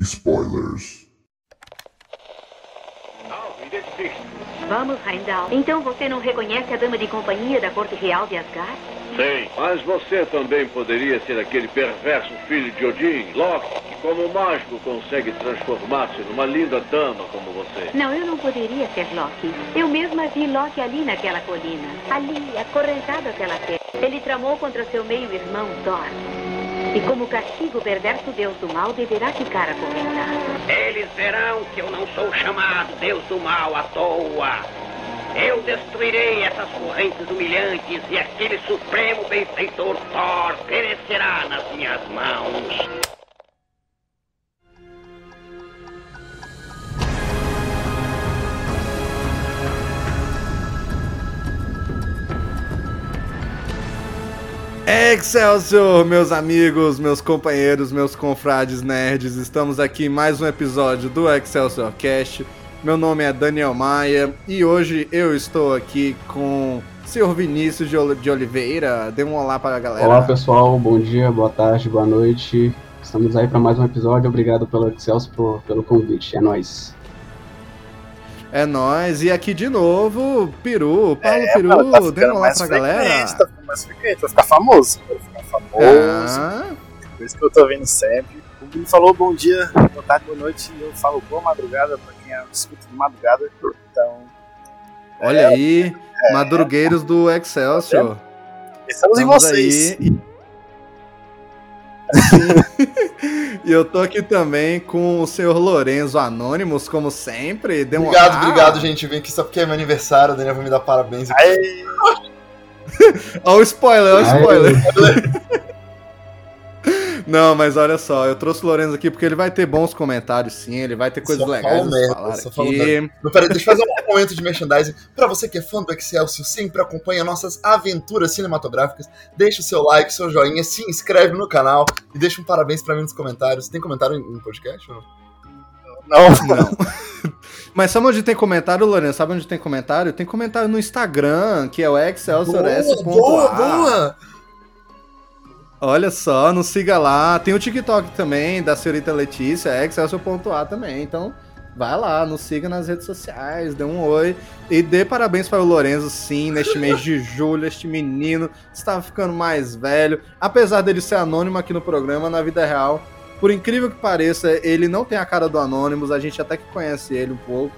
[0.00, 1.10] spoilers.
[4.68, 5.48] Vamos, Heimdall.
[5.50, 8.78] Então você não reconhece a dama de companhia da corte real de Asgard?
[9.16, 14.78] Sei, mas você também poderia ser aquele perverso filho de Odin, Loki, que como mágico
[14.84, 17.90] consegue transformar-se numa linda dama como você.
[17.92, 19.52] Não, eu não poderia ser Loki.
[19.74, 21.88] Eu mesma vi Loki ali naquela colina.
[22.08, 23.80] Ali, acorrentado àquela terra.
[23.94, 26.59] Ele tramou contra seu meio-irmão Thor.
[26.92, 30.68] E como castigo, perverso deus do mal deverá ficar acorrentado.
[30.68, 34.66] Eles verão que eu não sou chamado Deus do Mal à toa.
[35.36, 43.19] Eu destruirei essas correntes humilhantes e aquele supremo benfeitor Thor perecerá nas minhas mãos.
[54.92, 61.32] Excelsior, meus amigos, meus companheiros, meus confrades nerds, estamos aqui em mais um episódio do
[61.32, 62.44] Excelsior Cast.
[62.82, 68.30] Meu nome é Daniel Maia e hoje eu estou aqui com o senhor Vinícius de
[68.30, 69.12] Oliveira.
[69.14, 70.08] Dê um olá para a galera.
[70.08, 72.74] Olá pessoal, bom dia, boa tarde, boa noite.
[73.00, 74.28] Estamos aí para mais um episódio.
[74.28, 76.36] Obrigado pelo Excelsior pelo convite.
[76.36, 76.96] É nóis.
[78.52, 79.22] É nóis.
[79.22, 83.26] E aqui de novo, Peru, Paulo é, Peru, tá dê um olá pra galera.
[83.36, 85.00] Tá mais frequente, vai ficar famoso.
[85.08, 86.40] Vai ficar famoso.
[86.40, 86.70] Ah.
[87.16, 88.42] Por isso que eu tô vendo sempre.
[88.60, 90.72] O Bruno falou bom dia, boa tarde, boa noite.
[90.78, 93.50] E eu falo boa madrugada pra quem é escuta de madrugada.
[93.90, 94.18] Então.
[95.20, 98.16] Olha é, aí, é, madrugueiros do Excelsior.
[98.88, 99.96] Estamos, Estamos em vocês.
[100.00, 100.29] Aí.
[103.64, 107.84] e eu tô aqui também com o senhor Lorenzo Anônimos, como sempre.
[107.84, 108.48] Deu obrigado, um...
[108.48, 109.06] obrigado, gente.
[109.06, 111.28] Vem aqui só porque é meu aniversário, o Daniel vai me dar parabéns.
[113.44, 115.62] Olha o spoiler, olha o spoiler.
[117.26, 120.54] Não, mas olha só, eu trouxe o Lorenzo aqui porque ele vai ter bons comentários,
[120.54, 123.10] sim, ele vai ter coisas só legais merda, falar aqui.
[123.32, 124.94] Peraí, deixa eu fazer um momento de merchandising.
[125.14, 129.06] Pra você que é fã do Excelsior, sempre acompanha nossas aventuras cinematográficas,
[129.36, 132.94] deixa o seu like, seu joinha, se inscreve no canal e deixa um parabéns pra
[132.94, 133.68] mim nos comentários.
[133.68, 135.20] Tem comentário no podcast ou não?
[136.10, 136.30] Não.
[137.72, 139.18] Mas sabe onde tem comentário, Lourenço?
[139.18, 140.12] Sabe onde tem comentário?
[140.12, 143.02] Tem comentário no Instagram, que é o excelsiors.a.
[143.04, 144.16] Boa, boa!
[145.82, 147.38] Olha só, nos siga lá.
[147.38, 151.02] Tem o TikTok também, da senhorita Letícia, excelsior.a também.
[151.02, 151.32] Então,
[151.74, 154.36] vai lá, nos siga nas redes sociais, dê um oi.
[154.70, 157.66] E dê parabéns para o Lorenzo, sim, neste mês de julho.
[157.66, 160.20] Este menino está ficando mais velho.
[160.38, 163.02] Apesar dele ser anônimo aqui no programa, na vida real,
[163.40, 166.72] por incrível que pareça, ele não tem a cara do Anonymous, a gente até que
[166.74, 167.74] conhece ele um pouco.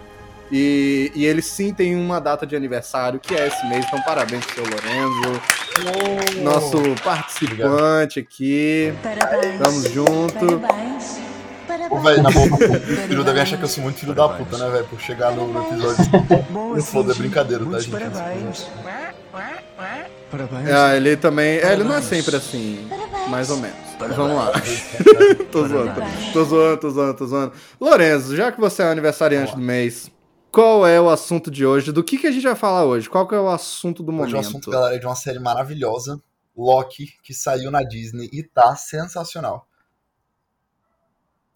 [0.54, 4.44] E, e ele sim tem uma data de aniversário, que é esse mês, então parabéns
[4.44, 5.40] pro seu Lorenzo.
[5.80, 8.18] Oh, nosso participante obrigado.
[8.18, 8.92] aqui.
[9.02, 9.58] Parabéns.
[9.58, 10.58] Tamo junto.
[10.58, 11.22] Parabéns.
[11.90, 14.58] Ô, velho, na boa, o filho deve achar que eu sou muito filho da puta,
[14.58, 14.84] né, velho?
[14.84, 16.04] Por chegar no, no episódio.
[16.50, 17.90] Não foda, é brincadeira, tá, gente?
[17.90, 18.66] Parabéns.
[20.30, 20.70] Parabéns.
[20.70, 21.58] Ah, ele também.
[21.58, 22.86] É, ele não é sempre assim,
[23.28, 23.76] mais ou menos.
[24.16, 24.52] Vamos lá.
[25.50, 26.02] tô zoando,
[26.32, 27.52] tô zoando, tô zoando, tô zoando.
[27.80, 30.10] Lorenzo, já que você é aniversariante do mês,
[30.52, 31.90] qual é o assunto de hoje?
[31.90, 33.08] Do que, que a gente vai falar hoje?
[33.08, 34.28] Qual que é o assunto do momento?
[34.28, 36.22] Hoje o assunto, galera, é de uma série maravilhosa,
[36.56, 39.66] Loki, que saiu na Disney e tá sensacional.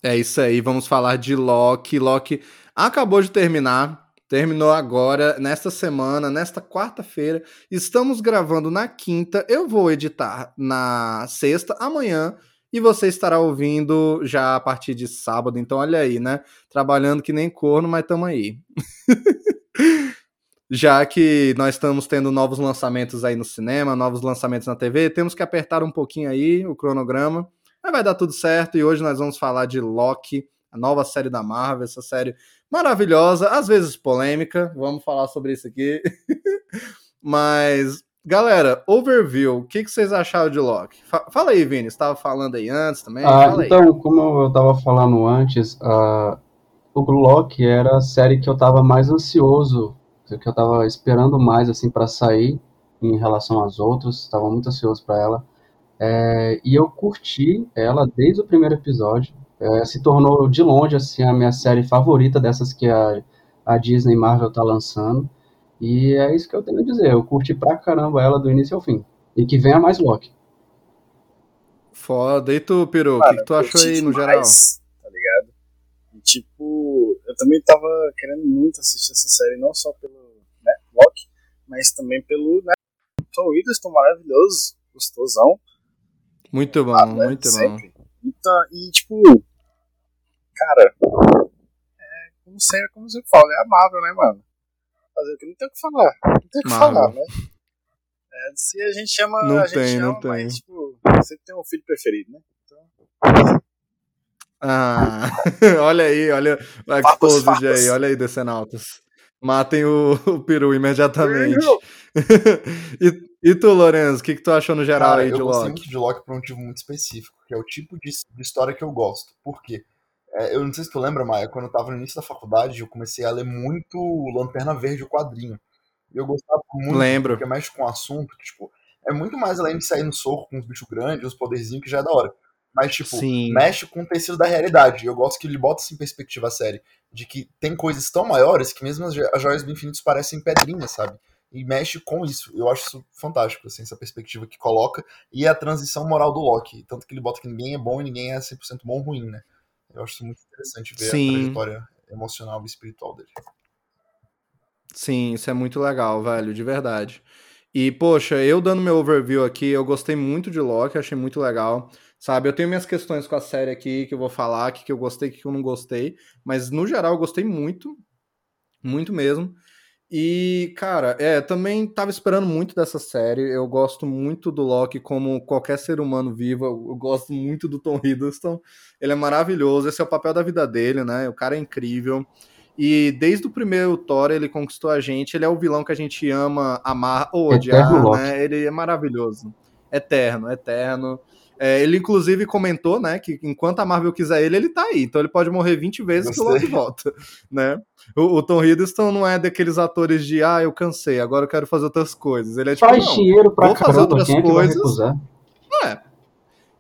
[0.03, 1.99] É isso aí, vamos falar de Loki.
[1.99, 2.43] Loki
[2.75, 7.45] acabou de terminar Terminou agora, nesta semana, nesta quarta-feira.
[7.71, 9.47] Estamos gravando na quinta.
[9.49, 12.37] Eu vou editar na sexta, amanhã.
[12.73, 15.59] E você estará ouvindo já a partir de sábado.
[15.59, 16.41] Então, olha aí, né?
[16.69, 18.59] Trabalhando que nem corno, mas estamos aí.
[20.71, 25.35] já que nós estamos tendo novos lançamentos aí no cinema, novos lançamentos na TV, temos
[25.35, 27.49] que apertar um pouquinho aí o cronograma.
[27.83, 28.77] Mas vai dar tudo certo.
[28.77, 32.35] E hoje nós vamos falar de Loki, a nova série da Marvel, essa série
[32.71, 36.03] maravilhosa, às vezes polêmica, vamos falar sobre isso aqui.
[37.23, 40.99] Mas, galera, overview, o que, que vocês acharam de Loki?
[41.31, 43.25] Fala aí, Vini, estava falando aí antes também?
[43.25, 46.37] Ah, então, como eu estava falando antes, uh,
[46.93, 49.95] o Loki era a série que eu estava mais ansioso,
[50.27, 52.59] que eu estava esperando mais assim para sair
[53.01, 55.45] em relação às outras, estava muito ansioso para ela.
[55.99, 59.33] É, e eu curti ela desde o primeiro episódio.
[59.59, 63.23] é, se tornou de longe assim a minha série favorita dessas que a,
[63.65, 65.29] a Disney Marvel tá lançando.
[65.81, 67.13] E é isso que eu tenho a dizer.
[67.13, 69.05] Eu curti pra caramba ela do início ao fim.
[69.37, 70.33] E que venha mais Loki.
[71.93, 72.53] Foda.
[72.55, 74.41] E tu, Peru, o que, que, tu achou aí no geral?
[74.41, 75.49] Tá ligado?
[76.15, 80.15] E, tipo, eu também tava querendo muito assistir essa série, não só pelo
[80.63, 81.29] né, Loki,
[81.67, 82.73] mas também pelo né,
[83.33, 85.61] Tom Hiddleston maravilhoso, gostosão.
[86.53, 87.93] Muito bom, ah, né, muito sempre.
[87.97, 88.07] bom.
[88.25, 89.23] Então, e, tipo,
[90.55, 90.95] cara,
[92.01, 94.46] é, como sempre, como você fala, é amável, né, mano?
[95.17, 96.13] Fazer o que não tem o que falar.
[96.27, 97.23] Não tem o que falar, né?
[98.35, 100.49] É, se a gente chama, não a gente tem, ama, não mas, tem.
[100.49, 102.39] tipo, você tem um filho preferido, né?
[102.65, 103.63] Então...
[104.61, 105.31] Ah,
[105.81, 109.01] olha aí, olha o exposed aí, olha aí, Decenautas.
[109.41, 111.65] Matem o, o peru imediatamente.
[113.01, 115.41] e, e tu, Lorenzo, o que, que tu achou no geral Cara, aí de Loki?
[115.41, 118.11] Eu gostei muito de Loki por um motivo muito específico, que é o tipo de,
[118.11, 119.33] de história que eu gosto.
[119.43, 119.83] Por quê?
[120.39, 122.81] É, eu não sei se tu lembra, Maia, quando eu tava no início da faculdade,
[122.81, 123.99] eu comecei a ler muito
[124.37, 125.59] Lanterna Verde, o quadrinho.
[126.15, 127.33] E eu gostava muito, Lembro.
[127.35, 128.71] porque mexe com o assunto, que, tipo,
[129.09, 131.91] é muito mais além de sair no soco com os bichos grandes, os poderzinhos, que
[131.91, 132.33] já é da hora.
[132.75, 133.51] Mas, tipo, Sim.
[133.55, 135.07] mexe com o tecido da realidade.
[135.07, 136.83] Eu gosto que ele bota assim, em perspectiva a série.
[137.11, 140.91] De que tem coisas tão maiores que mesmo as, as joias do infinito parecem pedrinhas,
[140.91, 141.19] sabe?
[141.51, 142.53] E mexe com isso.
[142.55, 145.03] Eu acho isso fantástico, assim, essa perspectiva que coloca.
[145.33, 146.85] E a transição moral do Loki.
[146.87, 149.31] Tanto que ele bota que ninguém é bom e ninguém é 100% bom ou ruim,
[149.31, 149.43] né?
[149.97, 151.29] Eu acho isso muito interessante ver Sim.
[151.29, 153.31] a trajetória emocional e espiritual dele.
[154.95, 157.23] Sim, isso é muito legal, velho, de verdade.
[157.75, 161.91] E, poxa, eu dando meu overview aqui, eu gostei muito de Loki, achei muito legal.
[162.19, 164.93] Sabe, eu tenho minhas questões com a série aqui que eu vou falar, que, que
[164.93, 166.17] eu gostei, que eu não gostei.
[166.45, 167.97] Mas, no geral, eu gostei muito.
[168.83, 169.55] Muito mesmo.
[170.11, 173.43] E, cara, é, também tava esperando muito dessa série.
[173.43, 176.65] Eu gosto muito do Loki como qualquer ser humano vivo.
[176.65, 178.61] Eu, gosto muito do Tom Hiddleston.
[179.01, 179.89] Ele é maravilhoso.
[179.89, 181.29] Esse é o papel da vida dele, né?
[181.29, 182.25] O cara é incrível.
[182.79, 185.37] E desde o primeiro Thor ele conquistou a gente.
[185.37, 188.43] Ele é o vilão que a gente ama, amar ou odiar, né?
[188.45, 189.53] Ele é maravilhoso.
[189.91, 191.19] Eterno, eterno.
[191.59, 195.03] É, ele, inclusive, comentou, né, que enquanto a Marvel quiser ele, ele tá aí.
[195.03, 197.13] Então ele pode morrer 20 vezes que o Loki volta,
[197.51, 197.81] né?
[198.15, 201.67] O, o Tom Hiddleston não é daqueles atores de, ah, eu cansei, agora eu quero
[201.67, 202.57] fazer outras coisas.
[202.57, 204.99] Ele é tipo, Faz não, dinheiro pra vou fazer outras é coisas.
[205.01, 206.07] é.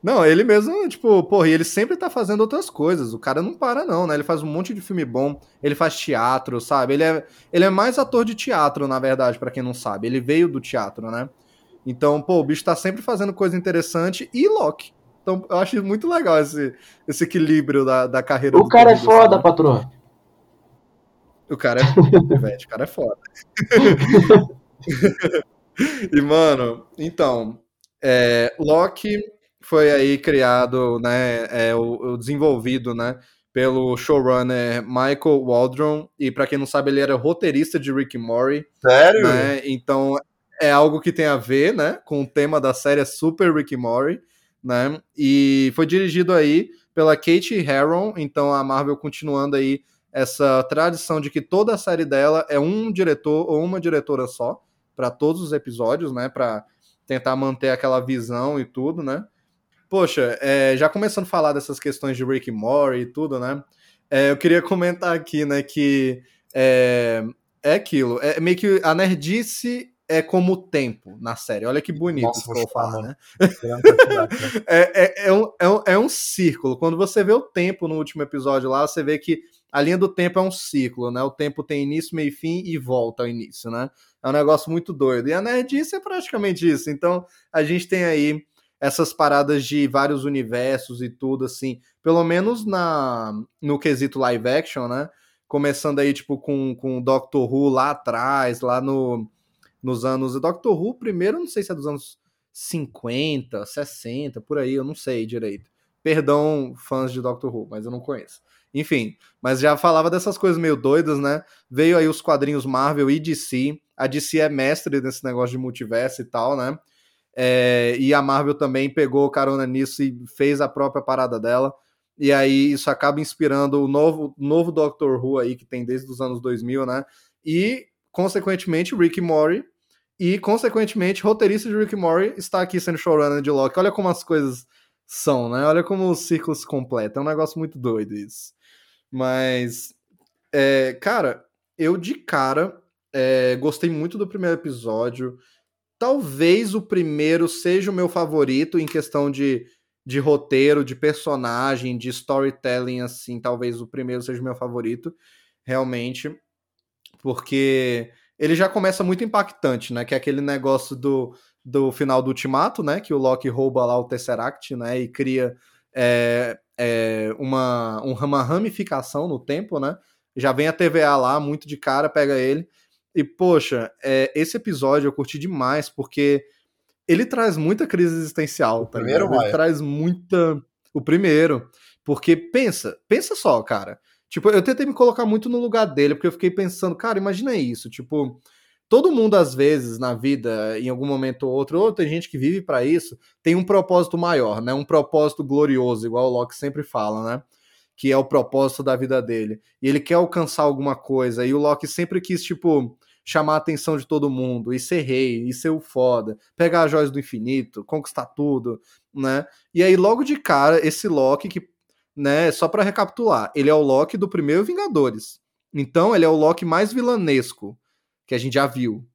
[0.06, 3.12] Não, ele mesmo, tipo, porra, ele sempre tá fazendo outras coisas.
[3.12, 4.14] O cara não para, não, né?
[4.14, 6.94] Ele faz um monte de filme bom, ele faz teatro, sabe?
[6.94, 10.06] Ele é, ele é mais ator de teatro, na verdade, pra quem não sabe.
[10.06, 11.28] Ele veio do teatro, né?
[11.86, 14.92] Então, pô, o bicho tá sempre fazendo coisa interessante e Loki.
[15.22, 16.74] Então, eu acho muito legal esse,
[17.06, 19.90] esse equilíbrio da, da carreira O do cara é foda, patroa.
[21.48, 23.16] O cara é velho, o cara é foda.
[26.12, 27.58] e, mano, então,
[28.02, 29.18] é, Loki
[29.60, 33.18] foi aí criado, né, é, o, o desenvolvido, né,
[33.52, 38.20] pelo showrunner Michael Waldron, e pra quem não sabe, ele era roteirista de Rick and
[38.20, 39.22] Morty, Sério?
[39.22, 40.16] né, então
[40.60, 43.76] é algo que tem a ver, né, com o tema da série é Super Rick
[43.76, 44.20] Morty,
[44.62, 49.82] né, e foi dirigido aí pela Kate Herron, então a Marvel continuando aí
[50.12, 54.62] essa tradição de que toda a série dela é um diretor ou uma diretora só
[54.94, 56.64] para todos os episódios, né, para
[57.06, 59.24] tentar manter aquela visão e tudo, né.
[59.88, 63.62] Poxa, é, já começando a falar dessas questões de Rick Morty e tudo, né,
[64.10, 66.22] é, eu queria comentar aqui, né, que
[66.54, 67.22] é,
[67.62, 71.66] é aquilo, é meio que a nerdice é como o tempo na série.
[71.66, 73.16] Olha que bonito Nossa, isso que eu chutar, né?
[73.40, 73.80] Né?
[74.66, 76.76] É, é, é, um, é, um, é um círculo.
[76.76, 80.08] Quando você vê o tempo no último episódio lá, você vê que a linha do
[80.08, 81.22] tempo é um ciclo, né?
[81.22, 83.90] O tempo tem início, meio e fim e volta ao início, né?
[84.22, 85.28] É um negócio muito doido.
[85.28, 86.88] E a nerdice é praticamente isso.
[86.88, 88.44] Então, a gente tem aí
[88.80, 91.80] essas paradas de vários universos e tudo, assim.
[92.02, 95.08] Pelo menos na no quesito live action, né?
[95.48, 99.30] Começando aí, tipo, com, com o Doctor Who lá atrás, lá no,
[99.86, 100.38] nos anos...
[100.40, 102.18] Doctor Who, primeiro, não sei se é dos anos
[102.52, 105.70] 50, 60, por aí, eu não sei direito.
[106.02, 108.40] Perdão, fãs de Doctor Who, mas eu não conheço.
[108.74, 111.42] Enfim, mas já falava dessas coisas meio doidas, né?
[111.70, 113.78] Veio aí os quadrinhos Marvel e DC.
[113.96, 116.78] A DC é mestre nesse negócio de multiverso e tal, né?
[117.34, 121.72] É, e a Marvel também pegou carona nisso e fez a própria parada dela.
[122.18, 126.20] E aí isso acaba inspirando o novo, novo Doctor Who aí, que tem desde os
[126.20, 127.04] anos 2000, né?
[127.44, 129.62] E, consequentemente, Rick Morty.
[130.18, 133.78] E, consequentemente, roteirista de Rick Morty está aqui sendo showrunner de Loki.
[133.78, 134.66] Olha como as coisas
[135.06, 135.64] são, né?
[135.64, 137.22] Olha como os ciclos se completam.
[137.22, 138.54] É um negócio muito doido isso.
[139.10, 139.94] Mas,
[140.52, 141.44] é, cara,
[141.76, 142.82] eu de cara
[143.12, 145.38] é, gostei muito do primeiro episódio.
[145.98, 149.66] Talvez o primeiro seja o meu favorito em questão de,
[150.04, 155.14] de roteiro, de personagem, de storytelling, assim, talvez o primeiro seja o meu favorito,
[155.64, 156.34] realmente,
[157.22, 160.04] porque ele já começa muito impactante, né?
[160.04, 163.00] Que é aquele negócio do, do final do Ultimato, né?
[163.00, 164.98] Que o Loki rouba lá o Tesseract, né?
[164.98, 165.56] E cria
[165.94, 169.96] é, é, uma, uma ramificação no tempo, né?
[170.36, 172.68] Já vem a TVA lá, muito de cara, pega ele.
[173.14, 176.44] E, poxa, é, esse episódio eu curti demais, porque
[177.08, 178.82] ele traz muita crise existencial.
[178.82, 179.32] O tá primeiro?
[179.32, 180.62] Ele traz muita.
[180.92, 181.70] O primeiro.
[182.04, 183.98] Porque pensa, pensa só, cara.
[184.28, 187.54] Tipo, eu tentei me colocar muito no lugar dele, porque eu fiquei pensando, cara, imagina
[187.54, 188.40] isso, tipo,
[188.88, 192.38] todo mundo às vezes na vida, em algum momento ou outro, ou tem gente que
[192.38, 194.74] vive para isso, tem um propósito maior, né?
[194.74, 197.42] Um propósito glorioso, igual o Locke sempre fala, né?
[197.96, 199.60] Que é o propósito da vida dele.
[199.82, 203.96] E ele quer alcançar alguma coisa, e o Locke sempre quis, tipo, chamar a atenção
[203.96, 207.84] de todo mundo, e ser rei, e ser o foda, pegar as joias do infinito,
[207.84, 208.80] conquistar tudo,
[209.14, 209.44] né?
[209.74, 211.68] E aí, logo de cara, esse Loki que
[212.16, 212.50] né?
[212.50, 215.38] Só para recapitular, ele é o Loki do primeiro Vingadores.
[215.72, 217.78] Então, ele é o Loki mais vilanesco
[218.26, 219.06] que a gente já viu,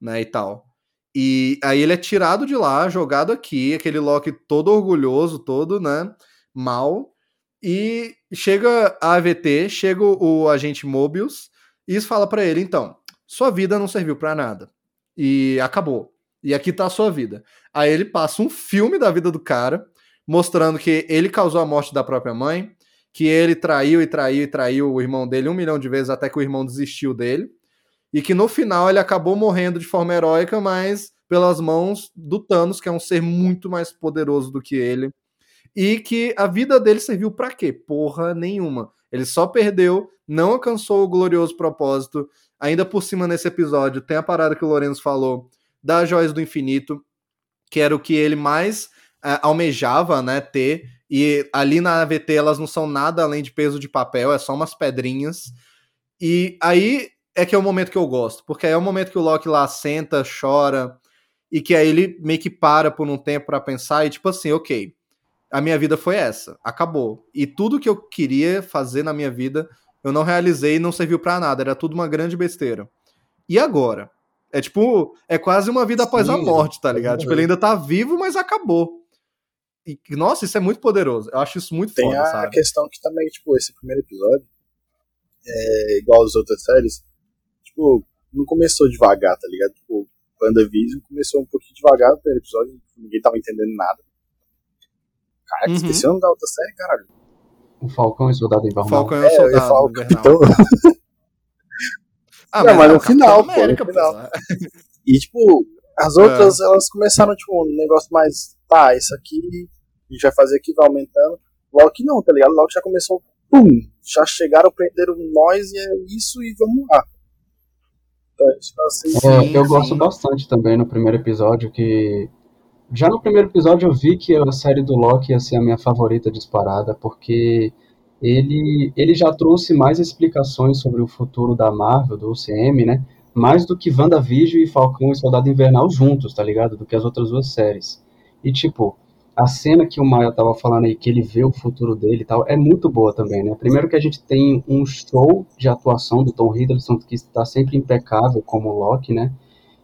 [0.00, 0.66] né, e tal.
[1.14, 6.12] E aí ele é tirado de lá, jogado aqui, aquele Loki todo orgulhoso, todo, né,
[6.54, 7.14] mal.
[7.62, 11.50] E chega a AVT, chega o agente Mobius
[11.86, 14.70] e fala para ele, então, sua vida não serviu para nada.
[15.16, 16.12] E acabou.
[16.42, 17.44] E aqui tá a sua vida.
[17.72, 19.86] Aí ele passa um filme da vida do cara,
[20.30, 22.70] mostrando que ele causou a morte da própria mãe,
[23.12, 26.28] que ele traiu e traiu e traiu o irmão dele um milhão de vezes até
[26.28, 27.50] que o irmão desistiu dele,
[28.12, 32.80] e que no final ele acabou morrendo de forma heróica, mas pelas mãos do Thanos,
[32.80, 35.10] que é um ser muito mais poderoso do que ele,
[35.74, 37.72] e que a vida dele serviu para quê?
[37.72, 38.92] Porra nenhuma.
[39.10, 42.28] Ele só perdeu, não alcançou o glorioso propósito.
[42.60, 45.50] Ainda por cima nesse episódio tem a parada que o Lourenço falou
[45.82, 47.04] das joias do infinito,
[47.68, 48.90] que era o que ele mais
[49.22, 50.84] almejava, né, ter.
[51.10, 54.54] E ali na AVT elas não são nada além de peso de papel, é só
[54.54, 55.52] umas pedrinhas.
[56.20, 59.10] E aí é que é o momento que eu gosto, porque aí é o momento
[59.10, 60.96] que o Loki lá senta, chora,
[61.50, 64.52] e que aí ele meio que para por um tempo para pensar e tipo assim,
[64.52, 64.94] ok,
[65.50, 67.26] a minha vida foi essa, acabou.
[67.34, 69.68] E tudo que eu queria fazer na minha vida,
[70.04, 72.88] eu não realizei e não serviu para nada, era tudo uma grande besteira.
[73.48, 74.10] E agora?
[74.52, 77.20] É tipo, é quase uma vida após Sim, a morte, tá ligado?
[77.20, 78.99] Tipo, ele ainda tá vivo, mas acabou.
[79.86, 81.30] E, nossa, isso é muito poderoso.
[81.32, 82.50] Eu acho isso muito Tem foda, a sabe?
[82.50, 84.46] questão que também, tipo, esse primeiro episódio,
[85.46, 87.04] é igual as outras séries,
[87.64, 89.72] tipo, não começou devagar, tá ligado?
[89.72, 90.08] Tipo,
[90.40, 94.02] WandaVision começou um pouquinho devagar no primeiro episódio, ninguém tava entendendo nada.
[95.46, 95.76] Caraca, uhum.
[95.76, 97.08] esqueci o nome da outra série, caralho.
[97.80, 98.88] O Falcão e o Soldado Invernal.
[98.88, 100.40] Falcão e o Soldado é, falo, Capitão.
[102.52, 104.30] ah, não, mas, no final, pô, no final.
[105.06, 105.66] E, tipo,
[106.00, 106.64] as outras, é.
[106.64, 109.68] elas começaram, tipo, um negócio mais, tá, isso aqui,
[110.10, 111.38] a gente vai fazer aqui, vai aumentando.
[111.94, 112.52] Que não, tá ligado?
[112.52, 113.68] Logo já começou, pum,
[114.02, 117.04] já chegaram, prenderam nós e é isso e vamos lá.
[118.34, 118.46] Então,
[118.86, 119.68] assim, é, sim, eu sim.
[119.68, 122.28] gosto bastante também no primeiro episódio que
[122.92, 125.78] já no primeiro episódio eu vi que a série do Loki ia ser a minha
[125.78, 127.72] favorita disparada, porque
[128.20, 133.04] ele, ele já trouxe mais explicações sobre o futuro da Marvel, do UCM, né?
[133.34, 136.76] Mais do que WandaVision e Falcão e Soldado Invernal juntos, tá ligado?
[136.76, 138.02] Do que as outras duas séries.
[138.42, 138.96] E, tipo,
[139.36, 142.24] a cena que o Maia tava falando aí, que ele vê o futuro dele e
[142.24, 143.54] tal, é muito boa também, né?
[143.54, 147.76] Primeiro que a gente tem um show de atuação do Tom Hiddleston, que está sempre
[147.76, 149.32] impecável como Loki, né?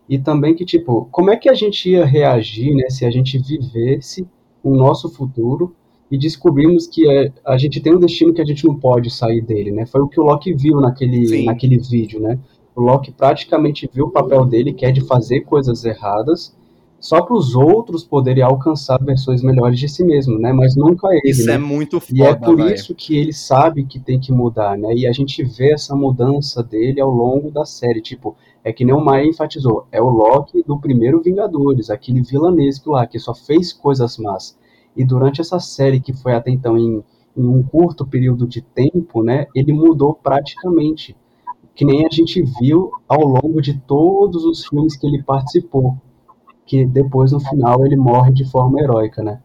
[0.09, 3.39] E também que, tipo, como é que a gente ia reagir, né, se a gente
[3.39, 4.27] vivesse
[4.63, 5.75] o nosso futuro
[6.11, 9.41] e descobrimos que é, a gente tem um destino que a gente não pode sair
[9.41, 9.87] dele, né?
[9.87, 12.39] Foi o que o Loki viu naquele, naquele vídeo, né?
[12.77, 16.55] O Loki praticamente viu o papel dele, que é de fazer coisas erradas,
[17.01, 20.53] só para os outros poderem alcançar versões melhores de si mesmo, né?
[20.53, 21.31] Mas nunca ele.
[21.31, 21.55] Isso né?
[21.55, 22.13] é muito foda.
[22.15, 22.75] E é por véio.
[22.75, 24.93] isso que ele sabe que tem que mudar, né?
[24.95, 28.03] E a gente vê essa mudança dele ao longo da série.
[28.03, 32.91] Tipo, é que nem o Maia enfatizou, é o Loki do primeiro Vingadores, aquele vilanesco
[32.91, 34.59] lá, que só fez coisas más.
[34.95, 37.03] E durante essa série, que foi até então em,
[37.37, 39.47] em um curto período de tempo, né?
[39.55, 41.17] Ele mudou praticamente
[41.77, 46.01] que nem a gente viu ao longo de todos os filmes que ele participou,
[46.65, 49.43] que depois no final ele morre de forma heróica, né?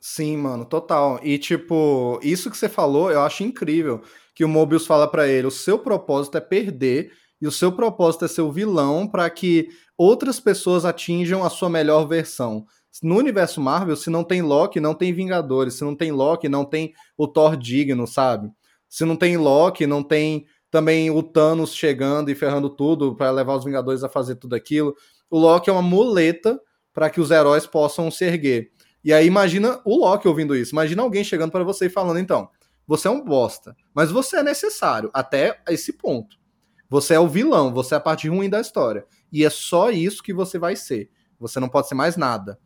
[0.00, 1.20] Sim, mano, total.
[1.22, 4.00] E tipo, isso que você falou, eu acho incrível
[4.34, 8.24] que o Mobius fala para ele, o seu propósito é perder e o seu propósito
[8.24, 12.64] é ser o vilão para que outras pessoas atinjam a sua melhor versão.
[13.02, 15.74] No universo Marvel, se não tem Loki, não tem Vingadores.
[15.74, 18.50] Se não tem Loki, não tem o Thor digno, sabe?
[18.94, 23.56] Se não tem Loki, não tem também o Thanos chegando e ferrando tudo para levar
[23.56, 24.94] os Vingadores a fazer tudo aquilo.
[25.28, 26.60] O Loki é uma muleta
[26.92, 28.70] para que os heróis possam se erguer.
[29.02, 30.76] E aí imagina o Loki ouvindo isso.
[30.76, 32.48] Imagina alguém chegando para você e falando, então,
[32.86, 36.36] você é um bosta, mas você é necessário até esse ponto.
[36.88, 39.04] Você é o vilão, você é a parte ruim da história.
[39.32, 41.10] E é só isso que você vai ser.
[41.40, 42.60] Você não pode ser mais nada.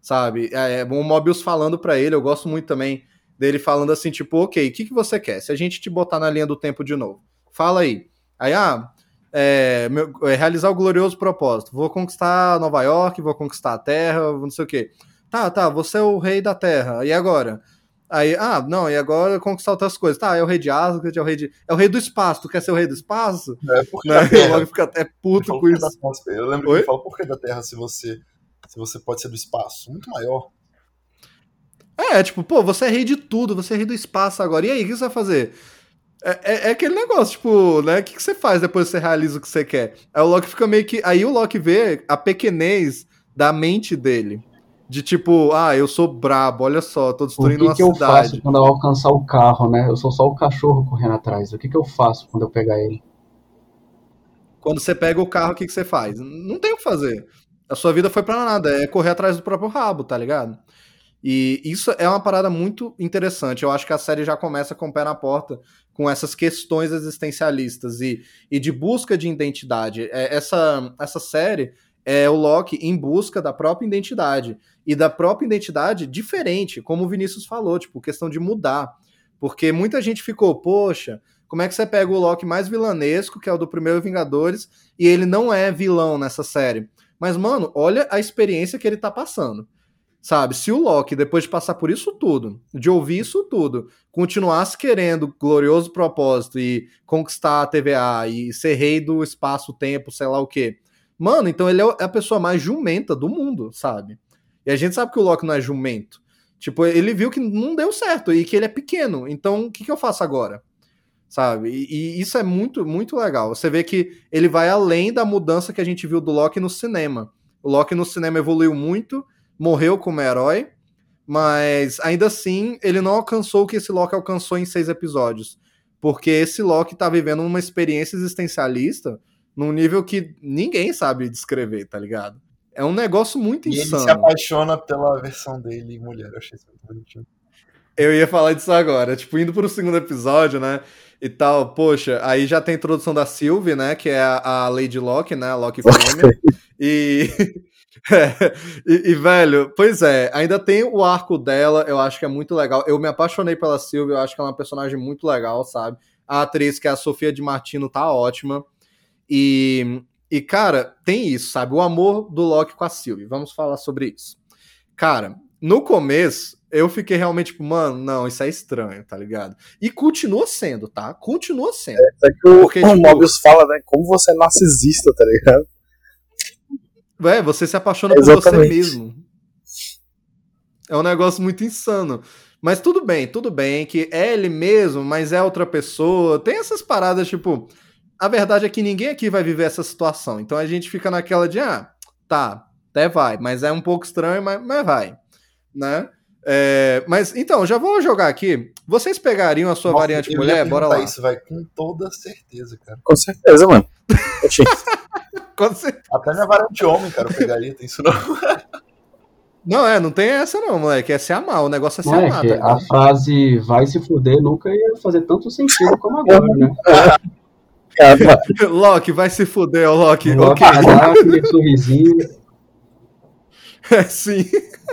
[0.00, 0.48] Sabe?
[0.50, 3.04] É, é o Mobius falando para ele, eu gosto muito também
[3.38, 5.40] dele falando assim, tipo, ok, o que, que você quer?
[5.40, 8.06] Se a gente te botar na linha do tempo de novo, fala aí.
[8.38, 8.90] Aí, ah,
[9.32, 11.72] é, meu, é, realizar o glorioso propósito.
[11.72, 14.90] Vou conquistar Nova York, vou conquistar a Terra, não sei o quê.
[15.28, 17.04] Tá, tá, você é o rei da Terra.
[17.04, 17.60] E agora?
[18.08, 20.18] Aí, ah, não, e agora conquistar outras coisas.
[20.18, 21.50] Tá, é o rei de Asgard, é o rei de.
[21.68, 22.42] É o rei do espaço.
[22.42, 23.58] Tu quer ser o rei do espaço?
[23.68, 24.20] É, porque né?
[24.50, 25.84] Logo fica até puto com isso.
[26.28, 26.74] Eu lembro Oi?
[26.74, 28.20] que ele fala por que da Terra se você,
[28.68, 29.90] se você pode ser do espaço?
[29.90, 30.50] Muito maior.
[31.96, 34.66] É, tipo, pô, você é rei de tudo, você é rei do espaço agora.
[34.66, 35.54] E aí, o que você vai fazer?
[36.24, 38.00] É, é, é, aquele negócio, tipo, né?
[38.00, 39.94] O que, que você faz depois que você realiza o que você quer?
[40.12, 41.00] Aí o Loki fica meio que.
[41.04, 44.42] Aí o Loki vê a pequenez da mente dele.
[44.88, 47.90] De tipo, ah, eu sou brabo, olha só, tô destruindo uma cidade.
[47.90, 49.88] O que, que eu faço quando eu alcançar o carro, né?
[49.88, 51.52] Eu sou só o cachorro correndo atrás.
[51.52, 53.02] O que, que eu faço quando eu pegar ele?
[54.60, 56.18] Quando você pega o carro, o que, que você faz?
[56.18, 57.26] Não tem o que fazer.
[57.68, 60.58] A sua vida foi pra nada, é correr atrás do próprio rabo, tá ligado?
[61.26, 63.62] E isso é uma parada muito interessante.
[63.62, 65.58] Eu acho que a série já começa com o pé na porta
[65.94, 70.02] com essas questões existencialistas e, e de busca de identidade.
[70.12, 71.72] É, essa, essa série
[72.04, 77.08] é o Loki em busca da própria identidade e da própria identidade diferente, como o
[77.08, 78.92] Vinícius falou, tipo, questão de mudar.
[79.40, 83.48] Porque muita gente ficou, poxa, como é que você pega o Loki mais vilanesco, que
[83.48, 86.86] é o do primeiro Vingadores, e ele não é vilão nessa série?
[87.18, 89.66] Mas, mano, olha a experiência que ele tá passando.
[90.24, 94.78] Sabe, se o Loki, depois de passar por isso tudo, de ouvir isso tudo, continuasse
[94.78, 100.46] querendo glorioso propósito e conquistar a TVA e ser rei do espaço-tempo, sei lá o
[100.46, 100.78] quê,
[101.18, 104.18] Mano, então ele é a pessoa mais jumenta do mundo, sabe?
[104.66, 106.20] E a gente sabe que o Loki não é jumento.
[106.58, 109.28] Tipo, ele viu que não deu certo e que ele é pequeno.
[109.28, 110.62] Então, o que, que eu faço agora?
[111.28, 111.68] Sabe?
[111.68, 113.54] E, e, isso é muito, muito legal.
[113.54, 116.70] Você vê que ele vai além da mudança que a gente viu do Loki no
[116.70, 117.32] cinema.
[117.62, 119.24] O Loki no cinema evoluiu muito,
[119.58, 120.68] morreu como herói,
[121.26, 125.58] mas ainda assim ele não alcançou o que esse Loki alcançou em seis episódios.
[126.00, 129.18] Porque esse Loki tá vivendo uma experiência existencialista
[129.56, 132.40] num nível que ninguém sabe descrever, tá ligado?
[132.74, 134.02] É um negócio muito e insano.
[134.02, 137.26] ele se apaixona pela versão dele mulher, eu achei isso muito bonitinho.
[137.96, 140.80] Eu ia falar disso agora, tipo, indo pro segundo episódio, né,
[141.22, 144.68] e tal, poxa, aí já tem a introdução da Sylvie, né, que é a, a
[144.68, 146.38] Lady Locke, né, a Locke fêmea,
[146.78, 147.30] e...
[148.10, 148.52] É,
[148.86, 152.54] e, e, velho, pois é, ainda tem o arco dela, eu acho que é muito
[152.54, 152.84] legal.
[152.86, 155.96] Eu me apaixonei pela Sylvie, eu acho que ela é uma personagem muito legal, sabe?
[156.26, 158.64] A atriz, que é a Sofia de Martino, tá ótima.
[159.28, 161.74] E, e, cara, tem isso, sabe?
[161.74, 163.26] O amor do Loki com a Sylvie.
[163.26, 164.36] Vamos falar sobre isso.
[164.96, 169.56] Cara, no começo, eu fiquei realmente tipo, mano, não, isso é estranho, tá ligado?
[169.80, 171.14] E continua sendo, tá?
[171.14, 172.00] Continua sendo.
[172.00, 173.80] É, é que o, Porque, o tipo, Mobius fala, né?
[173.84, 175.66] Como você é narcisista, tá ligado?
[177.28, 179.14] É, você se apaixona por você mesmo.
[180.88, 182.22] É um negócio muito insano.
[182.60, 186.38] Mas tudo bem, tudo bem, que é ele mesmo, mas é outra pessoa.
[186.38, 187.68] Tem essas paradas, tipo,
[188.18, 190.40] a verdade é que ninguém aqui vai viver essa situação.
[190.40, 191.90] Então a gente fica naquela de, ah,
[192.26, 195.16] tá, até vai, mas é um pouco estranho, mas, mas vai,
[195.74, 196.08] né?
[196.46, 198.72] É, mas então, já vou jogar aqui.
[198.86, 200.64] Vocês pegariam a sua Nossa, variante mulher?
[200.66, 201.00] Bora lá.
[201.00, 202.98] Isso vai com toda certeza, cara.
[203.02, 203.86] Com certeza, mano.
[206.12, 208.12] Até minha variante homem, cara, eu pegaria, tem isso não.
[209.66, 211.10] Não, é, não tem essa não, moleque.
[211.10, 212.46] É se amar, o negócio é se amar.
[212.46, 216.70] Tá a frase vai se fuder nunca ia fazer tanto sentido como agora, né?
[218.68, 220.34] Loki, vai se fuder, Loki.
[220.34, 220.66] Loki, ok.
[220.66, 222.18] aquele sorrisinho.
[223.90, 224.44] É, sim.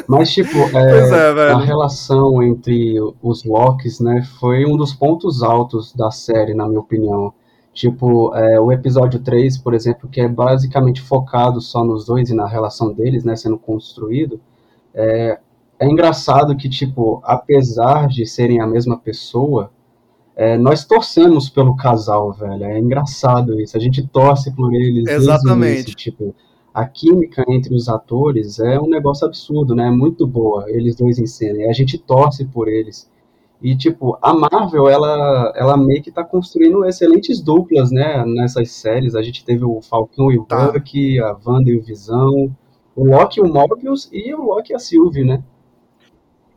[0.07, 5.93] Mas, tipo, é, é, a relação entre os Locks, né, foi um dos pontos altos
[5.93, 7.33] da série, na minha opinião.
[7.73, 12.35] Tipo, é, o episódio 3, por exemplo, que é basicamente focado só nos dois e
[12.35, 14.41] na relação deles, né, sendo construído,
[14.93, 15.39] é,
[15.79, 19.71] é engraçado que, tipo, apesar de serem a mesma pessoa,
[20.35, 22.63] é, nós torcemos pelo casal, velho.
[22.63, 23.75] É engraçado isso.
[23.75, 25.07] A gente torce por eles.
[25.07, 25.95] Exatamente.
[25.95, 26.35] tipo,
[26.73, 29.87] a química entre os atores é um negócio absurdo, né?
[29.87, 31.59] É muito boa, eles dois em cena.
[31.59, 33.09] E a gente torce por eles.
[33.61, 38.25] E, tipo, a Marvel, ela, ela meio que tá construindo excelentes duplas, né?
[38.25, 39.13] Nessas séries.
[39.13, 40.71] A gente teve o Falcão e o tá.
[40.71, 42.55] Bucky, a Wanda e o Visão,
[42.95, 45.43] o Loki e o Mobius e o Loki e a Sylvie, né?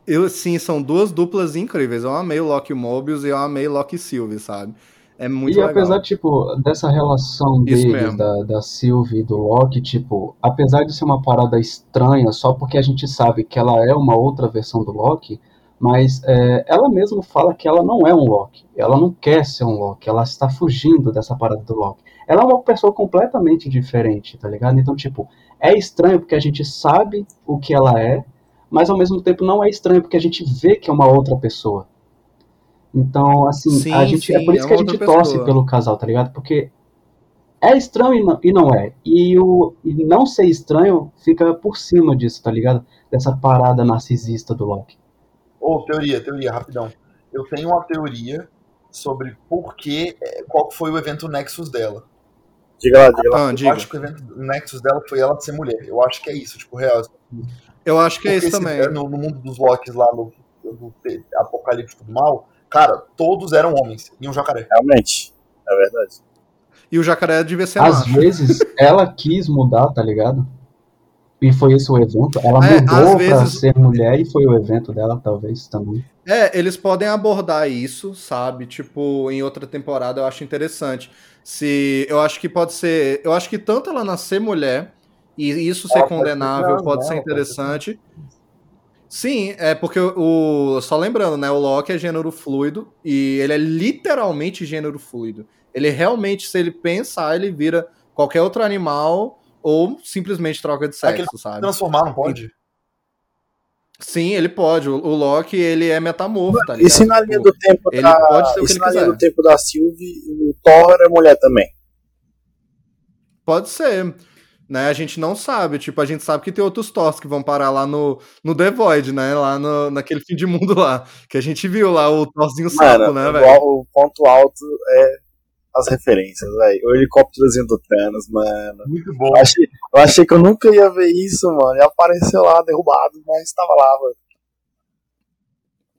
[0.07, 2.03] Eu, sim, são duas duplas incríveis.
[2.03, 4.73] Eu amei o Loki Mobius e eu amei Loki Sylvie, sabe?
[5.17, 5.69] É muito e legal.
[5.71, 11.05] apesar, tipo, dessa relação deles, da, da Sylvie e do Loki, tipo, apesar de ser
[11.05, 14.91] uma parada estranha, só porque a gente sabe que ela é uma outra versão do
[14.91, 15.39] Loki,
[15.79, 18.65] mas é, ela mesma fala que ela não é um Loki.
[18.75, 22.03] Ela não quer ser um Loki, ela está fugindo dessa parada do Loki.
[22.27, 24.79] Ela é uma pessoa completamente diferente, tá ligado?
[24.79, 25.27] Então, tipo,
[25.59, 28.23] é estranho porque a gente sabe o que ela é,
[28.69, 31.35] mas ao mesmo tempo não é estranho porque a gente vê que é uma outra
[31.35, 31.87] pessoa.
[32.93, 35.31] Então, assim, sim, a gente, é sim, é por isso é que a gente torce
[35.31, 35.45] pessoa.
[35.45, 36.31] pelo casal, tá ligado?
[36.31, 36.69] Porque
[37.61, 38.93] é estranho e não, e não é.
[39.03, 42.85] E o e não ser estranho fica por cima disso, tá ligado?
[43.11, 44.97] Dessa parada narcisista do Loki.
[45.65, 46.91] Ô, oh, teoria, teoria, rapidão.
[47.33, 48.47] Eu tenho uma teoria
[48.91, 52.03] sobre por que, é, qual foi o evento Nexus dela.
[52.79, 53.49] Diga lá, diga lá.
[53.49, 53.69] Ah, diga.
[53.69, 55.83] Eu acho que o evento Nexus dela foi ela ser mulher.
[55.87, 57.01] Eu acho que é isso, tipo, real.
[57.85, 58.81] Eu acho que é Porque é isso também.
[58.89, 60.31] No, no mundo dos Locks lá no,
[60.63, 60.93] no
[61.35, 64.67] Apocalipse do Mal, Cara, todos eram homens e um jacaré.
[64.69, 65.33] Realmente,
[65.65, 66.21] é verdade.
[66.91, 68.13] E o jacaré devia ser Às macho.
[68.19, 70.45] vezes, ela quis mudar, tá ligado?
[71.45, 72.39] E foi esse o evento.
[72.43, 73.33] Ela é, mudou vezes...
[73.33, 76.03] pra ser mulher e foi o evento dela, talvez, também.
[76.25, 78.65] É, eles podem abordar isso, sabe?
[78.65, 81.11] Tipo, em outra temporada eu acho interessante.
[81.43, 82.07] Se.
[82.09, 83.21] Eu acho que pode ser.
[83.23, 84.91] Eu acho que tanto ela nascer mulher
[85.37, 87.99] e isso ser condenável pode não, ser interessante.
[89.07, 90.81] Sim, é porque o.
[90.81, 91.51] Só lembrando, né?
[91.51, 95.45] O Loki é gênero fluido e ele é literalmente gênero fluido.
[95.71, 101.25] Ele realmente, se ele pensar, ele vira qualquer outro animal ou simplesmente troca de sexo,
[101.33, 101.61] é sabe?
[101.61, 102.51] Transformar, não pode?
[103.99, 104.87] Sim, ele pode.
[104.87, 106.87] O, o Loki, ele é metamorfo, tá ligado?
[106.87, 108.15] E se na linha do tempo ele da...
[108.27, 108.99] pode ser o que ele na quiser.
[108.99, 111.67] linha do tempo da Sylvie, o Thor é mulher também?
[113.43, 114.13] Pode ser
[114.67, 114.87] né?
[114.87, 117.69] A gente não sabe, tipo, a gente sabe que tem outros Thors que vão parar
[117.69, 119.33] lá no, no The Void, né?
[119.33, 123.13] Lá no, naquele fim de mundo lá, que a gente viu lá o Thorzinho sapo,
[123.13, 123.45] né, velho?
[123.61, 125.24] O ponto alto é
[125.75, 126.81] as referências, velho.
[126.85, 128.83] O helicópterozinho do Thanos, mano.
[128.87, 129.27] Muito bom.
[129.35, 131.75] Eu achei, eu achei que eu nunca ia ver isso, mano.
[131.75, 134.15] E apareceu lá, derrubado, mas tava lá, velho.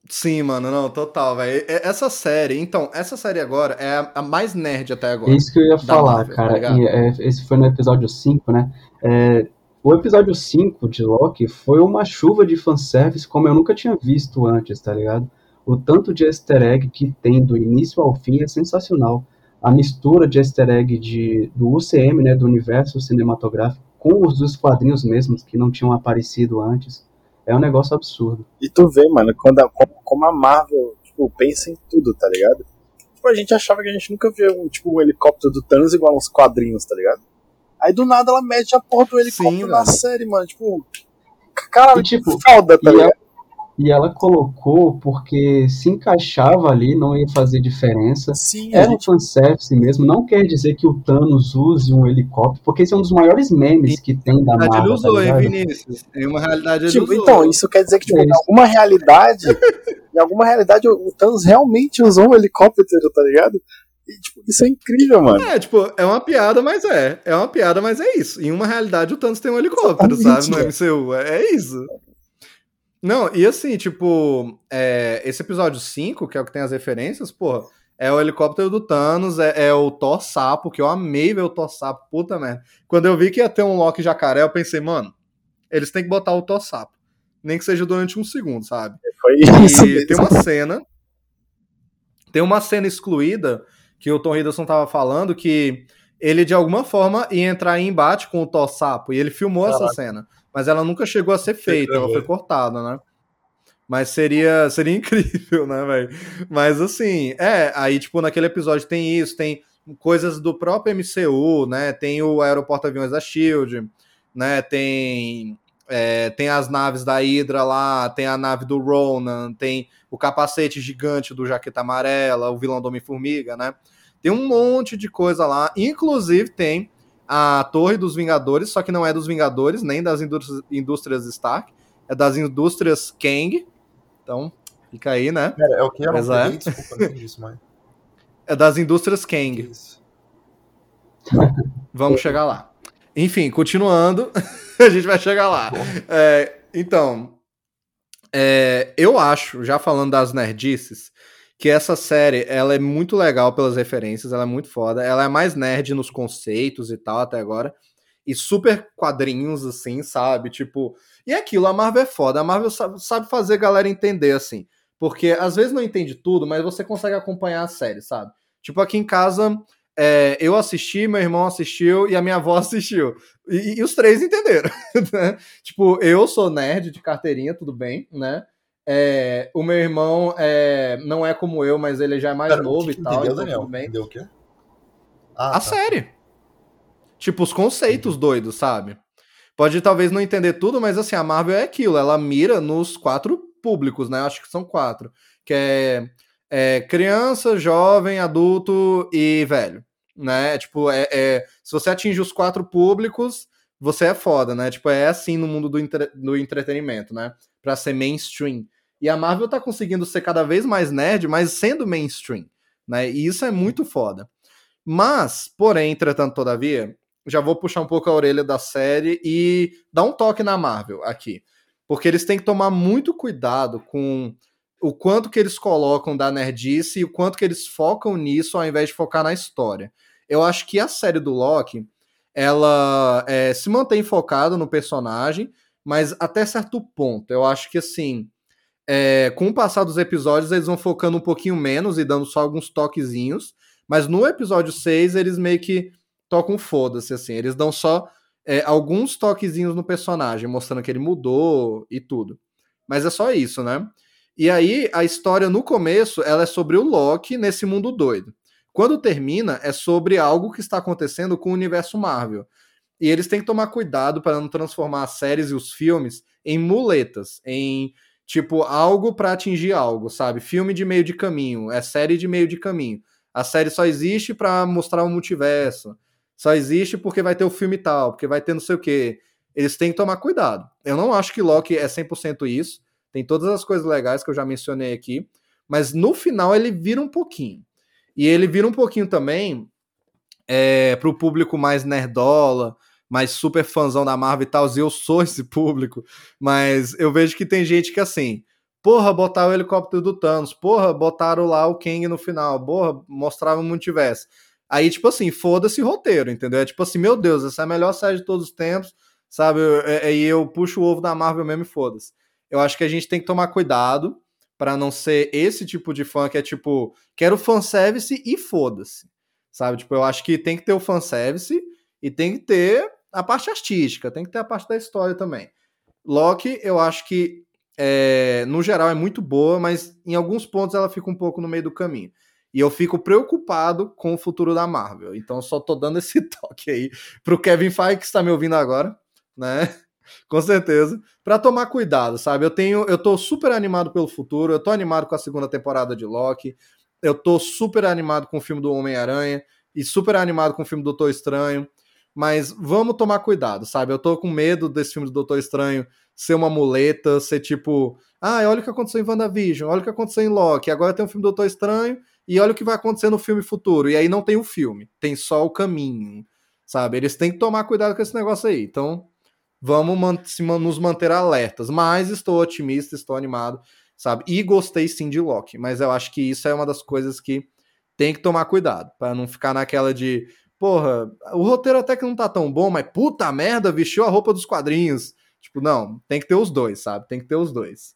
[0.09, 1.63] Sim, mano, não, total, velho.
[1.67, 5.31] Essa série, então, essa série agora é a, mais nerd até agora.
[5.31, 6.61] Isso que eu ia falar, Marvel, tá cara.
[6.61, 8.71] Tá e, é, esse foi no episódio 5, né?
[9.03, 9.47] É,
[9.83, 14.45] o episódio 5 de Loki foi uma chuva de fanservice como eu nunca tinha visto
[14.45, 15.29] antes, tá ligado?
[15.65, 19.25] O tanto de easter egg que tem do início ao fim é sensacional.
[19.67, 24.55] A mistura de easter egg de, do UCM, né, do universo cinematográfico, com os dos
[24.55, 27.05] quadrinhos mesmos, que não tinham aparecido antes
[27.45, 28.45] é um negócio absurdo.
[28.61, 29.69] E tu vê, mano, quando a,
[30.05, 32.65] como, a Marvel, tipo, pensa em tudo, tá ligado?
[33.13, 35.93] Tipo, a gente achava que a gente nunca viu um, tipo, um helicóptero do Thanos
[35.93, 37.19] igual uns quadrinhos, tá ligado?
[37.77, 40.47] Aí do nada ela mete a porra do helicóptero Sim, na série, mano.
[40.47, 40.85] Tipo,
[41.69, 43.11] cara, e, tipo, foda, tá ligado?
[43.77, 48.33] E ela colocou porque se encaixava ali, não ia fazer diferença.
[48.33, 49.09] Sim, Era gente...
[49.09, 50.03] um fanservice mesmo.
[50.03, 53.51] Não quer dizer que o Thanos use um helicóptero, porque esse é um dos maiores
[53.51, 54.79] memes que tem da Marvel.
[54.79, 56.05] Ele tá usou, tá hein, Vinícius?
[56.15, 57.21] Em uma realidade ele tipo, usou.
[57.21, 59.45] Então, isso quer dizer que, tipo, é em alguma realidade,
[60.15, 63.61] em alguma realidade, o Thanos realmente usou um helicóptero, tá ligado?
[64.07, 65.43] E, tipo, isso é incrível, mano.
[65.43, 67.19] É, tipo, é uma piada, mas é.
[67.25, 68.41] É uma piada, mas é isso.
[68.41, 70.89] Em uma realidade, o Thanos tem um helicóptero, Exatamente, sabe?
[70.89, 71.13] No MCU.
[71.13, 71.85] É, é isso.
[73.07, 77.31] Não, e assim, tipo, é, esse episódio 5, que é o que tem as referências,
[77.31, 77.65] porra,
[77.97, 81.49] é o helicóptero do Thanos, é, é, o Thor Sapo, que eu amei ver o
[81.49, 82.61] Thor Sapo, puta merda.
[82.85, 85.13] Quando eu vi que ia ter um Loki jacaré, eu pensei, mano,
[85.71, 86.97] eles têm que botar o Thor Sapo.
[87.41, 88.97] Nem que seja durante um segundo, sabe?
[89.21, 89.85] Foi isso.
[89.85, 90.81] E tem uma cena.
[92.33, 93.63] Tem uma cena excluída
[93.97, 95.85] que o Tom Hiddleston tava falando que
[96.19, 99.13] ele de alguma forma ia entrar em embate com o Thor Sapo.
[99.13, 99.85] E ele filmou Caraca.
[99.85, 102.99] essa cena mas ela nunca chegou a ser feita, ela foi cortada, né?
[103.87, 106.09] Mas seria, seria incrível, né, velho?
[106.49, 109.61] Mas assim, é, aí, tipo, naquele episódio tem isso, tem
[109.99, 111.93] coisas do próprio MCU, né?
[111.93, 113.87] Tem o aeroporto aviões da Shield,
[114.35, 114.61] né?
[114.61, 115.57] Tem.
[115.89, 120.81] É, tem as naves da Hydra lá, tem a nave do Ronan, tem o capacete
[120.81, 123.73] gigante do Jaqueta Amarela, o vilão do Homem-Formiga, né?
[124.21, 125.71] Tem um monte de coisa lá.
[125.77, 126.89] Inclusive tem
[127.27, 130.21] a Torre dos Vingadores, só que não é dos Vingadores, nem das
[130.71, 131.73] indústrias Stark,
[132.07, 133.67] é das indústrias Kang.
[134.23, 134.51] Então,
[134.89, 135.49] fica aí, né?
[135.49, 136.05] Pera, é o que?
[136.05, 136.49] Não é.
[136.51, 137.57] desculpa, isso, mas...
[138.45, 139.71] É das indústrias Kang.
[141.93, 142.71] Vamos chegar lá.
[143.15, 144.31] Enfim, continuando,
[144.79, 145.71] a gente vai chegar lá.
[146.07, 147.33] É, então,
[148.31, 151.11] é, eu acho, já falando das nerdices,
[151.57, 155.27] que essa série, ela é muito legal pelas referências, ela é muito foda, ela é
[155.27, 157.73] mais nerd nos conceitos e tal até agora,
[158.25, 160.49] e super quadrinhos, assim, sabe?
[160.49, 164.31] Tipo, e é aquilo, a Marvel é foda, a Marvel sabe, fazer a galera entender,
[164.31, 164.67] assim,
[164.99, 168.31] porque às vezes não entende tudo, mas você consegue acompanhar a série, sabe?
[168.61, 169.57] Tipo, aqui em casa,
[169.97, 173.15] é, eu assisti, meu irmão assistiu e a minha avó assistiu.
[173.47, 174.69] E, e os três entenderam.
[175.13, 175.37] Né?
[175.63, 178.45] Tipo, eu sou nerd de carteirinha, tudo bem, né?
[178.89, 182.63] É, o meu irmão é, não é como eu, mas ele já é mais Pera,
[182.63, 183.15] novo e tal.
[183.15, 183.65] Entendeu, então Daniel?
[183.65, 183.83] Bem.
[183.83, 184.25] Entendeu o quê?
[185.35, 185.59] Ah, a tá.
[185.59, 186.09] série.
[187.19, 188.19] Tipo, os conceitos uhum.
[188.19, 188.97] doidos, sabe?
[189.57, 193.39] Pode talvez não entender tudo, mas assim, a Marvel é aquilo, ela mira nos quatro
[193.61, 194.21] públicos, né?
[194.21, 195.11] Acho que são quatro.
[195.43, 196.09] Que é,
[196.49, 199.83] é criança, jovem, adulto e velho.
[200.15, 200.57] Né?
[200.57, 203.47] Tipo, é, é, se você atinge os quatro públicos,
[203.79, 204.71] você é foda, né?
[204.71, 207.33] Tipo, é assim no mundo do, entre, do entretenimento, né?
[207.61, 208.65] Pra ser mainstream.
[209.01, 212.45] E a Marvel tá conseguindo ser cada vez mais nerd, mas sendo mainstream,
[212.87, 213.09] né?
[213.09, 214.29] E isso é muito foda.
[214.83, 220.03] Mas, porém, entretanto, todavia, já vou puxar um pouco a orelha da série e dar
[220.03, 221.43] um toque na Marvel aqui.
[221.87, 224.33] Porque eles têm que tomar muito cuidado com
[224.81, 228.65] o quanto que eles colocam da nerdice e o quanto que eles focam nisso ao
[228.65, 229.91] invés de focar na história.
[230.29, 231.85] Eu acho que a série do Loki,
[232.33, 235.51] ela é, se mantém focada no personagem,
[235.83, 237.31] mas até certo ponto.
[237.31, 238.29] Eu acho que, assim,
[238.87, 242.39] é, com o passar dos episódios, eles vão focando um pouquinho menos e dando só
[242.39, 243.53] alguns toquezinhos.
[243.87, 245.91] Mas no episódio 6, eles meio que
[246.29, 247.33] tocam foda-se, assim.
[247.33, 248.09] Eles dão só
[248.45, 252.39] é, alguns toquezinhos no personagem, mostrando que ele mudou e tudo.
[252.87, 253.85] Mas é só isso, né?
[254.37, 258.33] E aí, a história no começo, ela é sobre o Loki nesse mundo doido.
[258.71, 262.45] Quando termina, é sobre algo que está acontecendo com o universo Marvel.
[263.01, 266.57] E eles têm que tomar cuidado para não transformar as séries e os filmes em
[266.57, 267.93] muletas, em
[268.27, 270.41] tipo algo para atingir algo, sabe?
[270.41, 273.01] Filme de meio de caminho, é série de meio de caminho.
[273.33, 275.97] A série só existe para mostrar o multiverso.
[276.35, 279.21] Só existe porque vai ter o filme tal, porque vai ter não sei o quê.
[279.55, 280.69] Eles têm que tomar cuidado.
[280.83, 282.81] Eu não acho que Loki é 100% isso.
[283.11, 285.27] Tem todas as coisas legais que eu já mencionei aqui.
[285.67, 287.65] Mas no final ele vira um pouquinho.
[288.15, 289.69] E ele vira um pouquinho também
[290.47, 292.75] é, para o público mais nerdola,
[293.09, 294.67] mais super fãzão da Marvel e tal.
[294.75, 296.03] E eu sou esse público.
[296.39, 298.43] Mas eu vejo que tem gente que assim
[298.87, 300.53] Porra, botaram o helicóptero do Thanos.
[300.53, 302.63] Porra, botaram lá o Kang no final.
[302.65, 304.27] Porra, mostrava o multiverso.
[304.69, 306.61] Aí, tipo assim, foda-se roteiro, entendeu?
[306.61, 308.95] É tipo assim, meu Deus, essa é a melhor série de todos os tempos,
[309.29, 309.59] sabe?
[310.03, 312.13] Aí eu, eu, eu puxo o ovo da Marvel mesmo e foda-se.
[312.49, 314.15] Eu acho que a gente tem que tomar cuidado
[314.57, 319.09] para não ser esse tipo de fã que é tipo, quero fanservice e foda-se,
[319.51, 319.79] sabe?
[319.79, 321.61] Tipo, eu acho que tem que ter o fanservice
[322.01, 325.49] e tem que ter a parte artística, tem que ter a parte da história também.
[326.05, 327.45] Loki, eu acho que
[327.77, 331.47] é, no geral, é muito boa, mas em alguns pontos ela fica um pouco no
[331.47, 332.11] meio do caminho.
[332.53, 335.15] E eu fico preocupado com o futuro da Marvel.
[335.15, 336.89] Então, só tô dando esse toque aí
[337.23, 338.97] pro Kevin Feige que está me ouvindo agora,
[339.35, 339.73] né?
[340.27, 342.45] com certeza, para tomar cuidado, sabe?
[342.45, 345.95] Eu tenho, eu tô super animado pelo futuro, eu tô animado com a segunda temporada
[345.95, 346.55] de Loki,
[347.01, 349.43] eu tô super animado com o filme do Homem-Aranha
[349.75, 351.67] e super animado com o filme do Doutor Estranho,
[352.17, 353.93] mas vamos tomar cuidado, sabe?
[353.93, 358.39] Eu tô com medo desse filme do Doutor Estranho ser uma muleta, ser tipo, ah,
[358.49, 361.07] olha o que aconteceu em WandaVision, olha o que aconteceu em Loki, agora tem um
[361.07, 363.87] filme do Doutor Estranho, e olha o que vai acontecer no filme futuro.
[363.87, 366.25] E aí não tem o filme, tem só o caminho,
[366.65, 366.97] sabe?
[366.97, 368.63] Eles têm que tomar cuidado com esse negócio aí.
[368.63, 369.05] Então,
[369.61, 370.17] vamos man
[370.59, 371.69] nos manter alertas.
[371.69, 373.61] Mas estou otimista, estou animado,
[373.95, 374.23] sabe?
[374.27, 377.47] E gostei sim de Loki, mas eu acho que isso é uma das coisas que
[377.95, 380.27] tem que tomar cuidado, para não ficar naquela de,
[380.59, 384.33] porra, o roteiro até que não tá tão bom, mas puta merda, vestiu a roupa
[384.33, 385.13] dos quadrinhos
[385.47, 387.07] Tipo, não, tem que ter os dois, sabe?
[387.07, 387.95] Tem que ter os dois.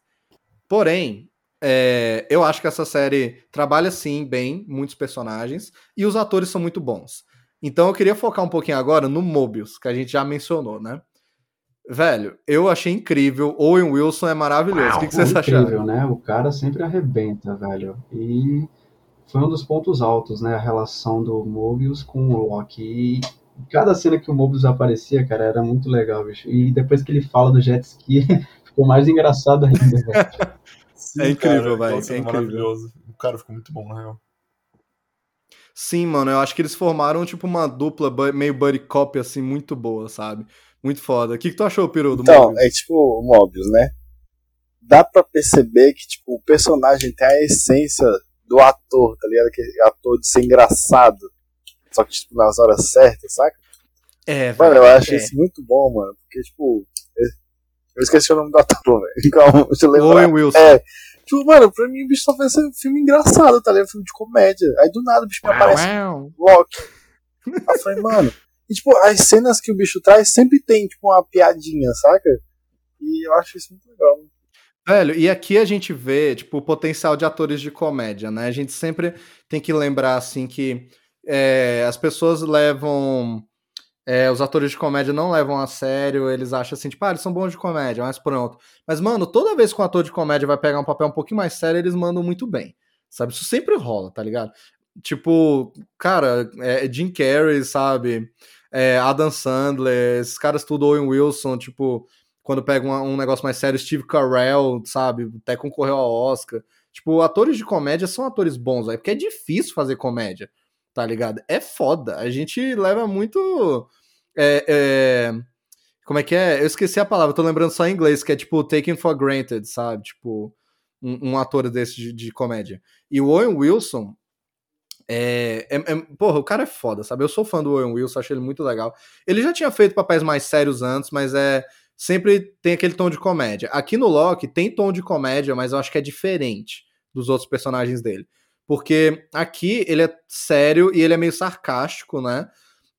[0.68, 1.28] Porém,
[1.62, 6.60] é, eu acho que essa série trabalha sim bem, muitos personagens, e os atores são
[6.60, 7.24] muito bons.
[7.62, 11.00] Então eu queria focar um pouquinho agora no Mobius, que a gente já mencionou, né?
[11.88, 13.54] Velho, eu achei incrível.
[13.58, 14.96] Owen Wilson é maravilhoso.
[14.96, 15.62] o que, que vocês acharam?
[15.62, 16.06] Incrível, né?
[16.06, 17.96] O cara sempre arrebenta, velho.
[18.12, 18.66] E
[19.32, 20.54] foi um dos pontos altos, né?
[20.54, 22.82] A relação do Mobius com o Loki.
[22.82, 23.20] E
[23.70, 26.50] cada cena que o Mobius aparecia, cara, era muito legal, bicho.
[26.50, 28.26] E depois que ele fala do jet ski,
[28.62, 30.52] ficou mais engraçado ainda, velho.
[30.94, 31.98] Sim, é incrível, velho.
[31.98, 32.92] É maravilhoso.
[33.08, 34.20] O cara ficou muito bom, na real.
[35.74, 39.74] Sim, mano, eu acho que eles formaram, tipo, uma dupla meio buddy cop, assim, muito
[39.74, 40.46] boa, sabe?
[40.82, 41.34] Muito foda.
[41.34, 42.60] O que, que tu achou, Peru, do então, Mobius?
[42.60, 43.90] é tipo o Mobius, né?
[44.82, 48.06] Dá pra perceber que, tipo, o personagem tem a essência
[48.46, 49.46] do ator, tá ligado?
[49.48, 51.32] Aquele ator de ser engraçado
[51.92, 53.56] só que, tipo, nas horas certas, saca?
[54.26, 55.16] É, Mano, eu acho é.
[55.16, 56.16] isso muito bom, mano.
[56.22, 56.86] Porque, tipo.
[57.94, 59.30] Eu esqueci o nome do ator, velho.
[59.30, 60.08] Calma, deixa eu lembrar.
[60.08, 60.58] Owen Wilson.
[60.58, 60.78] É.
[61.26, 63.90] Tipo, mano, pra mim o bicho só fez filme engraçado, tá ligado?
[63.90, 64.68] Filme de comédia.
[64.78, 65.82] Aí do nada o bicho me aparece
[66.38, 66.82] Loki.
[67.46, 68.32] Aí eu falei, mano.
[68.68, 72.30] E, tipo, as cenas que o bicho traz sempre tem, tipo, uma piadinha, saca?
[73.00, 74.21] E eu acho isso muito legal.
[74.86, 78.46] Velho, e aqui a gente vê, tipo, o potencial de atores de comédia, né?
[78.46, 79.14] A gente sempre
[79.48, 80.88] tem que lembrar, assim, que
[81.26, 83.44] é, as pessoas levam.
[84.04, 87.20] É, os atores de comédia não levam a sério, eles acham assim, tipo, ah, eles
[87.22, 88.58] são bons de comédia, mas pronto.
[88.86, 91.38] Mas, mano, toda vez que um ator de comédia vai pegar um papel um pouquinho
[91.38, 92.74] mais sério, eles mandam muito bem.
[93.08, 93.32] Sabe?
[93.32, 94.50] Isso sempre rola, tá ligado?
[95.02, 98.28] Tipo, cara, é, Jim Carrey, sabe?
[98.72, 102.06] É, Adam Sandler, esses caras tudo, Owen Wilson, tipo,
[102.42, 105.30] quando pega um, um negócio mais sério, Steve Carell, sabe?
[105.42, 106.62] Até concorreu ao Oscar.
[106.92, 110.50] Tipo, atores de comédia são atores bons, aí, porque é difícil fazer comédia,
[110.92, 111.40] tá ligado?
[111.48, 112.16] É foda.
[112.18, 113.88] A gente leva muito.
[114.36, 115.34] É, é...
[116.04, 116.60] Como é que é?
[116.60, 119.66] Eu esqueci a palavra, tô lembrando só em inglês, que é tipo taken for granted,
[119.66, 120.02] sabe?
[120.02, 120.54] Tipo,
[121.00, 122.82] um, um ator desse de, de, comédia.
[123.10, 124.14] E o Owen Wilson.
[125.08, 127.24] É, é, é, porra, o cara é foda, sabe?
[127.24, 128.94] Eu sou fã do Owen Wilson, achei ele muito legal.
[129.26, 131.64] Ele já tinha feito papéis mais sérios antes, mas é
[132.02, 133.68] sempre tem aquele tom de comédia.
[133.70, 136.82] Aqui no Loki tem tom de comédia, mas eu acho que é diferente
[137.14, 138.26] dos outros personagens dele.
[138.66, 142.48] Porque aqui ele é sério e ele é meio sarcástico, né?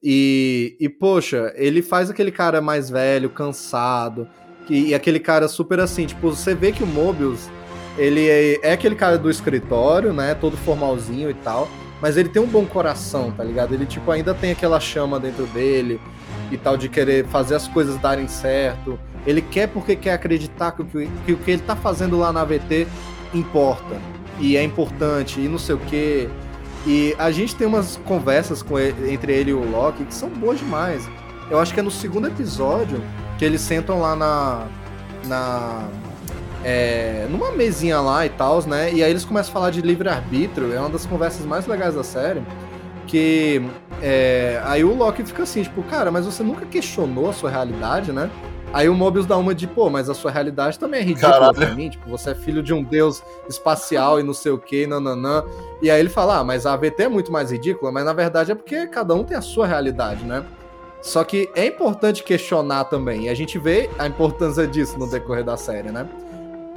[0.01, 4.25] E, e poxa, ele faz aquele cara mais velho, cansado,
[4.65, 7.49] que, e aquele cara super assim, tipo, você vê que o Mobius,
[7.97, 10.33] ele é, é aquele cara do escritório, né?
[10.33, 11.67] Todo formalzinho e tal,
[12.01, 13.73] mas ele tem um bom coração, tá ligado?
[13.73, 15.99] Ele, tipo, ainda tem aquela chama dentro dele,
[16.55, 18.99] e tal, de querer fazer as coisas darem certo.
[19.25, 22.43] Ele quer porque quer acreditar que, que, que o que ele tá fazendo lá na
[22.43, 22.87] VT
[23.33, 23.95] importa.
[24.39, 26.29] E é importante, e não sei o quê.
[26.85, 30.29] E a gente tem umas conversas com ele, entre ele e o Loki que são
[30.29, 31.07] boas demais.
[31.49, 33.01] Eu acho que é no segundo episódio
[33.37, 34.67] que eles sentam lá na.
[35.25, 35.87] na
[36.65, 38.93] é, numa mesinha lá e tal, né?
[38.93, 40.73] E aí eles começam a falar de livre-arbítrio.
[40.73, 42.41] É uma das conversas mais legais da série.
[43.07, 43.61] Que
[44.01, 48.11] é, aí o Loki fica assim, tipo, cara, mas você nunca questionou a sua realidade,
[48.11, 48.29] né?
[48.73, 51.53] Aí o Mobius dá uma de, pô, mas a sua realidade também é ridícula Caralho.
[51.53, 54.87] pra mim, tipo, você é filho de um deus espacial e não sei o que,
[54.87, 55.43] nananã.
[55.79, 58.51] E aí ele fala, ah, mas a AVT é muito mais ridícula, mas na verdade
[58.51, 60.43] é porque cada um tem a sua realidade, né?
[61.03, 65.43] Só que é importante questionar também, e a gente vê a importância disso no decorrer
[65.43, 66.07] da série, né?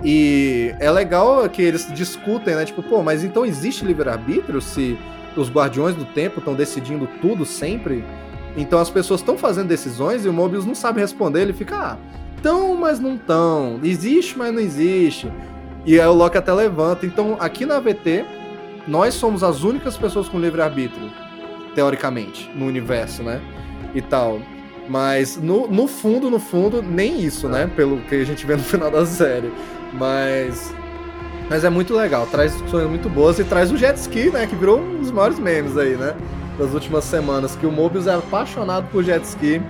[0.04, 2.64] E é legal que eles discutem, né?
[2.66, 4.98] Tipo, pô, mas então existe livre-arbítrio se
[5.36, 8.04] os Guardiões do Tempo estão decidindo tudo sempre.
[8.56, 11.42] Então as pessoas estão fazendo decisões e o Mobius não sabe responder.
[11.42, 11.96] Ele fica, ah,
[12.42, 13.80] tão, mas não tão.
[13.82, 15.30] Existe, mas não existe.
[15.84, 17.04] E aí o Loki até levanta.
[17.06, 18.24] Então aqui na VT,
[18.86, 21.10] nós somos as únicas pessoas com livre-arbítrio,
[21.74, 23.40] teoricamente, no universo, né?
[23.94, 24.40] E tal.
[24.88, 27.70] Mas no, no fundo, no fundo, nem isso, né?
[27.74, 29.52] Pelo que a gente vê no final da série.
[29.92, 30.74] Mas
[31.48, 34.46] mas é muito legal, traz discussões muito boas e traz o jet ski, né?
[34.46, 36.14] Que virou um dos maiores memes aí, né?
[36.58, 37.54] Das últimas semanas.
[37.54, 39.62] Que o Mobius é apaixonado por jet ski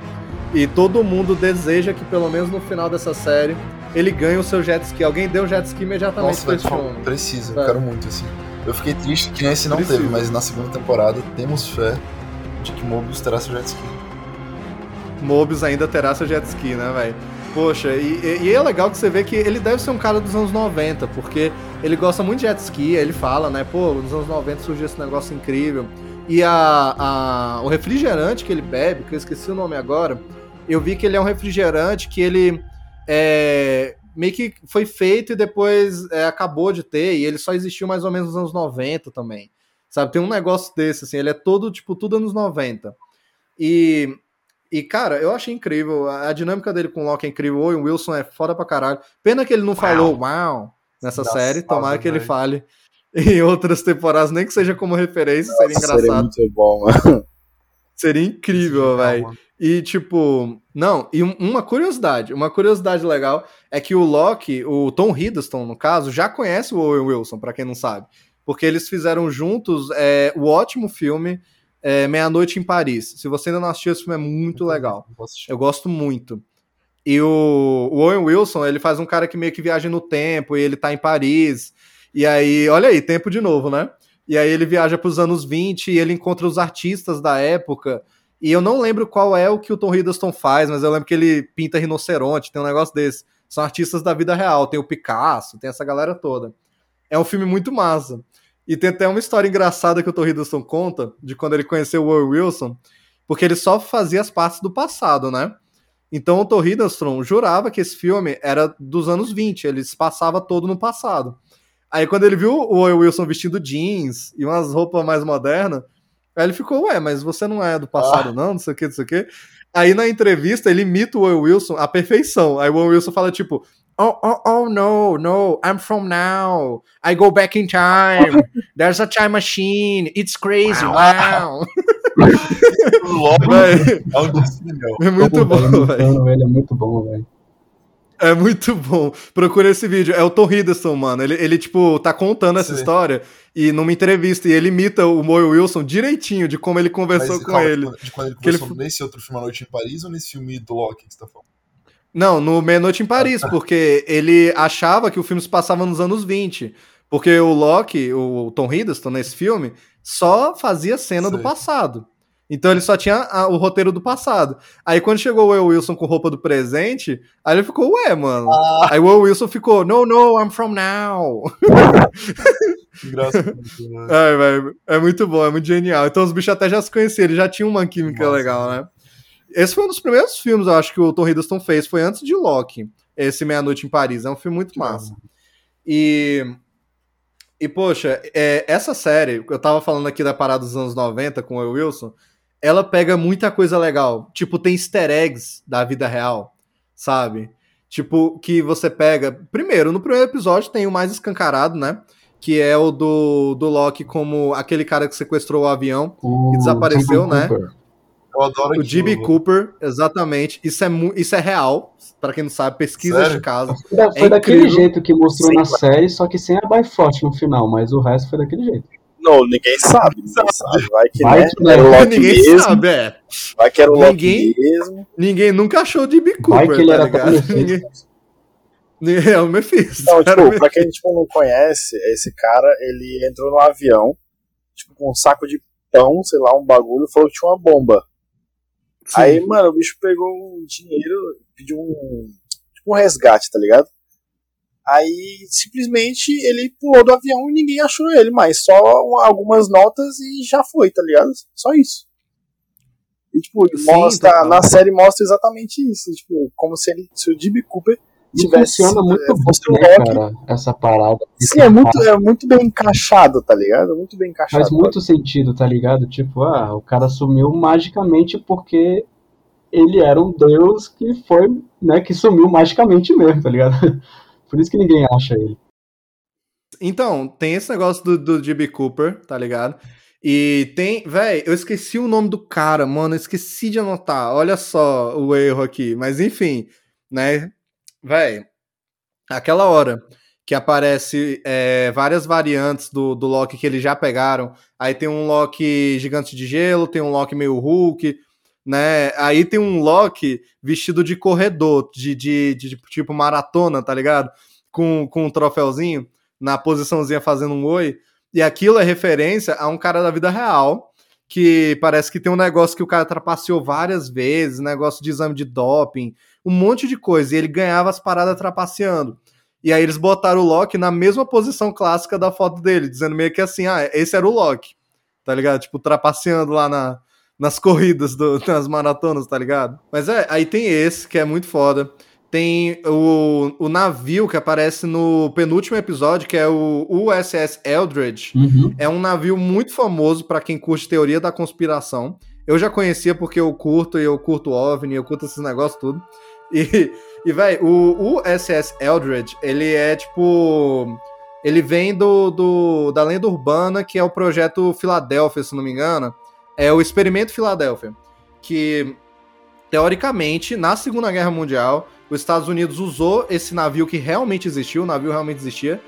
[0.54, 3.56] e todo mundo deseja que, pelo menos no final dessa série,
[3.94, 5.04] ele ganhe o seu jet ski.
[5.04, 8.24] Alguém deu jet ski imediatamente Nossa, vai, Precisa, eu quero muito, assim.
[8.66, 9.98] Eu fiquei triste que nesse não Precisa.
[9.98, 11.96] teve, mas na segunda temporada temos fé
[12.62, 13.82] de que Mobius terá seu jet ski.
[15.22, 17.14] Mobius ainda terá seu jet ski, né, velho?
[17.56, 20.34] Poxa, e, e, é legal que você vê que ele deve ser um cara dos
[20.34, 21.50] anos 90, porque
[21.82, 23.64] ele gosta muito de jet ski, ele fala, né?
[23.64, 25.88] Pô, nos anos 90 surgiu esse negócio incrível.
[26.28, 26.50] E a,
[26.98, 30.20] a, o refrigerante que ele bebe, que eu esqueci o nome agora,
[30.68, 32.62] eu vi que ele é um refrigerante que ele
[33.08, 37.86] é, meio que foi feito e depois é, acabou de ter, e ele só existiu
[37.88, 39.50] mais ou menos nos anos 90 também.
[39.88, 42.94] Sabe, tem um negócio desse, assim, ele é todo, tipo, tudo anos 90.
[43.58, 44.14] E
[44.70, 46.08] e, cara, eu achei incrível.
[46.08, 47.58] A dinâmica dele com o Loki é incrível.
[47.60, 48.98] O Wilson é foda pra caralho.
[49.22, 49.76] Pena que ele não uau.
[49.76, 51.62] falou uau nessa Nossa, série.
[51.62, 52.64] Tomara que ele fale
[53.14, 56.00] em outras temporadas, nem que seja como referência, Nossa, seria engraçado.
[56.00, 57.24] Seria muito bom, mano.
[57.94, 59.38] Seria incrível, velho.
[59.58, 65.16] E, tipo, não, e uma curiosidade, uma curiosidade legal é que o Loki, o Tom
[65.16, 68.06] Hiddleston, no caso, já conhece o Owen Wilson, para quem não sabe.
[68.44, 71.40] Porque eles fizeram juntos é, o ótimo filme
[71.82, 73.14] é, Meia-Noite em Paris.
[73.16, 75.06] Se você ainda não assistiu, esse filme é muito legal.
[75.48, 76.42] Eu gosto muito.
[77.04, 80.56] E o, o, Owen Wilson, ele faz um cara que meio que viaja no tempo,
[80.56, 81.72] e ele tá em Paris.
[82.12, 83.88] E aí, olha aí, tempo de novo, né?
[84.26, 88.02] E aí ele viaja para os anos 20 e ele encontra os artistas da época.
[88.40, 91.06] E eu não lembro qual é o que o Tom Hiddleston faz, mas eu lembro
[91.06, 93.24] que ele pinta rinoceronte, tem um negócio desse.
[93.48, 96.52] São artistas da vida real, tem o Picasso, tem essa galera toda.
[97.08, 98.20] É um filme muito massa.
[98.66, 102.04] E tem até uma história engraçada que o Tom Hiddleston conta, de quando ele conheceu
[102.04, 102.76] o Owen Wilson,
[103.26, 105.54] porque ele só fazia as partes do passado, né?
[106.10, 110.40] Então o Tom Hiddleston jurava que esse filme era dos anos 20, ele se passava
[110.40, 111.36] todo no passado.
[111.90, 115.82] Aí quando ele viu o Owen Wilson vestindo jeans e umas roupas mais modernas,
[116.34, 118.32] aí ele ficou, ué, mas você não é do passado ah.
[118.32, 119.26] não, não sei o que, não sei o que.
[119.74, 122.58] Aí na entrevista ele imita o Owen Wilson à perfeição.
[122.58, 123.66] Aí o Owen Wilson fala tipo,
[123.98, 126.82] Oh, oh, oh, no, no, I'm from now.
[127.02, 128.42] I go back in time.
[128.76, 130.12] There's a time machine.
[130.14, 131.64] It's crazy, wow.
[135.00, 136.02] é muito bom, velho.
[136.02, 137.26] É muito bom, velho.
[138.18, 139.12] É muito bom.
[139.32, 140.14] Procura esse vídeo.
[140.14, 141.22] É o Tom Hiddleston, mano.
[141.22, 142.78] Ele, ele tipo, tá contando essa Sim.
[142.78, 143.22] história
[143.54, 144.48] e numa entrevista.
[144.48, 147.90] E ele imita o Moe Wilson direitinho de como ele conversou Mas, com calma, ele.
[148.02, 148.76] De quando ele conversou ele...
[148.78, 151.26] nesse outro filme, A Noite em Paris, ou nesse filme do Loki que você tá
[151.26, 151.55] falando?
[152.16, 156.00] Não, no Meia Noite em Paris, porque ele achava que o filme se passava nos
[156.00, 156.74] anos 20.
[157.10, 161.36] Porque o Loki, o Tom Hiddleston, nesse filme, só fazia cena Sei.
[161.36, 162.06] do passado.
[162.48, 164.56] Então ele só tinha a, o roteiro do passado.
[164.84, 168.50] Aí quando chegou o Will Wilson com roupa do presente, aí ele ficou, ué, mano.
[168.50, 168.88] Ah.
[168.92, 171.42] Aí o Will Wilson ficou, no, no, I'm from now.
[173.04, 173.58] Engraçado.
[174.88, 176.06] É, é muito bom, é muito genial.
[176.06, 178.86] Então os bichos até já se conheciam, ele já tinha uma química Nossa, legal, né?
[179.56, 182.20] Esse foi um dos primeiros filmes, eu acho, que o Tom Hiddleston fez, foi antes
[182.20, 182.90] de Loki.
[183.16, 184.24] Esse Meia Noite em Paris.
[184.24, 185.16] É um filme muito massa.
[185.84, 186.44] E
[187.60, 191.56] e, poxa, é, essa série, eu tava falando aqui da parada dos anos 90 com
[191.56, 192.12] o Wilson,
[192.60, 194.30] ela pega muita coisa legal.
[194.34, 196.54] Tipo, tem easter eggs da vida real,
[196.94, 197.50] sabe?
[197.88, 199.32] Tipo, que você pega.
[199.50, 202.02] Primeiro, no primeiro episódio tem o mais escancarado, né?
[202.40, 206.58] Que é o do, do Loki como aquele cara que sequestrou o avião o e
[206.58, 207.48] desapareceu, né?
[207.48, 207.70] Cooper.
[208.36, 210.60] Eu adoro o Jimmy Cooper, exatamente.
[210.62, 211.96] Isso é, isso é real.
[212.20, 213.74] Para quem não sabe, pesquisa de casa.
[213.88, 214.70] Foi, é daquele incrível.
[214.70, 218.00] jeito que mostrou Sim, na série, só que sem a Bifrost no final, mas o
[218.00, 218.84] resto foi daquele jeito.
[219.20, 220.16] Não, ninguém sabe.
[220.16, 220.86] Ninguém sabe.
[220.90, 222.58] Vai que, Vai né, que era o Loki ninguém mesmo.
[222.60, 223.16] sabe, é.
[223.56, 225.06] Vai que era o ninguém, Loki mesmo.
[225.18, 227.54] Ninguém nunca achou o Jimmy Cooper, Vai que ele tá era ligado?
[227.54, 227.82] Ninguém...
[229.32, 230.04] É o Mephisto.
[230.06, 234.16] Não, tipo, pra quem tipo, não conhece, esse cara, ele entrou no avião,
[234.74, 235.60] tipo, com um saco de
[235.92, 238.02] pão, sei lá, um bagulho, falou que tinha uma bomba.
[239.06, 239.20] Sim.
[239.20, 241.14] Aí, mano, o bicho pegou um dinheiro,
[241.54, 242.26] pediu um,
[242.74, 243.88] tipo, um resgate, tá ligado?
[244.86, 248.62] Aí simplesmente ele pulou do avião e ninguém achou ele mais.
[248.62, 248.74] Só
[249.24, 251.30] algumas notas e já foi, tá ligado?
[251.54, 252.06] Só isso.
[253.34, 256.10] E tipo, Sim, mostra, tá na série mostra exatamente isso.
[256.12, 257.08] Tipo, como se ele.
[257.14, 257.98] Se o Jimmy Cooper
[258.34, 258.82] tivesse.
[258.82, 261.18] Funciona muito é, bem, né, cara, essa parada.
[261.40, 263.94] Sim, é muito, é muito bem encaixado, tá ligado?
[263.94, 264.62] Muito bem encaixado.
[264.62, 266.06] Faz muito sentido, tá ligado?
[266.08, 269.04] Tipo, ah, o cara sumiu magicamente porque
[269.72, 271.48] ele era um deus que foi,
[271.80, 273.74] né, que sumiu magicamente mesmo, tá ligado?
[274.48, 275.56] Por isso que ninguém acha ele.
[276.80, 279.76] Então, tem esse negócio do, do GB Cooper, tá ligado?
[280.22, 284.34] E tem, véi, eu esqueci o nome do cara, mano, eu esqueci de anotar.
[284.34, 286.66] Olha só o erro aqui, mas enfim,
[287.10, 287.52] né?
[288.06, 288.46] Véi,
[289.28, 290.00] aquela hora
[290.46, 294.54] que aparece é, várias variantes do, do Loki que eles já pegaram.
[294.78, 298.16] Aí tem um Loki gigante de gelo, tem um Loki meio Hulk,
[298.64, 299.10] né?
[299.16, 304.30] Aí tem um Loki vestido de corredor, de, de, de, tipo maratona, tá ligado?
[304.70, 306.06] Com, com um troféuzinho
[306.40, 307.98] na posiçãozinha fazendo um oi.
[308.32, 310.92] E aquilo é referência a um cara da vida real,
[311.28, 315.34] que parece que tem um negócio que o cara trapaceou várias vezes, negócio de exame
[315.34, 316.14] de doping,
[316.44, 319.18] um monte de coisa, e ele ganhava as paradas trapaceando.
[319.62, 323.32] E aí eles botaram o Loki na mesma posição clássica da foto dele, dizendo meio
[323.32, 324.76] que assim, ah, esse era o Loki,
[325.24, 325.60] tá ligado?
[325.60, 327.00] Tipo, trapaceando lá na,
[327.36, 329.78] nas corridas, do, nas maratonas, tá ligado?
[329.90, 331.90] Mas é, aí tem esse, que é muito foda.
[332.36, 338.32] Tem o, o navio que aparece no penúltimo episódio, que é o USS Eldridge.
[338.36, 338.74] Uhum.
[338.76, 342.18] É um navio muito famoso para quem curte teoria da conspiração.
[342.46, 346.02] Eu já conhecia porque eu curto, e eu curto OVNI, eu curto esses negócios tudo.
[346.52, 346.92] E,
[347.24, 351.00] e velho, o USS Eldridge, ele é tipo...
[351.42, 355.72] Ele vem do, do, da lenda urbana, que é o projeto Filadélfia, se não me
[355.72, 356.14] engano,
[356.54, 357.94] é o Experimento Filadélfia,
[358.42, 358.94] que
[359.70, 364.86] teoricamente na Segunda Guerra Mundial os Estados Unidos usou esse navio que realmente existiu, o
[364.86, 365.80] navio realmente existia,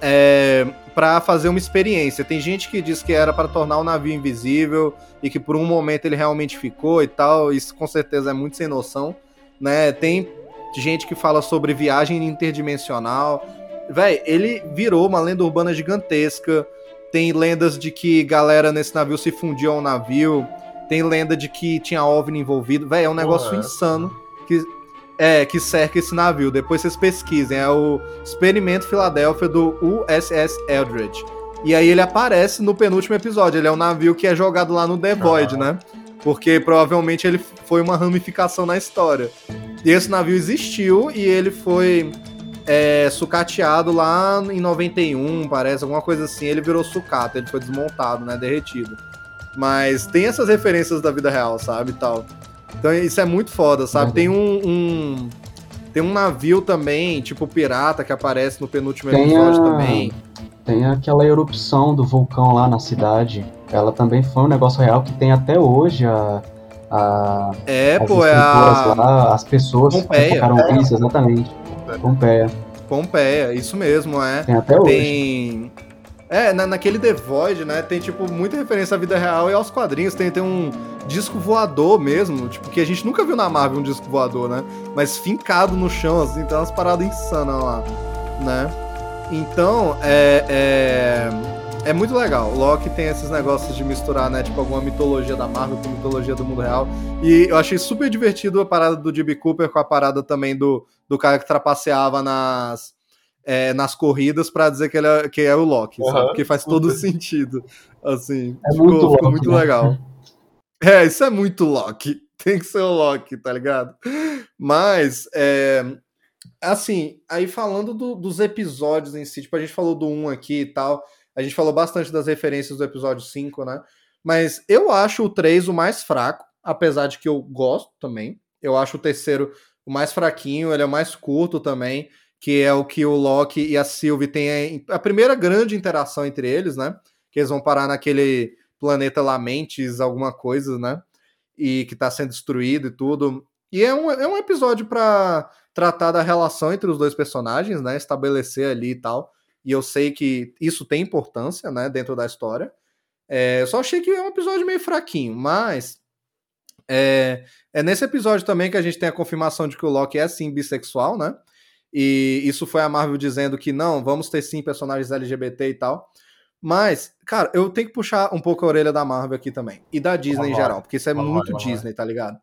[0.00, 2.24] é, para fazer uma experiência.
[2.24, 5.64] Tem gente que diz que era para tornar o navio invisível e que por um
[5.64, 7.52] momento ele realmente ficou e tal.
[7.52, 9.14] Isso com certeza é muito sem noção,
[9.60, 9.92] né?
[9.92, 10.28] Tem
[10.76, 13.46] gente que fala sobre viagem interdimensional.
[13.88, 16.66] Véi, ele virou uma lenda urbana gigantesca.
[17.10, 20.46] Tem lendas de que galera nesse navio se fundiu ao navio.
[20.88, 22.88] Tem lenda de que tinha OVNI envolvido.
[22.88, 24.10] Véi, é um negócio insano
[24.46, 24.62] que
[25.24, 26.50] é que cerca esse navio.
[26.50, 27.56] Depois vocês pesquisem.
[27.56, 31.24] É o Experimento Filadélfia do USS Eldridge.
[31.64, 33.58] E aí ele aparece no penúltimo episódio.
[33.58, 35.78] Ele é um navio que é jogado lá no The Void, né?
[36.24, 39.30] Porque provavelmente ele foi uma ramificação na história.
[39.84, 42.10] E esse navio existiu e ele foi
[42.66, 46.46] é, sucateado lá em 91, parece, alguma coisa assim.
[46.46, 48.36] Ele virou sucata, ele foi desmontado, né?
[48.36, 48.96] Derretido.
[49.56, 51.92] Mas tem essas referências da vida real, sabe?
[51.92, 52.26] Tal.
[52.78, 54.12] Então isso é muito foda, sabe?
[54.12, 55.28] Tem um, um,
[55.92, 59.70] Tem um navio também, tipo pirata, que aparece no penúltimo tem episódio a...
[59.70, 60.12] também.
[60.64, 63.44] Tem aquela erupção do vulcão lá na cidade.
[63.70, 66.42] Ela também foi um negócio real que tem até hoje a.
[66.90, 68.94] a é, pô, é a.
[68.96, 70.28] Lá, as pessoas Pompeia.
[70.28, 71.50] que focaram isso, exatamente.
[72.00, 72.50] Pompeia.
[72.88, 74.42] Pompeia, isso mesmo, é.
[74.44, 74.94] Tem até hoje.
[74.94, 75.72] Tem.
[76.32, 79.70] É, na, naquele The Void, né, tem, tipo, muita referência à vida real e aos
[79.70, 80.14] quadrinhos.
[80.14, 80.70] Tem, tem um
[81.06, 84.64] disco voador mesmo, tipo, que a gente nunca viu na Marvel um disco voador, né?
[84.96, 87.84] Mas fincado no chão, assim, tem umas paradas insanas lá,
[88.40, 88.70] né?
[89.30, 91.30] Então, é,
[91.84, 92.50] é, é muito legal.
[92.50, 96.34] O Loki tem esses negócios de misturar, né, tipo, alguma mitologia da Marvel com mitologia
[96.34, 96.88] do mundo real.
[97.22, 100.86] E eu achei super divertido a parada do Jimmy Cooper com a parada também do,
[101.06, 102.94] do cara que trapaceava nas
[103.44, 106.10] é, nas corridas para dizer que ele é, que é o Loki, uhum.
[106.10, 106.26] sabe?
[106.28, 107.64] Porque faz todo sentido.
[108.02, 109.56] Assim, é ficou, muito, ficou muito né?
[109.56, 109.98] legal.
[110.82, 112.20] É, isso é muito Loki.
[112.42, 113.94] Tem que ser o Loki, tá ligado?
[114.58, 115.84] Mas, é,
[116.60, 120.60] assim, aí falando do, dos episódios em si, tipo, a gente falou do 1 aqui
[120.62, 121.04] e tal,
[121.36, 123.80] a gente falou bastante das referências do episódio 5, né?
[124.24, 128.40] Mas eu acho o 3 o mais fraco, apesar de que eu gosto também.
[128.60, 129.52] Eu acho o terceiro
[129.84, 132.08] o mais fraquinho, ele é o mais curto também
[132.42, 136.48] que é o que o Loki e a Sylvie têm a, primeira grande interação entre
[136.48, 136.98] eles, né?
[137.30, 141.00] Que eles vão parar naquele planeta Lamentes, alguma coisa, né?
[141.56, 143.46] E que tá sendo destruído e tudo.
[143.70, 147.96] E é um, é um episódio para tratar da relação entre os dois personagens, né?
[147.96, 149.32] Estabelecer ali e tal.
[149.64, 151.88] E eu sei que isso tem importância, né?
[151.88, 152.72] Dentro da história.
[153.28, 156.00] É, eu só achei que é um episódio meio fraquinho, mas
[156.88, 160.18] é, é nesse episódio também que a gente tem a confirmação de que o Loki
[160.18, 161.32] é sim bissexual, né?
[161.92, 166.10] E isso foi a Marvel dizendo que não, vamos ter sim personagens LGBT e tal.
[166.60, 169.82] Mas, cara, eu tenho que puxar um pouco a orelha da Marvel aqui também.
[169.92, 172.38] E da Disney em geral, porque isso é muito Disney, tá ligado?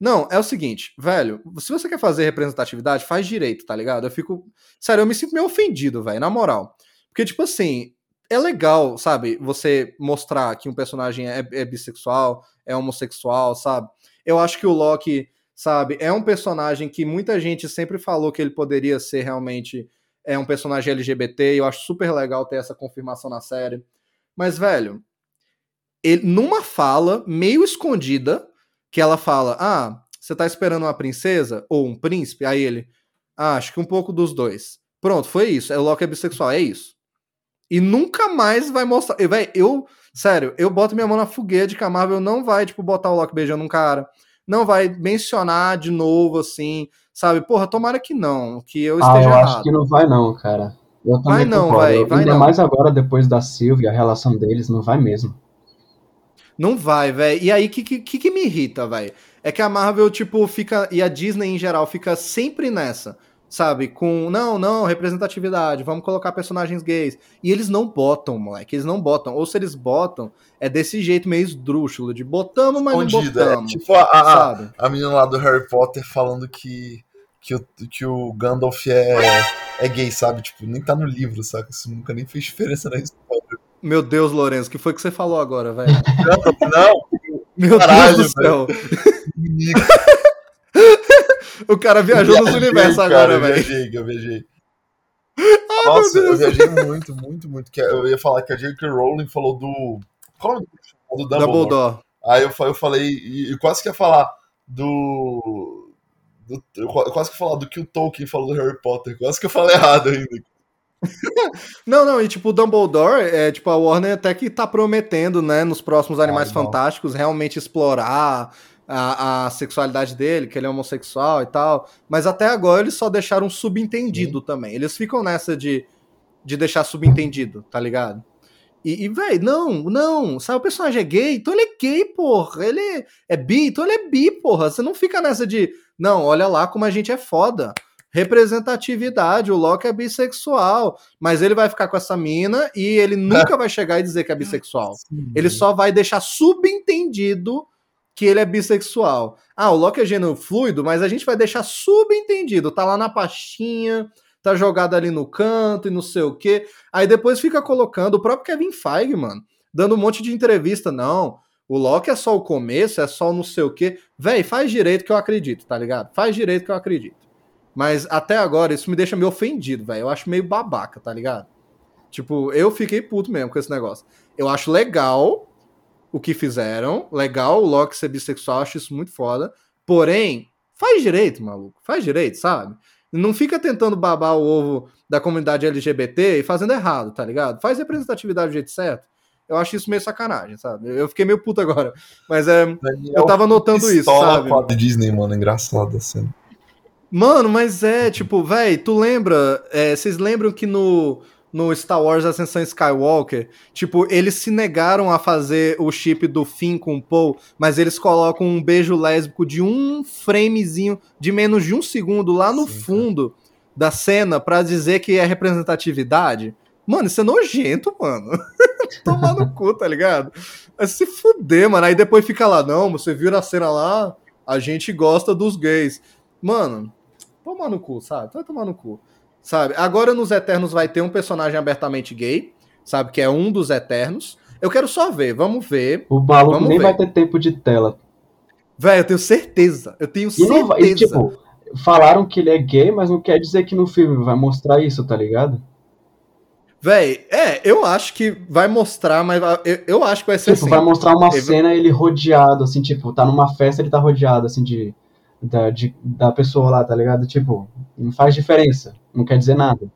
[0.00, 4.06] Não, é o seguinte, velho, se você quer fazer representatividade, faz direito, tá ligado?
[4.06, 4.46] Eu fico.
[4.78, 6.76] Sério, eu me sinto meio ofendido, velho, na moral.
[7.08, 7.92] Porque, tipo assim,
[8.30, 13.88] é legal, sabe, você mostrar que um personagem é, é bissexual, é homossexual, sabe?
[14.24, 15.28] Eu acho que o Loki
[15.58, 15.96] sabe?
[15.98, 19.90] É um personagem que muita gente sempre falou que ele poderia ser realmente
[20.24, 23.82] é um personagem LGBT, eu acho super legal ter essa confirmação na série.
[24.36, 25.02] Mas, velho,
[26.00, 28.46] ele, numa fala meio escondida,
[28.88, 32.44] que ela fala: Ah, você tá esperando uma princesa ou um príncipe?
[32.44, 32.86] Aí ele,
[33.36, 34.78] ah, acho que um pouco dos dois.
[35.00, 35.72] Pronto, foi isso.
[35.72, 36.94] É o Loki é bissexual, é isso.
[37.68, 39.16] E nunca mais vai mostrar.
[39.26, 42.64] Véi, eu, sério, eu boto minha mão na fogueira de que a Marvel não vai,
[42.64, 44.08] tipo, botar o Loki beijando um cara
[44.48, 47.42] não vai mencionar de novo, assim, sabe?
[47.42, 49.44] Porra, tomara que não, que eu esteja ah, eu errado.
[49.44, 50.74] acho que não vai não, cara.
[51.04, 52.38] Eu vai não, vai, vai Ainda não.
[52.38, 55.34] mais agora, depois da Sylvia, a relação deles não vai mesmo.
[56.58, 57.40] Não vai, velho.
[57.42, 59.12] E aí, o que, que, que me irrita, velho?
[59.44, 60.88] É que a Marvel, tipo, fica.
[60.90, 63.16] E a Disney em geral fica sempre nessa
[63.48, 63.88] sabe?
[63.88, 67.18] Com, não, não, representatividade, vamos colocar personagens gays.
[67.42, 69.34] E eles não botam, moleque, eles não botam.
[69.34, 70.30] Ou se eles botam,
[70.60, 73.74] é desse jeito meio esdrúxulo, de botamos, mas Escondida, não é botamos.
[73.74, 77.02] É, tipo a, a, a, menina lá do Harry Potter falando que,
[77.40, 79.42] que, o, que o Gandalf é,
[79.80, 80.42] é gay, sabe?
[80.42, 81.70] Tipo, nem tá no livro, saca?
[81.70, 83.58] Isso nunca nem fez diferença na história.
[83.80, 85.92] Meu Deus, Lourenço, que foi que você falou agora, velho?
[86.72, 87.06] Não,
[87.56, 88.66] Meu Caralho, Deus do céu.
[91.66, 93.56] O cara viajou viajei, nos universos agora, velho.
[93.56, 94.44] Eu viajei, eu viajei.
[95.38, 97.70] Ai, Nossa, eu viajei muito, muito, muito.
[97.76, 98.88] Eu ia falar que a J.K.
[98.88, 100.00] Rowling falou do.
[100.38, 100.68] Qual é o nome
[101.10, 101.46] do Dumbledore?
[101.46, 101.98] Dumbledore.
[102.24, 104.30] Aí eu, eu falei, e, e quase que ia falar
[104.66, 105.92] do.
[106.46, 109.16] do eu quase que ia falar do que o Tolkien falou do Harry Potter.
[109.16, 110.42] Quase que eu falei errado ainda.
[111.86, 115.62] não, não, e tipo, o Dumbledore, é, tipo, a Warner até que tá prometendo, né,
[115.62, 118.52] nos próximos Animais Ai, Fantásticos, realmente explorar
[118.88, 121.88] a, a, sexualidade dele, que ele é homossexual e tal.
[122.08, 124.44] Mas até agora eles só deixaram subentendido Sim.
[124.46, 124.74] também.
[124.74, 125.84] Eles ficam nessa de,
[126.42, 128.24] de deixar subentendido, tá ligado?
[128.82, 132.64] E, e velho, não, não, sabe, o personagem é gay, então ele é gay, porra.
[132.64, 134.70] Ele é bi, então ele é bi, porra.
[134.70, 137.74] Você não fica nessa de, não, olha lá como a gente é foda.
[138.10, 143.54] Representatividade, o Loki é bissexual, mas ele vai ficar com essa mina e ele nunca
[143.58, 144.94] vai chegar e dizer que é bissexual.
[144.94, 145.30] Sim.
[145.36, 147.66] Ele só vai deixar subentendido
[148.18, 149.38] que ele é bissexual.
[149.56, 153.08] Ah, o Loki é gênero fluido, mas a gente vai deixar subentendido, tá lá na
[153.08, 154.10] pastinha,
[154.42, 156.66] tá jogado ali no canto e não sei o quê.
[156.92, 159.40] Aí depois fica colocando o próprio Kevin Feige, mano,
[159.72, 161.38] dando um monte de entrevista, não.
[161.68, 164.00] O Loki é só o começo, é só não sei o quê.
[164.18, 166.12] Véi, faz direito que eu acredito, tá ligado?
[166.12, 167.28] Faz direito que eu acredito.
[167.72, 170.00] Mas até agora isso me deixa meio ofendido, velho.
[170.00, 171.46] Eu acho meio babaca, tá ligado?
[172.10, 174.04] Tipo, eu fiquei puto mesmo com esse negócio.
[174.36, 175.47] Eu acho legal
[176.12, 177.08] o que fizeram.
[177.12, 179.52] Legal o Loki ser bissexual, acho isso muito foda.
[179.86, 181.80] Porém, Faz direito, maluco.
[181.82, 182.74] Faz direito, sabe?
[183.12, 187.60] Não fica tentando babar o ovo da comunidade LGBT e fazendo errado, tá ligado?
[187.60, 189.02] Faz representatividade do jeito certo.
[189.48, 190.88] Eu acho isso meio sacanagem, sabe?
[190.88, 191.92] Eu fiquei meio puto agora.
[192.28, 192.64] Mas é.
[193.12, 194.50] eu tava notando isso, sabe?
[194.50, 196.28] Com a Disney, mano, engraçado assim.
[197.10, 199.64] Mano, mas é, tipo, velho, tu lembra?
[199.72, 201.22] É, vocês lembram que no
[201.58, 206.78] no Star Wars Ascensão Skywalker, tipo, eles se negaram a fazer o chip do Finn
[206.78, 211.74] com o Poe, mas eles colocam um beijo lésbico de um framezinho de menos de
[211.74, 213.42] um segundo lá no Sim, fundo cara.
[213.76, 216.54] da cena para dizer que é representatividade.
[216.86, 218.30] Mano, isso é nojento, mano.
[219.04, 220.32] Tomar no cu, tá ligado?
[220.78, 221.86] É se fuder, mano.
[221.86, 226.00] Aí depois fica lá, não, você viu a cena lá, a gente gosta dos gays.
[226.40, 226.92] Mano,
[227.42, 228.32] toma no cu, sabe?
[228.32, 229.00] Vai tomar no cu
[229.48, 229.72] sabe?
[229.78, 232.52] Agora nos Eternos vai ter um personagem abertamente gay,
[232.84, 233.10] sabe?
[233.12, 234.36] Que é um dos Eternos.
[234.60, 236.04] Eu quero só ver, vamos ver.
[236.10, 236.84] O maluco nem ver.
[236.84, 237.96] vai ter tempo de tela.
[238.76, 239.96] Velho, eu tenho certeza.
[239.98, 240.64] Eu tenho e certeza.
[240.66, 241.32] Vai, e, tipo,
[241.82, 245.02] falaram que ele é gay, mas não quer dizer que no filme vai mostrar isso,
[245.06, 245.58] tá ligado?
[246.78, 250.66] Véi, é, eu acho que vai mostrar, mas eu, eu acho que vai ser tipo,
[250.66, 250.70] assim.
[250.70, 254.62] vai mostrar uma cena ele rodeado, assim, tipo, tá numa festa ele tá rodeado, assim,
[254.62, 254.94] de
[255.40, 257.26] da, de, da pessoa lá, tá ligado?
[257.26, 259.90] Tipo, não faz diferença, não quer dizer nada.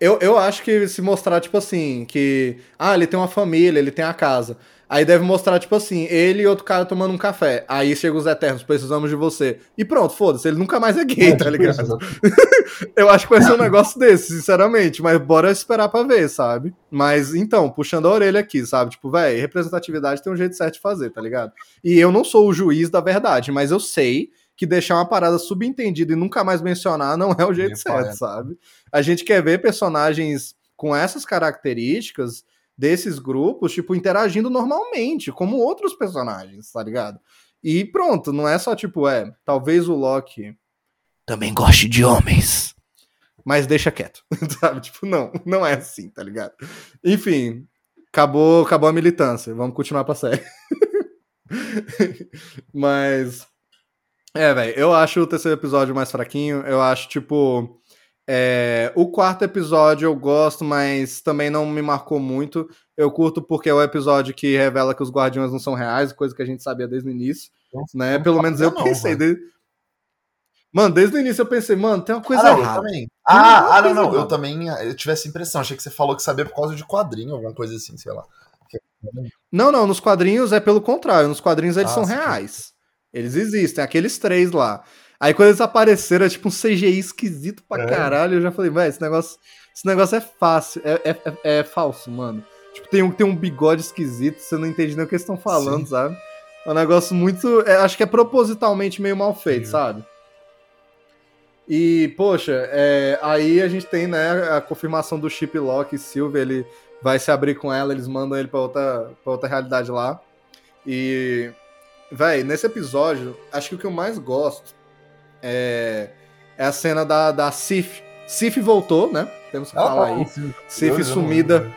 [0.00, 2.58] Eu, eu acho que se mostrar, tipo assim, que.
[2.78, 4.56] Ah, ele tem uma família, ele tem a casa.
[4.92, 7.64] Aí deve mostrar, tipo assim, ele e outro cara tomando um café.
[7.66, 9.58] Aí chega os Eternos, precisamos de você.
[9.76, 11.98] E pronto, foda-se, ele nunca mais é gay, é, tá tipo ligado?
[12.94, 15.00] eu acho que vai ser um negócio desse, sinceramente.
[15.00, 16.74] Mas bora esperar pra ver, sabe?
[16.90, 18.90] Mas então, puxando a orelha aqui, sabe?
[18.90, 21.52] Tipo, velho, representatividade tem um jeito certo de fazer, tá ligado?
[21.82, 25.38] E eu não sou o juiz da verdade, mas eu sei que deixar uma parada
[25.38, 28.58] subentendida e nunca mais mencionar não é o jeito certo, sabe?
[28.92, 32.44] A gente quer ver personagens com essas características
[32.76, 37.20] desses grupos, tipo, interagindo normalmente, como outros personagens, tá ligado?
[37.62, 40.56] E pronto, não é só tipo, é, talvez o Loki
[41.24, 42.74] também goste de homens.
[43.44, 44.24] Mas deixa quieto,
[44.60, 44.80] sabe?
[44.80, 46.52] Tipo, não, não é assim, tá ligado?
[47.02, 47.66] Enfim,
[48.12, 49.54] acabou, acabou a militância.
[49.54, 50.42] Vamos continuar pra série.
[52.72, 53.46] Mas.
[54.34, 56.60] É, velho, eu acho o terceiro episódio mais fraquinho.
[56.62, 57.81] Eu acho, tipo.
[58.28, 62.68] É, o quarto episódio eu gosto, mas também não me marcou muito.
[62.96, 66.34] Eu curto porque é o episódio que revela que os guardiões não são reais, coisa
[66.34, 67.50] que a gente sabia desde o início.
[67.72, 68.18] Nossa, né?
[68.18, 69.16] Pelo menos eu não, pensei.
[69.16, 69.36] Mano.
[70.72, 72.82] mano, desde o início eu pensei, mano, tem uma coisa ah, não, errada.
[72.82, 73.08] Também.
[73.26, 74.14] Ah, ah não, não.
[74.14, 75.60] Eu também eu tive essa impressão.
[75.60, 78.24] Achei que você falou que sabia por causa de quadrinho, alguma coisa assim, sei lá.
[79.50, 81.28] Não, não, nos quadrinhos é pelo contrário.
[81.28, 82.72] Nos quadrinhos eles ah, são reais.
[83.12, 84.82] Eles existem, aqueles três lá.
[85.22, 87.86] Aí quando eles apareceram, é tipo um CGI esquisito pra é.
[87.86, 88.34] caralho.
[88.34, 89.38] Eu já falei, velho, esse negócio,
[89.72, 92.44] esse negócio é fácil, é, é, é, é, falso, mano.
[92.74, 95.36] Tipo, tem um, tem um bigode esquisito, você não entende nem o que eles estão
[95.36, 95.90] falando, Sim.
[95.90, 96.16] sabe?
[96.66, 97.60] É um negócio muito.
[97.60, 99.70] É, acho que é propositalmente meio mal feito, Sim.
[99.70, 100.04] sabe?
[101.68, 106.42] E, poxa, é, aí a gente tem, né, a confirmação do Chip Lock e Silver,
[106.42, 106.66] ele
[107.00, 110.20] vai se abrir com ela, eles mandam ele pra outra, pra outra realidade lá.
[110.84, 111.52] E,
[112.10, 114.81] véi, nesse episódio, acho que o que eu mais gosto
[115.42, 116.08] é,
[116.56, 118.02] é a cena da, da Sif.
[118.26, 119.28] Sif voltou, né?
[119.50, 120.26] Temos que ah, falar aí.
[120.68, 121.70] Sif sumida.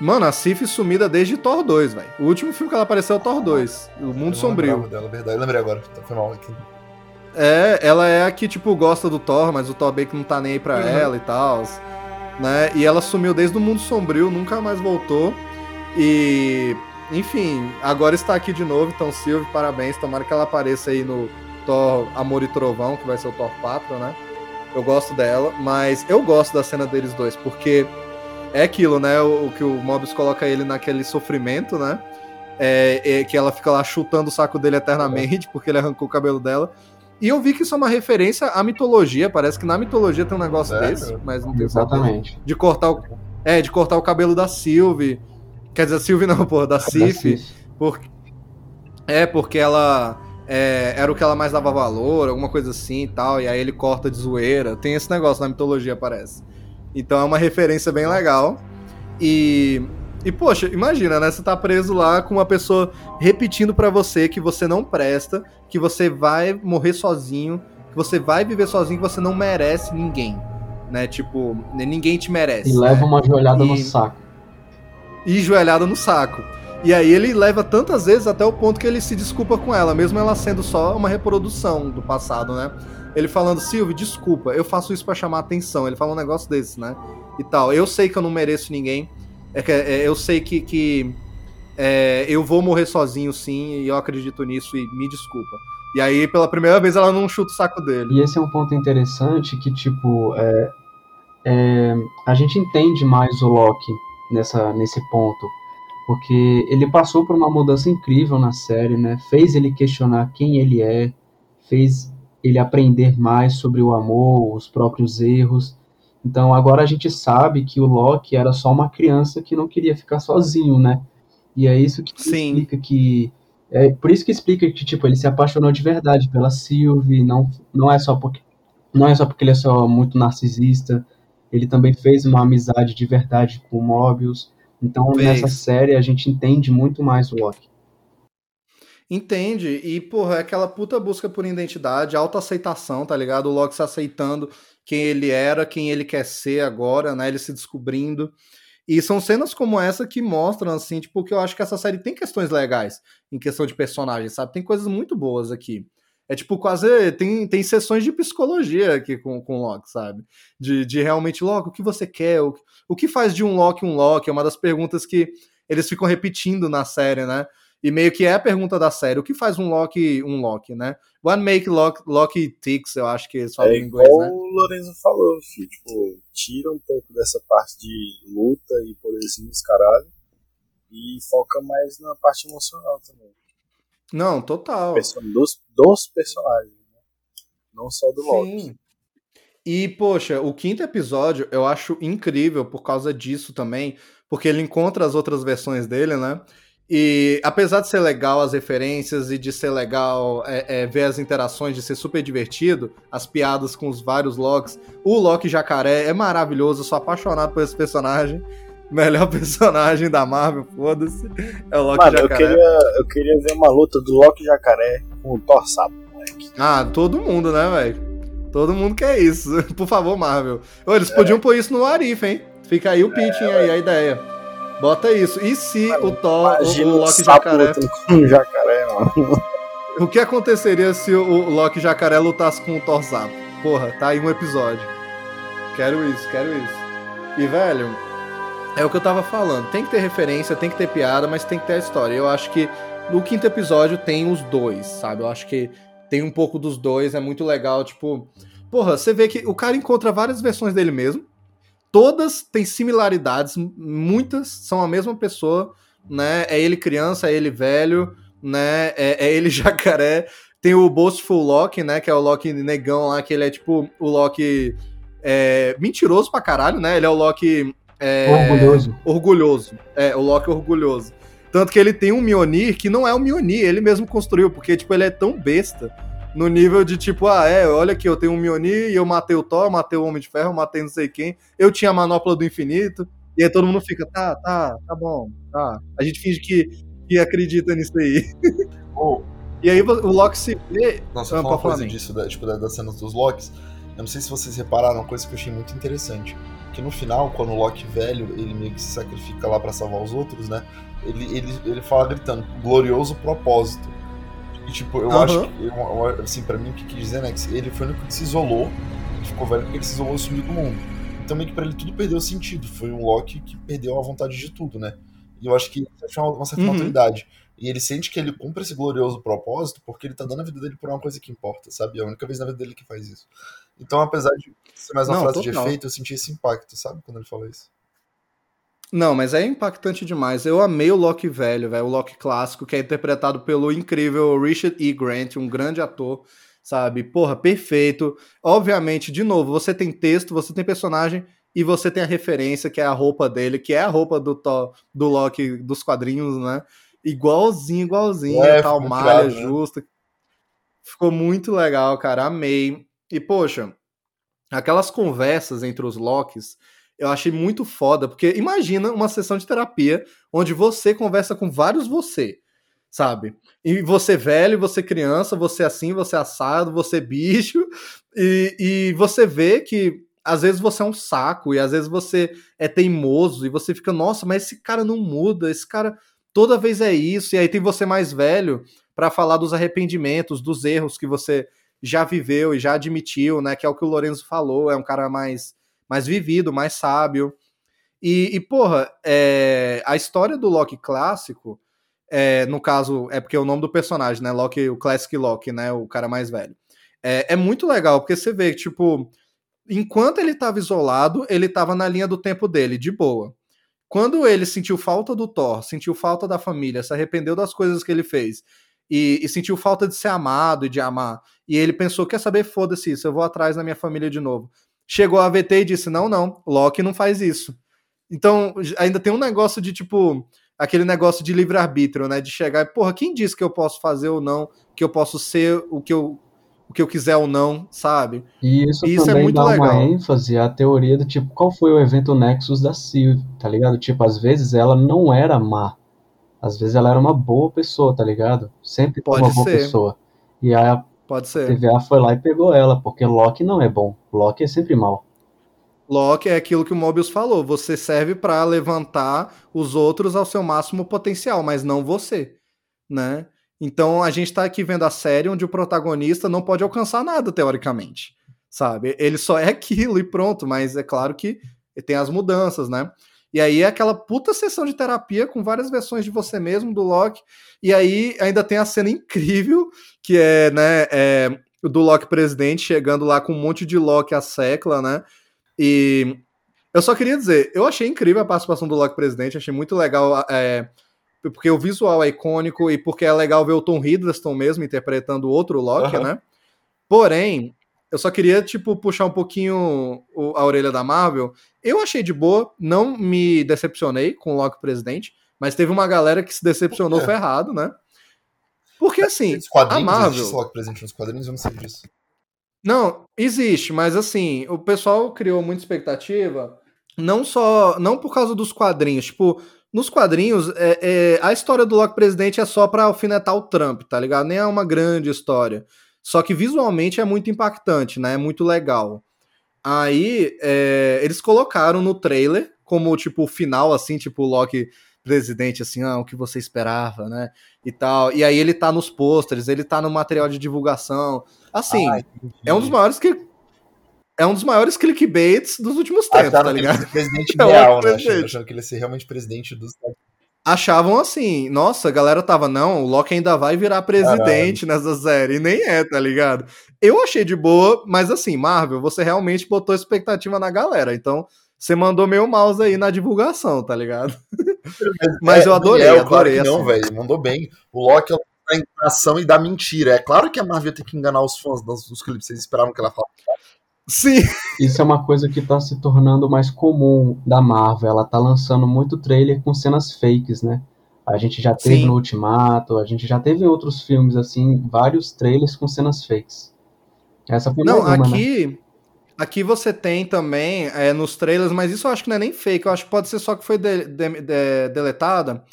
[0.00, 2.08] Mano, a Sif sumida desde Thor 2, velho.
[2.18, 4.88] O último filme que ela apareceu é o Thor 2, O Mundo Sombrio.
[4.88, 5.36] Dela, verdade.
[5.36, 5.82] Eu lembrei agora.
[5.94, 6.52] Tá, foi mal aqui.
[7.36, 10.24] É, ela é a que, tipo, gosta do Thor, mas o Thor bem que não
[10.24, 10.82] tá nem aí pra uhum.
[10.82, 11.62] ela e tal.
[12.40, 12.70] Né?
[12.74, 15.32] E ela sumiu desde o Mundo Sombrio, nunca mais voltou.
[15.96, 16.76] E,
[17.12, 19.96] enfim, agora está aqui de novo, então Silvio, parabéns.
[19.96, 21.28] Tomara que ela apareça aí no,
[21.66, 24.14] Thor Amor e Trovão, que vai ser o Thor 4, né?
[24.74, 27.86] Eu gosto dela, mas eu gosto da cena deles dois, porque
[28.52, 29.20] é aquilo, né?
[29.20, 31.98] O, o que o Mobius coloca ele naquele sofrimento, né?
[32.58, 36.10] É, é, que ela fica lá chutando o saco dele eternamente, porque ele arrancou o
[36.10, 36.72] cabelo dela.
[37.20, 39.30] E eu vi que isso é uma referência à mitologia.
[39.30, 42.38] Parece que na mitologia tem um negócio é, desse, mas não tem Exatamente.
[42.44, 43.02] De cortar o,
[43.44, 45.20] é, de cortar o cabelo da Sylvie.
[45.72, 47.44] Quer dizer, a Sylvie não, pô, da Sif.
[47.78, 48.08] Porque,
[49.06, 53.08] é, porque ela é, era o que ela mais dava valor, alguma coisa assim e
[53.08, 54.76] tal, e aí ele corta de zoeira.
[54.76, 56.42] Tem esse negócio na mitologia, parece.
[56.94, 58.58] Então é uma referência bem legal.
[59.20, 59.82] E,
[60.24, 61.30] e poxa, imagina, né?
[61.30, 65.78] Você tá preso lá com uma pessoa repetindo para você que você não presta, que
[65.78, 70.38] você vai morrer sozinho, que você vai viver sozinho, que você não merece ninguém.
[70.90, 71.06] Né?
[71.06, 72.70] Tipo, ninguém te merece.
[72.70, 73.68] E leva uma joelhada e...
[73.68, 74.16] no saco.
[75.26, 76.42] E joelhada no saco.
[76.84, 79.94] E aí ele leva tantas vezes até o ponto que ele se desculpa com ela,
[79.94, 82.70] mesmo ela sendo só uma reprodução do passado, né?
[83.16, 85.86] Ele falando, Silvio, desculpa, eu faço isso para chamar atenção.
[85.86, 86.94] Ele fala um negócio desse, né?
[87.38, 87.72] E tal.
[87.72, 89.08] Eu sei que eu não mereço ninguém.
[89.54, 91.14] É que, é, eu sei que, que
[91.78, 95.56] é, eu vou morrer sozinho, sim, e eu acredito nisso, e me desculpa.
[95.96, 98.14] E aí, pela primeira vez, ela não chuta o saco dele.
[98.14, 100.72] E esse é um ponto interessante que, tipo, é,
[101.46, 101.94] é,
[102.26, 103.92] a gente entende mais o Loki
[104.32, 105.46] nessa, nesse ponto.
[106.06, 109.16] Porque ele passou por uma mudança incrível na série, né?
[109.30, 111.12] Fez ele questionar quem ele é,
[111.68, 115.76] fez ele aprender mais sobre o amor, os próprios erros.
[116.24, 119.96] Então agora a gente sabe que o Loki era só uma criança que não queria
[119.96, 121.00] ficar sozinho, né?
[121.56, 122.48] E é isso que Sim.
[122.48, 123.32] explica que
[123.70, 127.50] é por isso que explica que tipo ele se apaixonou de verdade pela Sylvie, não
[127.72, 128.40] não é só porque
[128.92, 131.04] não é só porque ele é só muito narcisista,
[131.50, 134.52] ele também fez uma amizade de verdade com o Mobius.
[134.82, 137.68] Então nessa série a gente entende muito mais o Loki.
[139.08, 139.80] Entende.
[139.84, 143.46] E, porra, é aquela puta busca por identidade, autoaceitação, tá ligado?
[143.48, 144.50] O Loki se aceitando
[144.84, 147.28] quem ele era, quem ele quer ser agora, né?
[147.28, 148.32] Ele se descobrindo.
[148.86, 151.98] E são cenas como essa que mostram, assim, tipo, que eu acho que essa série
[151.98, 153.00] tem questões legais
[153.32, 154.52] em questão de personagem, sabe?
[154.52, 155.86] Tem coisas muito boas aqui.
[156.28, 157.12] É tipo, quase.
[157.12, 160.24] Tem, tem sessões de psicologia aqui com, com o Loki, sabe?
[160.58, 162.40] De, de realmente, Loki, o que você quer?
[162.42, 162.54] O,
[162.88, 164.28] o que faz de um Loki um Loki?
[164.28, 165.32] É uma das perguntas que
[165.68, 167.46] eles ficam repetindo na série, né?
[167.82, 170.74] E meio que é a pergunta da série, o que faz um Loki um Loki,
[170.74, 170.96] né?
[171.22, 174.30] What make Loki, Loki ticks, eu acho que eles falam é em inglês, né?
[174.30, 179.60] o Lorenzo falou, filho, tipo, tira um pouco dessa parte de luta e poderzinho dos
[179.60, 180.06] caralho
[180.90, 183.34] e foca mais na parte emocional também.
[184.12, 184.94] Não, total.
[184.94, 187.00] Dos, dos personagens, né?
[187.74, 188.76] Não só do Loki.
[189.66, 193.96] E, poxa, o quinto episódio eu acho incrível por causa disso também,
[194.28, 196.40] porque ele encontra as outras versões dele, né?
[196.88, 201.18] E apesar de ser legal as referências e de ser legal é, é, ver as
[201.18, 206.12] interações, de ser super divertido, as piadas com os vários Locks, o Loki Jacaré é
[206.12, 208.42] maravilhoso, eu sou apaixonado por esse personagem.
[208.92, 211.26] Melhor personagem da Marvel, foda-se.
[211.70, 212.44] É o Loki Mano, Jacaré.
[212.44, 216.52] Eu queria, eu queria ver uma luta do Loki Jacaré com o Thor Sapo, moleque.
[216.58, 218.13] Ah, todo mundo, né, velho?
[218.54, 219.50] Todo mundo quer isso.
[219.74, 220.60] Por favor, Marvel.
[220.86, 221.14] Ô, eles é.
[221.16, 222.40] podiam pôr isso no Arif, hein?
[222.62, 224.16] Fica aí o pitching aí, a ideia.
[224.80, 225.44] Bota isso.
[225.44, 227.72] E se mano, o Thor, o, o Loki Jacaré.
[228.06, 229.42] Com jacaré, mano.
[229.96, 233.32] O que aconteceria se o Loki Jacaré lutasse com o Thor Sapo?
[233.62, 234.84] Porra, tá aí um episódio.
[235.76, 236.74] Quero isso, quero isso.
[237.38, 237.88] E, velho,
[238.76, 239.70] é o que eu tava falando.
[239.70, 242.12] Tem que ter referência, tem que ter piada, mas tem que ter a história.
[242.12, 242.68] Eu acho que
[243.08, 245.22] no quinto episódio tem os dois, sabe?
[245.22, 245.70] Eu acho que
[246.08, 247.84] tem um pouco dos dois, é muito legal.
[247.84, 248.28] Tipo,
[248.70, 251.26] porra, você vê que o cara encontra várias versões dele mesmo
[251.94, 255.74] todas têm similaridades, muitas são a mesma pessoa,
[256.10, 256.44] né?
[256.48, 258.88] É ele criança, é ele velho, né?
[258.96, 260.26] É, é ele jacaré.
[260.60, 262.00] Tem o Boastful Loki, né?
[262.00, 264.76] Que é o Loki negão lá, que ele é tipo o Loki
[265.22, 266.96] é, mentiroso pra caralho, né?
[266.96, 267.72] Ele é o Loki.
[268.00, 268.96] É, orgulhoso.
[269.04, 269.78] Orgulhoso.
[269.94, 271.12] É, o Loki orgulhoso.
[271.54, 274.76] Tanto que ele tem um Mionir que não é o Mionir, ele mesmo construiu, porque,
[274.76, 275.88] tipo, ele é tão besta
[276.34, 279.36] no nível de tipo, ah, é, olha aqui, eu tenho um Mjolnir e eu matei
[279.36, 282.34] o Thor, matei o Homem de Ferro, matei não sei quem, eu tinha a manopla
[282.34, 283.06] do infinito,
[283.38, 285.78] e aí todo mundo fica, tá, tá, tá bom, tá.
[285.96, 286.68] A gente finge que,
[287.08, 288.24] que acredita nisso aí.
[288.96, 289.22] Oh.
[289.60, 291.02] E aí o Loki se vê.
[291.12, 293.50] Nossa, uma coisa disso, da, tipo, das cenas dos Locks.
[293.96, 296.36] Eu não sei se vocês repararam, uma coisa que eu achei muito interessante.
[296.72, 300.00] Que no final, quando o Loki velho, ele meio que se sacrifica lá para salvar
[300.00, 300.62] os outros, né?
[301.04, 303.88] Ele, ele, ele fala gritando, glorioso propósito.
[304.66, 305.18] E, tipo, eu uhum.
[305.20, 307.90] acho que, eu, assim, pra mim, o que quis dizer, né, que ele foi o
[307.90, 308.70] único que se isolou,
[309.16, 310.78] ele ficou velho porque ele se isolou e sumiu do mundo.
[311.24, 312.66] Então, meio que pra ele tudo perdeu sentido.
[312.66, 314.94] Foi um Loki que perdeu a vontade de tudo, né?
[315.40, 316.72] E eu acho que isso é uma, uma certa uhum.
[316.72, 317.26] maturidade.
[317.56, 320.60] E ele sente que ele cumpre esse glorioso propósito porque ele tá dando a vida
[320.60, 322.00] dele por uma coisa que importa, sabe?
[322.00, 323.26] É a única vez na vida dele que faz isso.
[323.78, 327.00] Então, apesar de ser mais uma Não, frase de efeito, eu senti esse impacto, sabe?
[327.02, 327.70] Quando ele falou isso.
[328.96, 330.46] Não, mas é impactante demais.
[330.46, 334.76] Eu amei o Loki velho, velho, o Loki clássico, que é interpretado pelo incrível Richard
[334.78, 334.92] E.
[334.92, 336.24] Grant, um grande ator,
[336.62, 337.02] sabe?
[337.02, 338.16] Porra, perfeito.
[338.40, 342.80] Obviamente, de novo, você tem texto, você tem personagem e você tem a referência, que
[342.80, 344.40] é a roupa dele, que é a roupa do,
[344.94, 346.62] do Loki dos quadrinhos, né?
[347.04, 349.42] Igualzinho, igualzinho, é, tal, malha claro, né?
[349.42, 349.80] justa.
[349.80, 349.86] Né?
[350.84, 352.26] Ficou muito legal, cara.
[352.26, 352.86] Amei.
[353.10, 353.74] E, poxa,
[354.52, 356.56] aquelas conversas entre os Locks
[356.98, 361.86] eu achei muito foda, porque imagina uma sessão de terapia onde você conversa com vários
[361.86, 362.38] você,
[362.90, 363.34] sabe?
[363.64, 367.66] E você velho, você criança, você assim, você assado, você bicho,
[368.16, 372.32] e, e você vê que às vezes você é um saco, e às vezes você
[372.58, 375.98] é teimoso, e você fica, nossa, mas esse cara não muda, esse cara
[376.32, 378.64] toda vez é isso, e aí tem você mais velho
[378.94, 381.46] para falar dos arrependimentos, dos erros que você
[381.82, 383.54] já viveu e já admitiu, né?
[383.54, 385.54] Que é o que o Lorenzo falou, é um cara mais
[385.94, 387.32] mais vivido, mais sábio.
[388.02, 391.60] E, e porra, é, a história do Loki clássico
[392.10, 394.32] é, no caso, é porque é o nome do personagem, né?
[394.32, 395.72] Loki, o Classic Loki, né?
[395.72, 396.54] O cara mais velho.
[397.02, 399.10] É, é muito legal, porque você vê que, tipo,
[399.68, 403.34] enquanto ele estava isolado, ele estava na linha do tempo dele, de boa.
[403.88, 407.92] Quando ele sentiu falta do Thor, sentiu falta da família, se arrependeu das coisas que
[407.92, 408.42] ele fez
[408.90, 412.44] e, e sentiu falta de ser amado e de amar, e ele pensou: quer saber,
[412.44, 414.50] foda-se isso, eu vou atrás da minha família de novo.
[414.86, 417.56] Chegou a VT e disse: não, não, Loki não faz isso.
[418.10, 420.26] Então, ainda tem um negócio de tipo
[420.58, 422.20] aquele negócio de livre-arbítrio, né?
[422.20, 425.18] De chegar e, porra, quem disse que eu posso fazer ou não, que eu posso
[425.18, 426.18] ser o que eu,
[426.68, 428.24] o que eu quiser ou não, sabe?
[428.42, 429.66] E isso, e isso é muito dá legal.
[429.66, 433.78] uma ênfase à teoria do tipo, qual foi o evento Nexus da Sylvie, tá ligado?
[433.78, 435.76] Tipo, às vezes ela não era má.
[436.40, 438.50] Às vezes ela era uma boa pessoa, tá ligado?
[438.62, 439.96] Sempre foi uma boa pessoa.
[440.42, 441.46] E a Pode ser.
[441.46, 443.96] TVA foi lá e pegou ela, porque Loki não é bom.
[444.12, 445.06] Loki é sempre mal.
[445.88, 447.44] Loki é aquilo que o Mobius falou.
[447.44, 452.34] Você serve para levantar os outros ao seu máximo potencial, mas não você,
[452.90, 453.28] né?
[453.60, 457.30] Então a gente tá aqui vendo a série onde o protagonista não pode alcançar nada,
[457.30, 458.16] teoricamente.
[458.50, 458.96] Sabe?
[458.98, 461.38] Ele só é aquilo e pronto, mas é claro que
[461.86, 462.90] tem as mudanças, né?
[463.34, 466.84] E aí é aquela puta sessão de terapia com várias versões de você mesmo, do
[466.84, 467.20] Loki.
[467.60, 469.68] E aí ainda tem a cena incrível,
[470.00, 474.20] que é, né, é, do Loki presidente chegando lá com um monte de Loki a
[474.20, 475.02] secla, né?
[475.58, 476.16] E
[476.72, 480.24] eu só queria dizer, eu achei incrível a participação do Loki presidente, achei muito legal,
[480.30, 480.68] é,
[481.20, 485.28] porque o visual é icônico e porque é legal ver o Tom Hiddleston mesmo interpretando
[485.28, 486.04] outro Loki, uhum.
[486.04, 486.22] né?
[486.88, 487.52] Porém,
[487.94, 490.02] eu só queria, tipo, puxar um pouquinho
[490.34, 491.32] a orelha da Marvel.
[491.62, 496.20] Eu achei de boa, não me decepcionei com o Loki presidente, mas teve uma galera
[496.20, 497.04] que se decepcionou é.
[497.04, 497.70] ferrado, né?
[498.80, 500.22] Porque assim, a Marvel.
[500.22, 501.88] Existe Loki presente nos quadrinhos, eu não sei disso.
[502.64, 506.58] Não, existe, mas assim, o pessoal criou muita expectativa,
[506.98, 509.40] não só, não por causa dos quadrinhos, tipo,
[509.72, 513.82] nos quadrinhos, é, é a história do Loki presidente é só pra alfinetar o Trump,
[513.82, 514.26] tá ligado?
[514.26, 515.64] Nem é uma grande história.
[516.04, 518.12] Só que visualmente é muito impactante, né?
[518.12, 519.02] É muito legal.
[519.64, 524.68] Aí, é, eles colocaram no trailer, como, tipo, o final, assim, tipo, o Loki
[525.02, 527.30] presidente, assim, ah, o que você esperava, né?
[527.64, 528.12] E tal.
[528.12, 531.24] E aí ele tá nos pôsteres, ele tá no material de divulgação.
[531.50, 532.04] Assim, ah,
[532.44, 533.26] é um dos maiores que.
[534.18, 536.76] É um dos maiores clickbaits dos últimos tempos, tá ligado?
[536.76, 537.92] Que ele presidente é real, né?
[537.92, 538.24] Presidente.
[538.26, 539.72] Achando que ele ia ser realmente presidente dos
[540.44, 544.84] Achavam assim, nossa, a galera tava, não, o Loki ainda vai virar presidente Caralho.
[544.84, 546.44] nessa série, e nem é, tá ligado?
[546.82, 551.26] Eu achei de boa, mas assim, Marvel, você realmente botou expectativa na galera, então
[551.58, 554.14] você mandou meu mouse aí na divulgação, tá ligado?
[555.22, 556.34] Mas, é, eu adorei, é, adorei.
[556.34, 557.48] Claro não, velho, mandou bem.
[557.72, 558.16] O Loki é
[558.46, 559.94] da enganação e da mentira.
[559.94, 562.26] É claro que a Marvel tem que enganar os fãs dos, dos clipes.
[562.26, 563.14] Vocês esperavam que ela falasse.
[563.88, 564.22] Sim.
[564.58, 567.90] Isso é uma coisa que tá se tornando mais comum da Marvel.
[567.90, 570.62] Ela tá lançando muito trailer com cenas fakes, né?
[571.06, 571.86] A gente já teve Sim.
[571.86, 576.54] no Ultimato, a gente já teve em outros filmes, assim, vários trailers com cenas fakes.
[577.28, 578.58] Essa foi Não, uma, aqui, né?
[579.18, 582.32] aqui você tem também é, nos trailers, mas isso eu acho que não é nem
[582.32, 585.44] fake, eu acho que pode ser só que foi de, de, de, deletada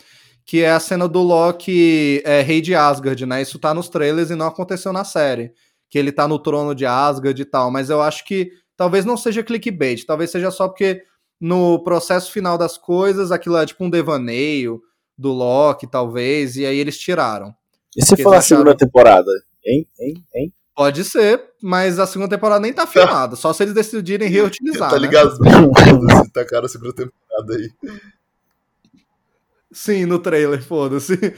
[0.45, 3.41] que é a cena do Loki é, rei de Asgard, né?
[3.41, 5.53] Isso tá nos trailers e não aconteceu na série.
[5.91, 9.15] Que ele tá no trono de Asgard e tal, mas eu acho que talvez não
[9.15, 11.03] seja clickbait, talvez seja só porque
[11.39, 14.81] no processo final das coisas aquilo é tipo um devaneio
[15.15, 17.53] do Loki, talvez, e aí eles tiraram.
[17.95, 19.29] E se for a segunda temporada?
[19.63, 19.87] Hein?
[19.99, 20.25] Hein?
[20.33, 20.53] Hein?
[20.73, 24.89] Pode ser, mas a segunda temporada nem tá filmada, só se eles decidirem reutilizar.
[24.89, 25.01] tá né?
[25.01, 25.37] ligado?
[25.39, 25.51] Né?
[26.33, 27.69] tá cara a segunda temporada aí.
[29.71, 31.35] Sim, no trailer, foda-se.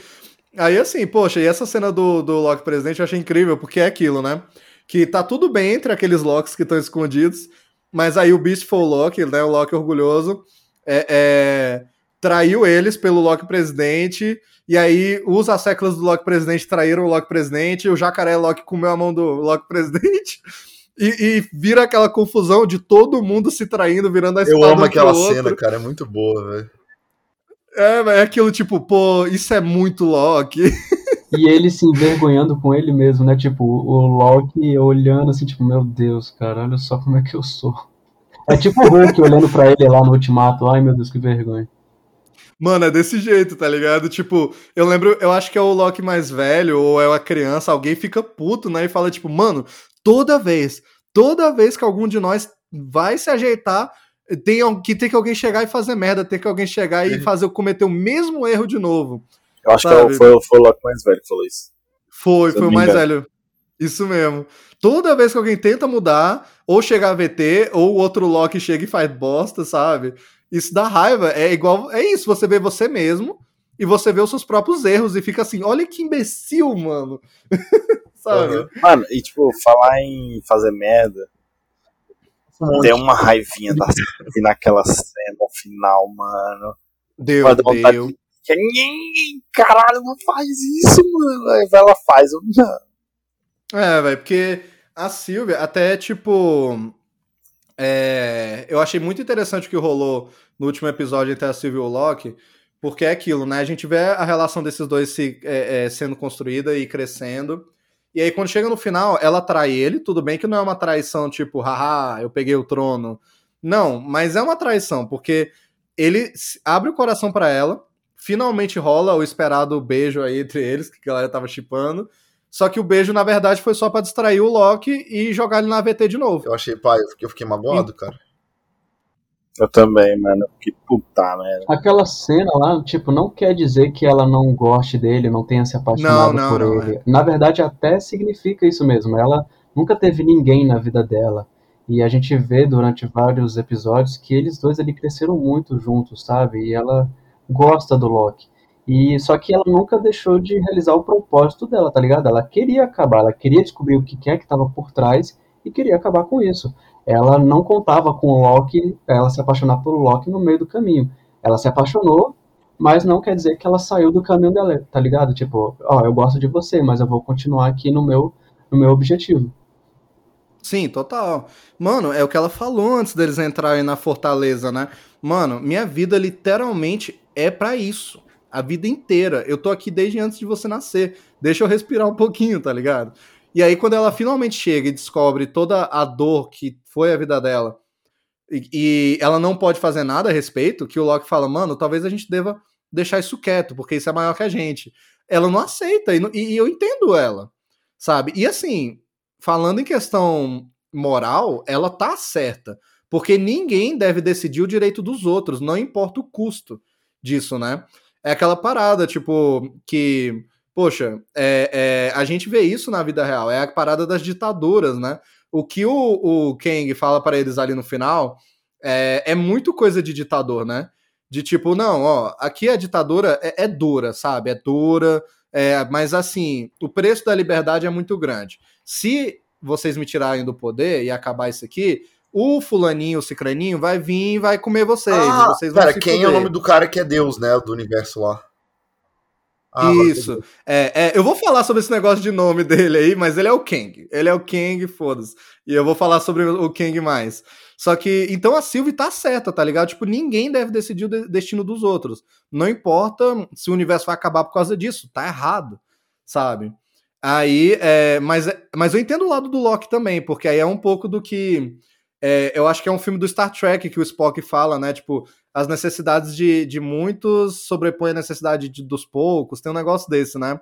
[0.56, 3.86] Aí assim, poxa, e essa cena do, do Loki presidente eu achei incrível, porque é
[3.86, 4.42] aquilo, né?
[4.86, 7.48] Que tá tudo bem entre aqueles Locks que estão escondidos,
[7.90, 9.42] mas aí o Beastful Loki, né?
[9.42, 10.44] O Loki orgulhoso,
[10.86, 11.84] é, é,
[12.20, 14.38] traiu eles pelo Loki presidente,
[14.68, 18.62] e aí os asseclas do Loki presidente traíram o Loki presidente, e o jacaré Loki
[18.64, 20.40] comeu a mão do Loki presidente.
[20.96, 24.84] E, e, vira aquela confusão de todo mundo se traindo, virando a espada Eu amo
[24.84, 26.70] aquela cena, cara, é muito boa, velho.
[27.76, 30.62] É, é aquilo tipo, pô, isso é muito Loki.
[31.36, 33.36] E ele se envergonhando com ele mesmo, né?
[33.36, 37.42] Tipo, o Loki olhando assim, tipo, meu Deus, cara, olha só como é que eu
[37.42, 37.74] sou.
[38.48, 41.68] É tipo o Hulk olhando pra ele lá no ultimato, ai meu Deus, que vergonha.
[42.60, 44.08] Mano, é desse jeito, tá ligado?
[44.08, 47.72] Tipo, eu lembro, eu acho que é o Loki mais velho, ou é a criança,
[47.72, 48.84] alguém fica puto, né?
[48.84, 49.64] E fala, tipo, mano,
[50.04, 53.90] toda vez, toda vez que algum de nós vai se ajeitar,
[54.44, 57.48] tem que tem que alguém chegar e fazer merda, tem que alguém chegar e fazer
[57.50, 59.22] cometer o mesmo erro de novo.
[59.64, 60.12] Eu acho sabe?
[60.12, 61.72] que foi, foi o Loki mais velho que falou isso.
[62.08, 63.26] Foi, foi o mais velho.
[63.78, 64.46] Isso mesmo.
[64.80, 68.84] Toda vez que alguém tenta mudar, ou chegar a VT, ou o outro Loki chega
[68.84, 70.14] e faz bosta, sabe?
[70.50, 71.30] Isso dá raiva.
[71.30, 71.90] É igual.
[71.90, 73.38] É isso, você vê você mesmo
[73.78, 77.20] e você vê os seus próprios erros e fica assim, olha que imbecil, mano.
[78.14, 78.56] Sabe?
[78.56, 78.66] Uhum.
[78.80, 81.28] Mano, e tipo, falar em fazer merda.
[82.80, 83.86] Tem uma raivinha da
[84.42, 86.76] naquela cena final, mano.
[87.18, 88.06] Deu, deu.
[88.08, 88.16] De...
[89.52, 91.50] Caralho, não faz isso, mano.
[91.50, 93.80] Aí ela faz, não.
[93.80, 94.62] É, velho, porque
[94.94, 96.94] a Silvia, até tipo.
[97.76, 101.82] É, eu achei muito interessante o que rolou no último episódio entre a Silvia e
[101.82, 102.36] o Loki,
[102.80, 103.58] porque é aquilo, né?
[103.58, 107.66] A gente vê a relação desses dois se, é, é, sendo construída e crescendo.
[108.14, 109.98] E aí, quando chega no final, ela trai ele.
[109.98, 113.20] Tudo bem que não é uma traição tipo, haha, eu peguei o trono.
[113.62, 115.50] Não, mas é uma traição, porque
[115.96, 116.32] ele
[116.64, 117.84] abre o coração para ela.
[118.16, 122.08] Finalmente rola o esperado beijo aí entre eles, que a galera tava chipando.
[122.50, 125.66] Só que o beijo, na verdade, foi só para distrair o Loki e jogar ele
[125.66, 126.46] na AVT de novo.
[126.46, 128.16] Eu achei, pai, eu fiquei, eu fiquei magoado, cara.
[129.58, 130.46] Eu também, mano.
[130.60, 131.64] Que puta merda.
[131.68, 135.76] Aquela cena lá, tipo, não quer dizer que ela não goste dele, não tenha se
[135.76, 136.96] apaixonado não, não, por não, ele.
[136.96, 137.02] É.
[137.06, 139.16] Na verdade, até significa isso mesmo.
[139.16, 141.46] Ela nunca teve ninguém na vida dela.
[141.88, 146.58] E a gente vê durante vários episódios que eles dois ali cresceram muito juntos, sabe?
[146.58, 147.08] E ela
[147.48, 148.48] gosta do Loki.
[148.88, 152.28] E só que ela nunca deixou de realizar o propósito dela, tá ligado?
[152.28, 155.96] Ela queria acabar, ela queria descobrir o que é que estava por trás e queria
[155.96, 156.74] acabar com isso
[157.06, 161.10] ela não contava com o Loki, ela se apaixonar pelo Loki no meio do caminho.
[161.42, 162.34] Ela se apaixonou,
[162.78, 165.34] mas não quer dizer que ela saiu do caminho dela, tá ligado?
[165.34, 168.32] Tipo, ó, eu gosto de você, mas eu vou continuar aqui no meu,
[168.70, 169.52] no meu objetivo.
[170.62, 171.48] Sim, total.
[171.78, 174.88] Mano, é o que ela falou antes deles entrarem na fortaleza, né?
[175.20, 178.22] Mano, minha vida literalmente é para isso.
[178.50, 179.44] A vida inteira.
[179.46, 181.18] Eu tô aqui desde antes de você nascer.
[181.38, 183.12] Deixa eu respirar um pouquinho, tá ligado?
[183.54, 187.40] E aí, quando ela finalmente chega e descobre toda a dor que foi a vida
[187.40, 187.78] dela,
[188.50, 192.04] e, e, ela não pode fazer nada a respeito, que o Loki fala, mano, talvez
[192.04, 192.60] a gente deva
[192.92, 194.92] deixar isso quieto, porque isso é maior que a gente.
[195.28, 197.50] Ela não aceita, e, e eu entendo ela,
[197.96, 198.32] sabe?
[198.34, 199.00] E assim,
[199.38, 202.78] falando em questão moral, ela tá certa.
[203.08, 206.80] Porque ninguém deve decidir o direito dos outros, não importa o custo
[207.22, 207.84] disso, né?
[208.24, 210.44] É aquela parada, tipo, que
[210.74, 214.98] poxa, é, é, a gente vê isso na vida real, é a parada das ditaduras,
[214.98, 215.20] né?
[215.50, 218.36] O que o, o Kang fala para eles ali no final
[218.82, 220.90] é, é, muito coisa de ditador, né?
[221.30, 224.50] De tipo, não, ó, aqui a ditadura é, é dura, sabe?
[224.50, 225.22] É dura,
[225.52, 228.58] é, mas assim, o preço da liberdade é muito grande.
[228.84, 233.98] Se vocês me tirarem do poder e acabar isso aqui, o fulaninho, o cicraninho vai
[233.98, 235.16] vir e vai comer vocês.
[235.16, 236.24] Ah, vocês cara, quem poder.
[236.24, 237.56] é o nome do cara que é Deus, né?
[237.64, 238.42] Do universo lá.
[239.74, 240.40] Ah, Isso.
[240.64, 243.52] É, é, eu vou falar sobre esse negócio de nome dele aí, mas ele é
[243.52, 244.06] o Kang.
[244.10, 245.34] Ele é o Kang, foda-se.
[245.66, 247.42] E eu vou falar sobre o Kang mais.
[247.76, 249.88] Só que, então a Sylvie tá certa, tá ligado?
[249.88, 252.22] Tipo, ninguém deve decidir o destino dos outros.
[252.52, 255.10] Não importa se o universo vai acabar por causa disso.
[255.12, 255.80] Tá errado,
[256.24, 256.72] sabe?
[257.20, 258.46] Aí, é, mas,
[258.76, 261.74] mas eu entendo o lado do Loki também, porque aí é um pouco do que.
[262.22, 264.92] É, eu acho que é um filme do Star Trek que o Spock fala, né?
[264.92, 270.10] Tipo, as necessidades de, de muitos sobrepõem a necessidade de, dos poucos, tem um negócio
[270.10, 270.60] desse, né?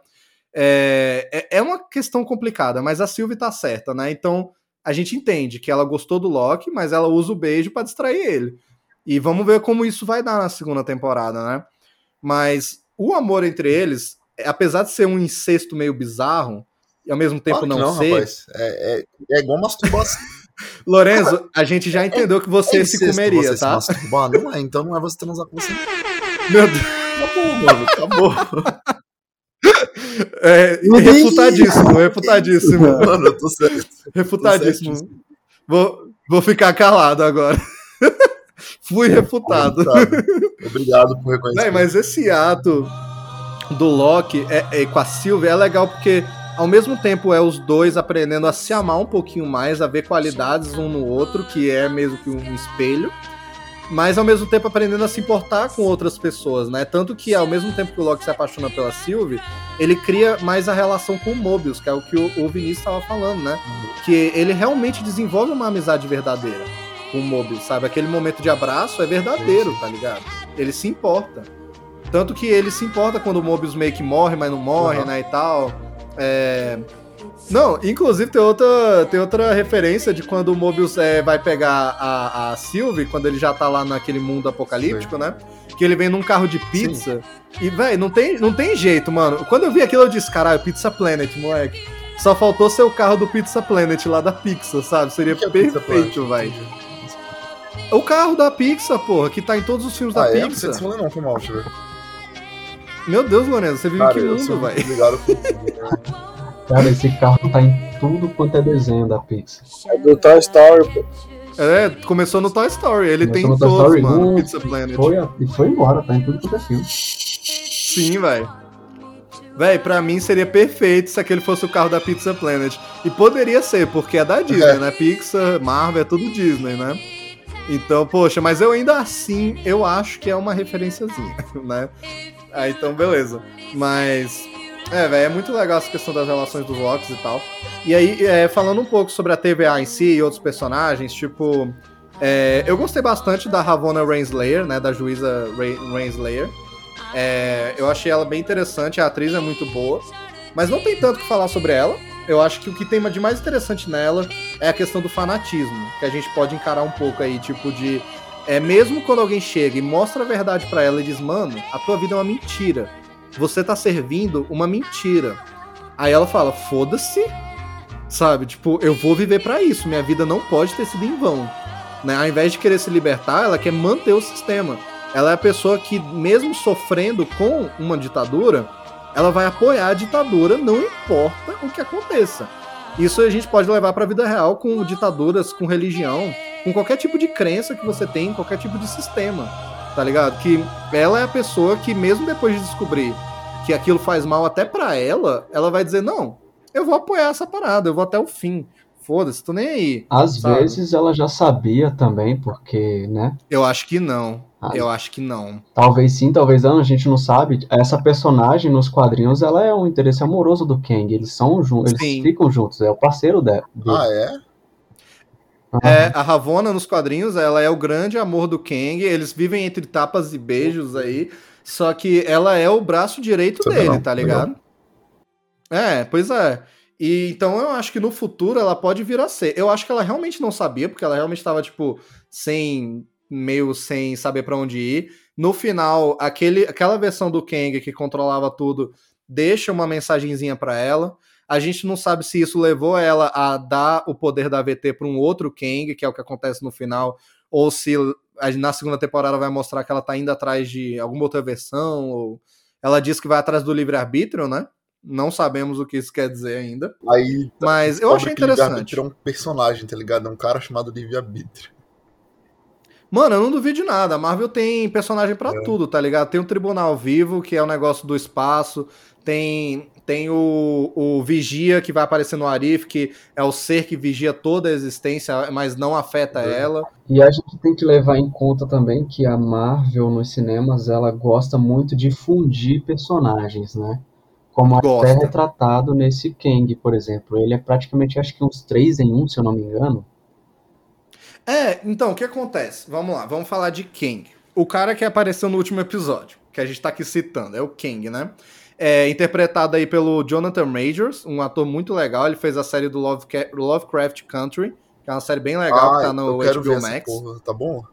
[0.55, 4.11] É, é, é uma questão complicada, mas a Sylvie tá certa, né?
[4.11, 4.51] Então
[4.85, 8.19] a gente entende que ela gostou do Loki, mas ela usa o beijo para distrair
[8.19, 8.59] ele.
[9.07, 11.65] E vamos ver como isso vai dar na segunda temporada, né?
[12.21, 16.67] Mas o amor entre eles, apesar de ser um incesto meio bizarro,
[17.05, 18.13] e ao mesmo tempo claro não, não, ser.
[18.13, 18.45] Rapaz.
[18.55, 20.21] É, é, é igual masturbação.
[20.87, 23.81] Lorenzo, a gente já entendeu que você é se comeria, você tá?
[23.81, 24.31] Se masturbar?
[24.31, 25.73] Não é, então não é você transar com você.
[26.51, 27.03] Meu Deus.
[27.23, 28.35] Acabou, mano, acabou.
[30.43, 32.99] É, refutadíssimo, refutadíssimo.
[32.99, 33.87] Mano, eu tô certo.
[34.15, 34.91] Refutadíssimo.
[34.91, 35.15] Tô certo.
[35.67, 35.99] Vou,
[36.29, 37.61] vou ficar calado agora.
[38.83, 39.85] Fui refutado.
[40.67, 41.71] Obrigado por reconhecer.
[41.71, 42.87] mas esse ato
[43.79, 46.25] do Loki é, é, com a Sylvie é legal porque
[46.57, 50.07] ao mesmo tempo é os dois aprendendo a se amar um pouquinho mais, a ver
[50.07, 53.13] qualidades um no outro, que é mesmo que um espelho,
[53.91, 56.85] mas ao mesmo tempo aprendendo a se importar com outras pessoas, né?
[56.85, 59.41] Tanto que ao mesmo tempo que o Loki se apaixona pela Sylvie,
[59.79, 62.79] ele cria mais a relação com o Mobius, que é o que o, o Vinícius
[62.79, 63.59] estava falando, né?
[64.05, 66.65] Que ele realmente desenvolve uma amizade verdadeira
[67.11, 67.87] com o Mobius, sabe?
[67.87, 70.23] Aquele momento de abraço é verdadeiro, tá ligado?
[70.57, 71.43] Ele se importa.
[72.11, 75.07] Tanto que ele se importa quando o Mobius meio que morre, mas não morre, uhum.
[75.07, 75.73] né, e tal.
[76.17, 76.79] É...
[77.51, 82.53] Não, inclusive tem outra, tem outra referência de quando o Mobius é, vai pegar a,
[82.53, 85.21] a Sylvie, quando ele já tá lá naquele mundo apocalíptico, Sim.
[85.21, 85.35] né?
[85.77, 87.21] Que ele vem num carro de pizza.
[87.21, 87.67] Sim.
[87.67, 89.45] E, velho, não tem, não tem jeito, mano.
[89.45, 91.87] Quando eu vi aquilo, eu disse, caralho, Pizza Planet, moleque.
[92.19, 95.13] Só faltou ser o carro do Pizza Planet lá da Pixar, sabe?
[95.13, 96.53] Seria que perfeito, é velho.
[97.91, 100.47] O carro da Pixar, porra, que tá em todos os filmes ah, da é?
[100.47, 100.81] Pixar.
[100.81, 101.92] Não, não, foi mal, deixa eu ver.
[103.07, 105.19] Meu Deus, Lorenzo, você vive Cara, que mundo, velho?
[106.69, 109.65] Cara, esse carro tá em tudo quanto é desenho da Pixar.
[109.89, 111.05] É do Toy Story, pô.
[111.59, 114.97] É, começou no Toy Story, ele começou tem todos, Story, mano, Pizza Planet.
[114.97, 116.85] Foi, e foi embora, tá em tudo quanto é filme.
[116.85, 118.49] Sim, velho.
[119.57, 122.75] Véi, pra mim seria perfeito se aquele fosse o carro da Pizza Planet.
[123.05, 124.79] E poderia ser, porque é da Disney, é.
[124.79, 124.91] né?
[124.91, 126.99] Pixar, Marvel, é tudo Disney, né?
[127.69, 131.89] Então, poxa, mas eu ainda assim, eu acho que é uma referenciazinha, né?
[132.53, 133.43] Ah, então beleza.
[133.75, 134.47] Mas,
[134.91, 137.41] é, velho, é muito legal essa questão das relações dos Locks e tal.
[137.85, 141.73] E aí, é, falando um pouco sobre a TVA em si e outros personagens, tipo,
[142.21, 145.49] é, eu gostei bastante da Ravonna Rainslayer, né, da juíza
[145.93, 146.49] Rainslayer.
[147.15, 150.01] É, eu achei ela bem interessante, a atriz é muito boa,
[150.55, 151.97] mas não tem tanto que falar sobre ela.
[152.29, 154.29] Eu acho que o que tem de mais interessante nela
[154.61, 158.01] é a questão do fanatismo, que a gente pode encarar um pouco aí, tipo de
[158.47, 161.79] é mesmo quando alguém chega e mostra a verdade para ela e diz, mano, a
[161.79, 162.91] tua vida é uma mentira.
[163.39, 165.39] Você tá servindo uma mentira.
[165.97, 167.25] Aí ela fala, foda-se,
[168.09, 168.47] sabe?
[168.47, 169.89] Tipo, eu vou viver para isso.
[169.89, 171.49] Minha vida não pode ter sido em vão.
[172.03, 172.17] Né?
[172.17, 174.77] Ao invés de querer se libertar, ela quer manter o sistema.
[175.15, 178.69] Ela é a pessoa que, mesmo sofrendo com uma ditadura,
[179.15, 182.49] ela vai apoiar a ditadura, não importa o que aconteça.
[182.99, 186.35] Isso a gente pode levar para a vida real com ditaduras, com religião,
[186.65, 189.49] com qualquer tipo de crença que você tem, qualquer tipo de sistema,
[189.95, 190.39] tá ligado?
[190.41, 193.15] Que ela é a pessoa que, mesmo depois de descobrir
[193.67, 196.37] que aquilo faz mal até para ela, ela vai dizer: não,
[196.75, 198.67] eu vou apoiar essa parada, eu vou até o fim.
[199.03, 200.07] Foda-se, tô nem aí.
[200.09, 200.61] Às sabe?
[200.61, 203.37] vezes ela já sabia também, porque, né?
[203.51, 204.45] Eu acho que não.
[204.61, 205.61] Ah, eu acho que não.
[205.75, 207.67] Talvez sim, talvez não, a gente não sabe.
[207.69, 211.13] Essa personagem nos quadrinhos, ela é um interesse amoroso do Kang.
[211.13, 213.65] Eles são juntos, eles ficam juntos, é o parceiro dela.
[213.89, 214.52] Ah, é?
[215.83, 219.03] É, a Ravonna nos quadrinhos, ela é o grande amor do Kang.
[219.03, 221.31] Eles vivem entre tapas e beijos aí.
[221.65, 224.57] Só que ela é o braço direito dele, não, tá ligado?
[225.71, 225.79] Não.
[225.79, 226.63] É, pois é.
[227.01, 229.55] E então eu acho que no futuro ela pode vir a ser.
[229.57, 231.99] Eu acho que ela realmente não sabia, porque ela realmente estava tipo
[232.31, 235.13] sem meio sem saber para onde ir.
[235.37, 238.93] No final, aquele, aquela versão do Kang que controlava tudo
[239.27, 241.17] deixa uma mensagenzinha para ela.
[241.53, 245.07] A gente não sabe se isso levou ela a dar o poder da VT para
[245.07, 247.19] um outro Kang, que é o que acontece no final,
[247.51, 247.95] ou se
[248.57, 252.41] na segunda temporada vai mostrar que ela tá indo atrás de alguma outra versão, ou
[252.83, 254.67] ela diz que vai atrás do livre-arbítrio, né?
[255.05, 256.97] Não sabemos o que isso quer dizer ainda.
[257.07, 258.99] Aí, mas eu achei interessante.
[258.99, 260.29] É um personagem, tá ligado?
[260.29, 261.71] É um cara chamado livre-arbítrio.
[263.11, 264.15] Mano, eu não duvido de nada.
[264.15, 265.61] A Marvel tem personagem para é.
[265.65, 266.31] tudo, tá ligado?
[266.31, 268.89] Tem o Tribunal Vivo, que é o negócio do espaço.
[269.23, 273.97] Tem tem o, o Vigia, que vai aparecer no Arif, que é o ser que
[273.97, 276.61] vigia toda a existência, mas não afeta é.
[276.61, 276.85] ela.
[277.09, 281.11] E a gente tem que levar em conta também que a Marvel nos cinemas, ela
[281.11, 284.01] gosta muito de fundir personagens, né?
[284.53, 285.13] Como gosta.
[285.13, 287.39] até retratado nesse Kang, por exemplo.
[287.39, 290.05] Ele é praticamente, acho que uns três em um, se eu não me engano.
[291.47, 292.91] É, então, o que acontece?
[292.91, 294.27] Vamos lá, vamos falar de Kang.
[294.55, 297.69] O cara que apareceu no último episódio, que a gente tá aqui citando, é o
[297.69, 298.31] Kang, né?
[298.85, 302.27] É interpretado aí pelo Jonathan Majors, um ator muito legal.
[302.27, 304.75] Ele fez a série do Lovecraft Country,
[305.05, 307.05] que é uma série bem legal, ah, que tá no HBO Max.
[307.05, 307.85] Porra, tá bom?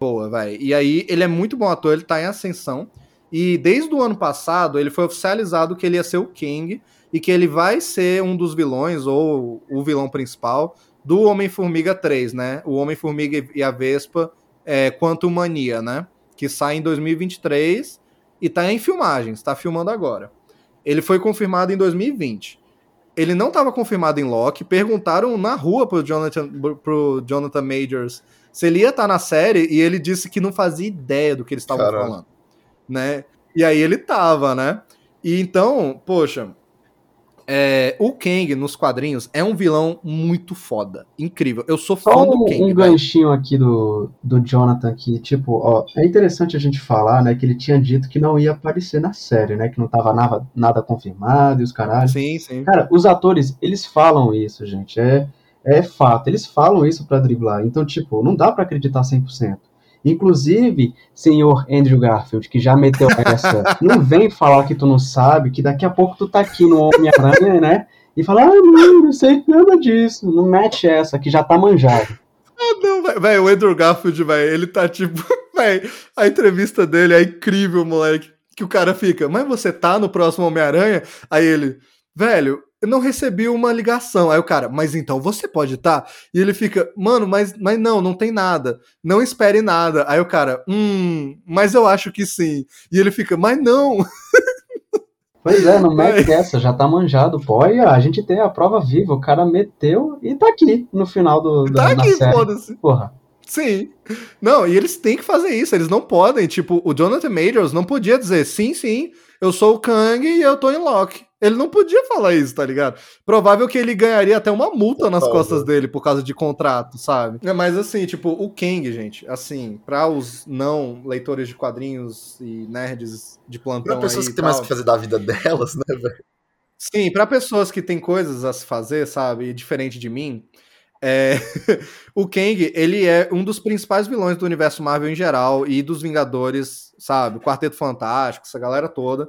[0.00, 0.56] Boa, vai.
[0.58, 2.88] E aí, ele é muito bom ator, ele tá em ascensão.
[3.30, 6.80] E desde o ano passado, ele foi oficializado que ele ia ser o King
[7.12, 12.32] e que ele vai ser um dos vilões, ou o vilão principal, do Homem-Formiga 3,
[12.32, 12.62] né?
[12.64, 14.32] O Homem-Formiga e a Vespa
[14.64, 16.06] é, Quantum Mania, né?
[16.34, 18.02] Que sai em 2023
[18.40, 20.30] e tá em filmagens, tá filmando agora.
[20.84, 22.58] Ele foi confirmado em 2020.
[23.16, 24.64] Ele não estava confirmado em Loki.
[24.64, 26.48] Perguntaram na rua pro Jonathan,
[26.82, 28.22] pro Jonathan Majors
[28.54, 31.44] se ele ia estar tá na série e ele disse que não fazia ideia do
[31.44, 32.24] que eles estavam falando,
[32.88, 33.24] né?
[33.54, 34.80] E aí ele tava, né?
[35.24, 36.54] E então, poxa,
[37.46, 41.06] é, o Kang nos quadrinhos é um vilão muito foda.
[41.18, 41.64] Incrível.
[41.68, 42.62] Eu sou fã Só do Kang.
[42.62, 47.34] Um ganchinho aqui do, do Jonathan que, tipo, ó, é interessante a gente falar, né,
[47.34, 50.46] que ele tinha dito que não ia aparecer na série, né, que não tava nada,
[50.54, 52.12] nada confirmado e os caralhos.
[52.12, 52.64] Sim, sim.
[52.64, 54.98] Cara, os atores, eles falam isso, gente.
[54.98, 55.26] É,
[55.64, 56.28] é fato.
[56.28, 57.64] Eles falam isso para driblar.
[57.64, 59.58] Então, tipo, não dá para acreditar 100%.
[60.04, 65.50] Inclusive, senhor Andrew Garfield, que já meteu essa, não vem falar que tu não sabe,
[65.50, 67.86] que daqui a pouco tu tá aqui no Homem-Aranha, né?
[68.16, 70.30] E fala, ah, não, não sei nada disso.
[70.30, 72.18] Não mete essa, que já tá manjado.
[72.56, 73.44] Ah, não, velho.
[73.44, 75.22] O Andrew Garfield, velho, ele tá tipo.
[75.54, 78.28] Velho, a entrevista dele é incrível, moleque.
[78.56, 81.04] Que o cara fica, mas você tá no próximo Homem-Aranha?
[81.30, 81.78] Aí ele,
[82.14, 84.30] velho, eu não recebi uma ligação.
[84.30, 86.02] Aí o cara, mas então você pode estar?
[86.02, 86.10] Tá?
[86.34, 88.78] E ele fica, mano, mas, mas não, não tem nada.
[89.02, 90.04] Não espere nada.
[90.06, 92.66] Aí o cara, hum, mas eu acho que sim.
[92.92, 93.98] E ele fica, mas não.
[95.42, 97.66] Pois é, não mete essa, já tá manjado, pô.
[97.66, 101.42] E a gente tem a prova viva, o cara meteu e tá aqui no final
[101.42, 102.74] do, da, tá aqui, foda-se.
[102.76, 103.12] Porra.
[103.46, 103.90] Sim.
[104.40, 106.46] Não, e eles têm que fazer isso, eles não podem.
[106.46, 110.56] Tipo, o Jonathan Majors não podia dizer sim, sim, eu sou o Kang e eu
[110.56, 111.26] tô em Loki.
[111.44, 112.98] Ele não podia falar isso, tá ligado?
[113.26, 117.38] Provável que ele ganharia até uma multa nas costas dele por causa de contrato, sabe?
[117.46, 122.66] É, mas assim, tipo, o Kang, gente, assim, para os não leitores de quadrinhos e
[122.66, 123.98] nerds de plantão.
[123.98, 126.24] Pra pessoas que têm mais que fazer da vida delas, né, velho?
[126.78, 129.52] Sim, para pessoas que têm coisas a se fazer, sabe?
[129.52, 130.48] Diferente de mim.
[131.02, 131.34] É...
[132.14, 136.00] o Kang, ele é um dos principais vilões do universo Marvel em geral e dos
[136.00, 137.36] Vingadores, sabe?
[137.36, 139.28] O Quarteto Fantástico, essa galera toda.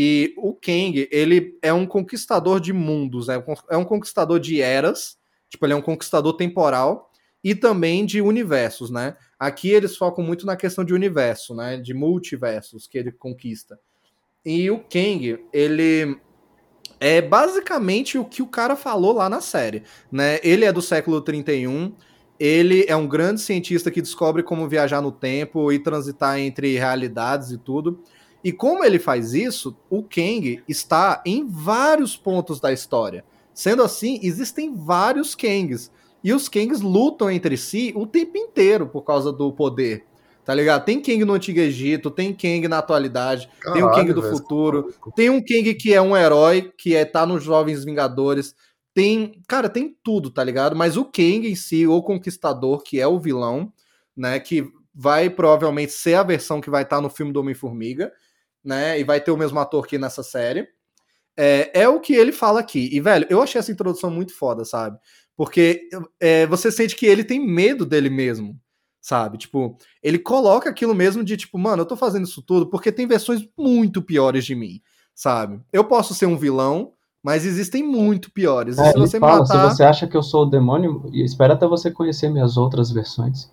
[0.00, 3.42] E o Kang, ele é um conquistador de mundos, né?
[3.68, 5.18] É um conquistador de eras,
[5.50, 7.10] tipo, ele é um conquistador temporal
[7.42, 9.16] e também de universos, né?
[9.36, 11.78] Aqui eles focam muito na questão de universo, né?
[11.78, 13.76] De multiversos que ele conquista.
[14.46, 16.16] E o Kang, ele
[17.00, 20.38] é basicamente o que o cara falou lá na série, né?
[20.44, 21.92] Ele é do século 31,
[22.38, 27.50] ele é um grande cientista que descobre como viajar no tempo e transitar entre realidades
[27.50, 28.00] e tudo.
[28.42, 33.24] E como ele faz isso, o Kang está em vários pontos da história.
[33.52, 35.90] Sendo assim, existem vários Kangs.
[36.22, 40.04] E os Kangs lutam entre si o tempo inteiro por causa do poder.
[40.44, 40.84] Tá ligado?
[40.84, 44.94] Tem Kang no Antigo Egito, tem Kang na atualidade, Caralho, tem o Kang do futuro,
[45.14, 48.54] tem um Kang que é um herói, que é tá nos Jovens Vingadores.
[48.94, 50.74] Tem, cara, tem tudo, tá ligado?
[50.74, 53.70] Mas o Kang em si, o Conquistador, que é o vilão,
[54.16, 58.10] né, que vai provavelmente ser a versão que vai estar tá no filme do Homem-Formiga,
[58.64, 58.98] né?
[58.98, 60.68] E vai ter o mesmo ator aqui nessa série.
[61.36, 62.88] É, é o que ele fala aqui.
[62.92, 64.98] E, velho, eu achei essa introdução muito foda, sabe?
[65.36, 68.58] Porque é, você sente que ele tem medo dele mesmo,
[69.00, 69.38] sabe?
[69.38, 73.06] Tipo, ele coloca aquilo mesmo de tipo, mano, eu tô fazendo isso tudo porque tem
[73.06, 74.80] versões muito piores de mim,
[75.14, 75.60] sabe?
[75.72, 78.78] Eu posso ser um vilão, mas existem muito piores.
[78.78, 79.70] É, se você fala, matar...
[79.70, 83.48] se você acha que eu sou o demônio, espera até você conhecer minhas outras versões.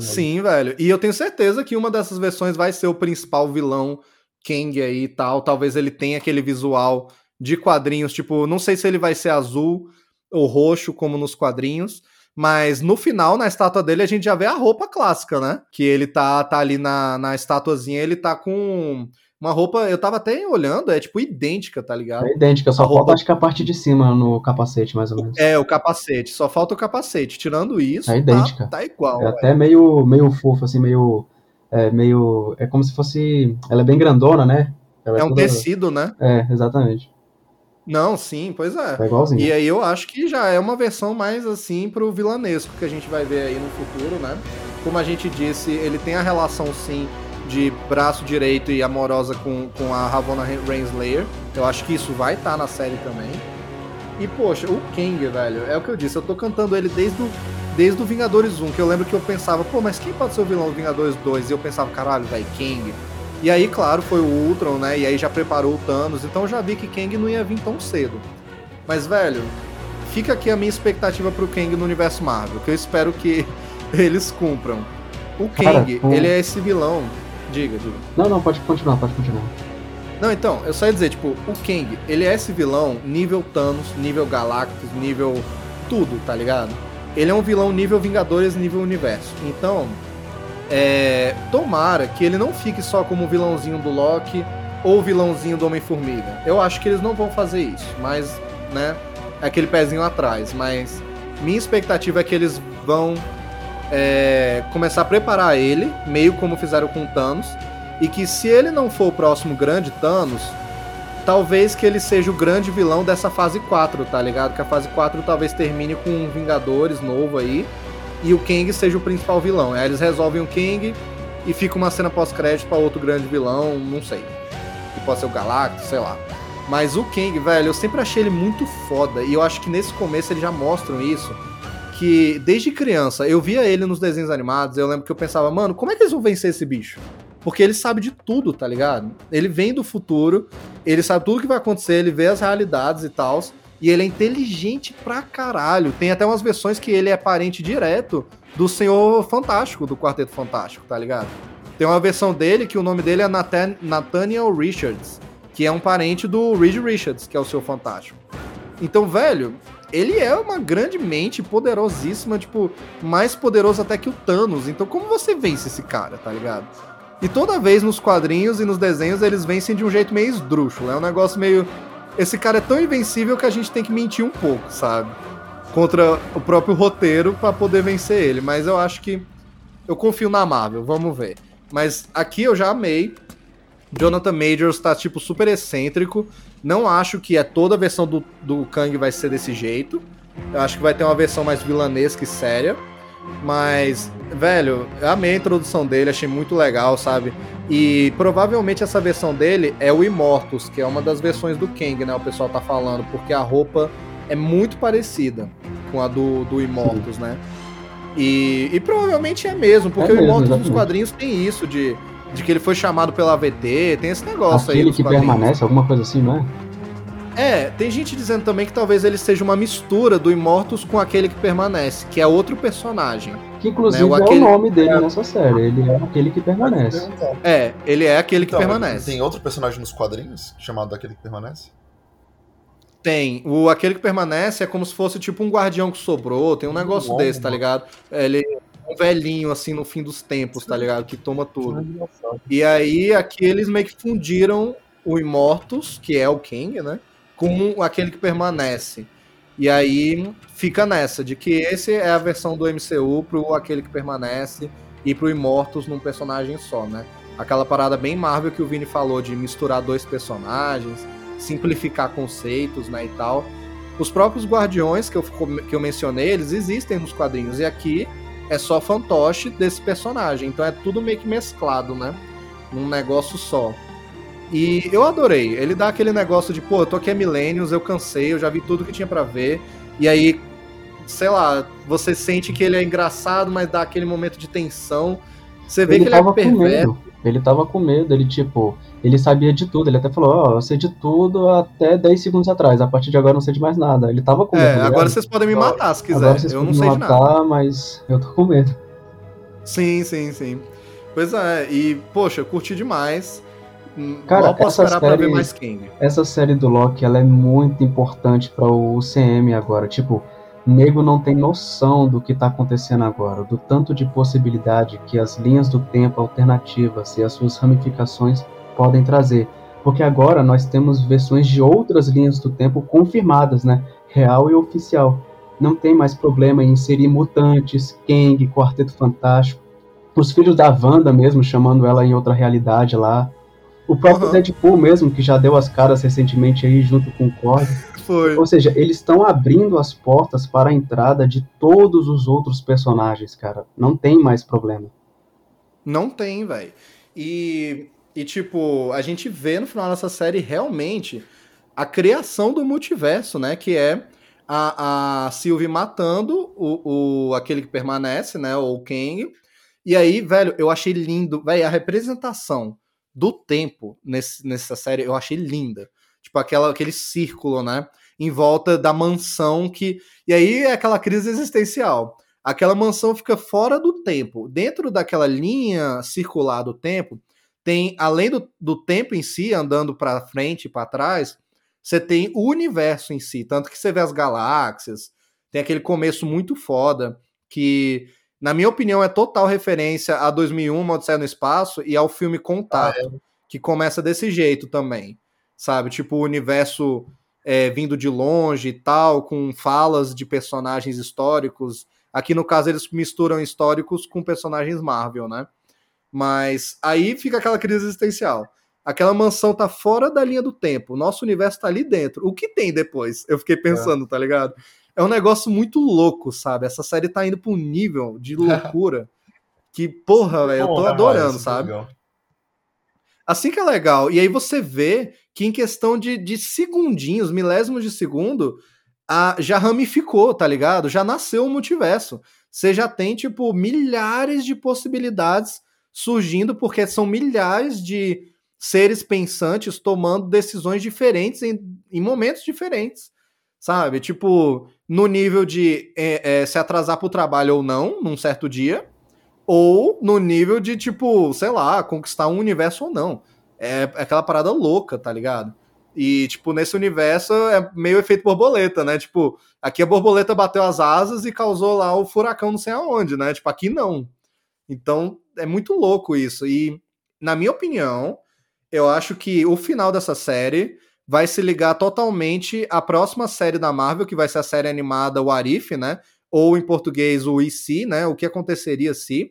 [0.00, 0.76] Sim, velho.
[0.78, 3.98] E eu tenho certeza que uma dessas versões vai ser o principal vilão
[4.44, 5.42] Kang aí e tal.
[5.42, 7.10] Talvez ele tenha aquele visual
[7.40, 9.88] de quadrinhos, tipo, não sei se ele vai ser azul
[10.30, 12.02] ou roxo como nos quadrinhos,
[12.34, 15.62] mas no final, na estátua dele, a gente já vê a roupa clássica, né?
[15.70, 19.08] Que ele tá, tá ali na, na estatuazinha, ele tá com
[19.40, 22.26] uma roupa, eu tava até olhando, é tipo idêntica, tá ligado?
[22.26, 23.12] É idêntica, só a falta roupa...
[23.12, 25.38] acho que a parte de cima no capacete, mais ou menos.
[25.38, 27.38] É, o capacete, só falta o capacete.
[27.38, 28.64] Tirando isso, é idêntica.
[28.64, 29.22] Tá, tá igual.
[29.22, 31.26] É até meio, meio fofo, assim, meio
[31.74, 32.54] é meio.
[32.56, 33.56] É como se fosse.
[33.68, 34.72] Ela é bem grandona, né?
[35.04, 35.42] Ela é, é um toda...
[35.42, 36.14] tecido, né?
[36.20, 37.12] É, exatamente.
[37.86, 38.96] Não, sim, pois é.
[38.98, 39.40] É igualzinho.
[39.40, 42.88] E aí eu acho que já é uma versão mais assim pro vilanesco que a
[42.88, 44.38] gente vai ver aí no futuro, né?
[44.82, 47.08] Como a gente disse, ele tem a relação sim
[47.48, 51.26] de braço direito e amorosa com, com a Ravonna Renslayer.
[51.54, 53.30] Eu acho que isso vai estar tá na série também.
[54.20, 57.20] E poxa, o Kang, velho, é o que eu disse, eu tô cantando ele desde
[57.20, 57.30] o
[57.76, 60.40] desde o Vingadores 1, que eu lembro que eu pensava, pô, mas quem pode ser
[60.40, 61.50] o vilão do Vingadores 2?
[61.50, 62.94] E eu pensava, caralho, velho, Kang.
[63.42, 64.98] E aí, claro, foi o Ultron, né?
[64.98, 67.58] E aí já preparou o Thanos, então eu já vi que Kang não ia vir
[67.60, 68.18] tão cedo.
[68.86, 69.42] Mas, velho,
[70.12, 73.44] fica aqui a minha expectativa pro Kang no universo Marvel, que eu espero que
[73.92, 74.84] eles cumpram.
[75.38, 77.02] O Kang, Cara, ele é esse vilão.
[77.52, 77.96] Diga, diga.
[78.16, 79.42] Não, não, pode continuar, pode continuar.
[80.24, 83.94] Não, então, eu só ia dizer, tipo, o Kang, ele é esse vilão nível Thanos,
[83.98, 85.38] nível Galactus, nível
[85.86, 86.74] tudo, tá ligado?
[87.14, 89.32] ele é um vilão nível Vingadores, nível Universo.
[89.44, 89.86] Então,
[90.70, 94.42] é, tomara que ele não fique só como vilãozinho do Loki
[94.82, 96.40] ou vilãozinho do Homem-Formiga.
[96.44, 98.40] Eu acho que eles não vão fazer isso, mas,
[98.72, 98.96] né,
[99.40, 100.52] é aquele pezinho atrás.
[100.52, 101.02] Mas
[101.42, 103.14] minha expectativa é que eles vão
[103.92, 107.46] é, começar a preparar ele, meio como fizeram com Thanos,
[108.00, 110.42] e que se ele não for o próximo grande Thanos,
[111.24, 114.54] talvez que ele seja o grande vilão dessa fase 4, tá ligado?
[114.54, 117.66] Que a fase 4 talvez termine com um Vingadores novo aí
[118.22, 119.72] e o Kang seja o principal vilão.
[119.72, 120.94] Aí eles resolvem o Kang
[121.46, 124.24] e fica uma cena pós-crédito para outro grande vilão, não sei.
[124.94, 126.16] Que pode ser o Galactus, sei lá.
[126.68, 129.92] Mas o Kang, velho, eu sempre achei ele muito foda e eu acho que nesse
[129.94, 131.34] começo eles já mostram isso.
[131.98, 135.74] Que desde criança eu via ele nos desenhos animados, eu lembro que eu pensava, mano,
[135.74, 136.98] como é que eles vão vencer esse bicho?
[137.44, 139.12] Porque ele sabe de tudo, tá ligado?
[139.30, 140.48] Ele vem do futuro,
[140.84, 143.44] ele sabe tudo que vai acontecer, ele vê as realidades e tal.
[143.80, 145.92] E ele é inteligente pra caralho.
[145.98, 148.24] Tem até umas versões que ele é parente direto
[148.56, 151.28] do Senhor Fantástico, do Quarteto Fantástico, tá ligado?
[151.76, 155.20] Tem uma versão dele que o nome dele é Nathan Nathaniel Richards,
[155.52, 158.18] que é um parente do Reed Richards, que é o Senhor Fantástico.
[158.80, 159.54] Então, velho,
[159.92, 162.70] ele é uma grande mente poderosíssima, tipo,
[163.02, 164.66] mais poderoso até que o Thanos.
[164.68, 166.66] Então, como você vence esse cara, tá ligado?
[167.22, 170.90] E toda vez nos quadrinhos e nos desenhos eles vencem de um jeito meio esdrúxulo.
[170.90, 171.66] É um negócio meio.
[172.18, 175.10] Esse cara é tão invencível que a gente tem que mentir um pouco, sabe?
[175.72, 178.40] Contra o próprio roteiro para poder vencer ele.
[178.40, 179.22] Mas eu acho que.
[179.86, 181.36] Eu confio na Marvel, vamos ver.
[181.72, 183.14] Mas aqui eu já amei.
[183.92, 186.26] Jonathan Majors tá, tipo, super excêntrico.
[186.62, 190.02] Não acho que é toda a versão do, do Kang vai ser desse jeito.
[190.52, 192.76] Eu acho que vai ter uma versão mais vilanesca e séria.
[193.42, 197.32] Mas, velho, eu amei a introdução dele, achei muito legal, sabe?
[197.68, 202.04] E provavelmente essa versão dele é o Immortus, que é uma das versões do Kang,
[202.04, 202.14] né?
[202.14, 203.90] O pessoal tá falando, porque a roupa
[204.28, 205.48] é muito parecida
[205.92, 207.36] com a do, do Immortus, né?
[208.16, 211.96] E, e provavelmente é mesmo, porque é o Immortus dos quadrinhos tem isso de
[212.34, 214.90] de que ele foi chamado pela AVT, tem esse negócio Aquele aí.
[214.90, 216.44] Aquele que permanece, alguma coisa assim, não é?
[217.36, 221.28] É, tem gente dizendo também que talvez ele seja uma mistura do Immortus com aquele
[221.28, 223.34] que permanece, que é outro personagem.
[223.60, 224.10] Que inclusive né?
[224.10, 224.40] o é aquele...
[224.40, 225.00] o nome dele é...
[225.00, 227.10] nessa série, ele é aquele que permanece.
[227.42, 229.10] É, ele é aquele então, que permanece.
[229.10, 231.70] Tem outro personagem nos quadrinhos chamado aquele que permanece?
[233.02, 233.42] Tem.
[233.44, 236.72] O aquele que permanece é como se fosse tipo um guardião que sobrou, tem um
[236.72, 237.84] negócio desse, tá ligado?
[238.10, 238.42] Ele
[238.88, 241.04] um velhinho, assim, no fim dos tempos, tá ligado?
[241.04, 242.08] Que toma tudo.
[242.48, 247.00] E aí, aqui eles meio que fundiram o Immortus, que é o King, né?
[247.36, 249.06] Com aquele que permanece.
[249.56, 253.88] E aí fica nessa, de que esse é a versão do MCU pro aquele que
[253.88, 254.68] permanece
[255.04, 257.06] e pro Immortus num personagem só, né?
[257.38, 261.06] Aquela parada bem Marvel que o Vini falou de misturar dois personagens,
[261.38, 263.44] simplificar conceitos, né, e tal.
[263.98, 268.08] Os próprios Guardiões que eu, que eu mencionei, eles existem nos quadrinhos, e aqui
[268.50, 270.48] é só fantoche desse personagem.
[270.48, 272.14] Então é tudo meio que mesclado, né?
[272.72, 273.72] Num negócio só.
[274.52, 275.54] E eu adorei.
[275.54, 278.48] Ele dá aquele negócio de, pô, eu tô aqui há milênios, eu cansei, eu já
[278.48, 279.60] vi tudo que tinha para ver.
[279.98, 280.40] E aí,
[281.06, 285.18] sei lá, você sente que ele é engraçado, mas dá aquele momento de tensão.
[285.66, 286.96] Você vê ele que ele é perverso.
[287.24, 290.54] Ele tava com medo, ele tipo, ele sabia de tudo, ele até falou, ó, oh,
[290.56, 293.54] eu sei de tudo até 10 segundos atrás, a partir de agora eu não sei
[293.54, 294.10] de mais nada.
[294.10, 294.80] Ele tava com medo.
[294.80, 297.44] É, agora vocês podem me matar se quiser, eu não sei matar, de nada.
[297.44, 298.76] mas eu tô com medo.
[299.64, 300.60] Sim, sim, sim.
[301.14, 303.42] Pois é, e, poxa, eu curti demais.
[304.26, 305.90] Cara, Mal posso essa série, mais King.
[306.00, 310.22] Essa série do Loki, ela é muito importante para o CM agora, tipo,
[310.66, 315.36] nego não tem noção do que está acontecendo agora, do tanto de possibilidade que as
[315.36, 318.44] linhas do tempo alternativas e as suas ramificações
[318.76, 319.46] podem trazer.
[319.82, 323.84] Porque agora nós temos versões de outras linhas do tempo confirmadas, né?
[324.08, 325.18] Real e oficial.
[325.60, 329.62] Não tem mais problema em inserir mutantes, Kang, Quarteto Fantástico,
[330.16, 333.30] os filhos da Wanda mesmo, chamando ela em outra realidade lá.
[333.86, 334.32] O próprio uhum.
[334.32, 337.66] Deadpool mesmo, que já deu as caras recentemente aí junto com o Korg.
[338.04, 338.36] Foi.
[338.36, 343.34] Ou seja, eles estão abrindo as portas para a entrada de todos os outros personagens,
[343.34, 343.64] cara.
[343.76, 344.90] Não tem mais problema.
[345.84, 346.72] Não tem, velho.
[347.16, 351.24] E e, tipo, a gente vê no final dessa série realmente
[351.74, 353.56] a criação do multiverso, né?
[353.56, 354.06] Que é
[354.46, 358.56] a, a Sylvie matando o, o aquele que permanece, né?
[358.56, 359.32] O Kang.
[359.84, 361.42] E aí, velho, eu achei lindo.
[361.42, 362.78] Velho, a representação
[363.14, 365.88] do tempo nesse, nessa série eu achei linda.
[366.22, 367.86] Tipo, aquela, aquele círculo, né?
[368.18, 369.98] Em volta da mansão que.
[370.26, 372.16] E aí é aquela crise existencial.
[372.42, 374.48] Aquela mansão fica fora do tempo.
[374.48, 377.20] Dentro daquela linha circular do tempo,
[377.62, 381.38] tem, além do, do tempo em si, andando para frente e para trás,
[381.82, 383.44] você tem o universo em si.
[383.44, 385.10] Tanto que você vê as galáxias,
[385.50, 387.18] tem aquele começo muito foda,
[387.48, 388.08] que,
[388.44, 393.10] na minha opinião, é total referência a 2001, Odisseia no Espaço, e ao filme Contato,
[393.10, 393.18] ah, é.
[393.48, 395.18] que começa desse jeito também.
[395.56, 395.88] Sabe?
[395.88, 397.06] Tipo, o universo
[397.42, 401.86] é, vindo de longe e tal, com falas de personagens históricos.
[402.12, 405.46] Aqui, no caso, eles misturam históricos com personagens Marvel, né?
[406.12, 408.46] Mas aí fica aquela crise existencial.
[408.84, 410.92] Aquela mansão tá fora da linha do tempo.
[410.92, 412.26] O nosso universo tá ali dentro.
[412.26, 413.24] O que tem depois?
[413.26, 414.08] Eu fiquei pensando, é.
[414.08, 414.54] tá ligado?
[414.96, 416.66] É um negócio muito louco, sabe?
[416.66, 419.08] Essa série tá indo pra um nível de loucura
[419.72, 421.72] que, porra, velho, eu tô adorando, sabe?
[423.26, 424.10] Assim que é legal.
[424.10, 428.58] E aí você vê que em questão de, de segundinhos, milésimos de segundo,
[429.08, 430.88] a, já ramificou, tá ligado?
[430.88, 432.20] Já nasceu o multiverso.
[432.50, 435.60] Você já tem, tipo, milhares de possibilidades
[435.92, 441.58] surgindo porque são milhares de seres pensantes tomando decisões diferentes em,
[441.90, 443.10] em momentos diferentes,
[443.60, 444.00] sabe?
[444.00, 448.48] Tipo, no nível de é, é, se atrasar para o trabalho ou não, num certo
[448.48, 448.86] dia,
[449.46, 453.22] ou no nível de, tipo, sei lá, conquistar um universo ou não.
[453.58, 455.54] É, é aquela parada louca, tá ligado?
[455.96, 458.98] E, tipo, nesse universo é meio efeito borboleta, né?
[458.98, 463.16] Tipo, aqui a borboleta bateu as asas e causou lá o furacão não sei aonde,
[463.16, 463.32] né?
[463.32, 464.08] Tipo, aqui não.
[464.68, 466.46] Então, é muito louco isso.
[466.46, 466.80] E,
[467.20, 468.18] na minha opinião,
[468.72, 473.72] eu acho que o final dessa série vai se ligar totalmente à próxima série da
[473.72, 476.00] Marvel, que vai ser a série animada O Arif, né?
[476.30, 478.06] Ou em português o IC, né?
[478.06, 479.30] O que aconteceria se.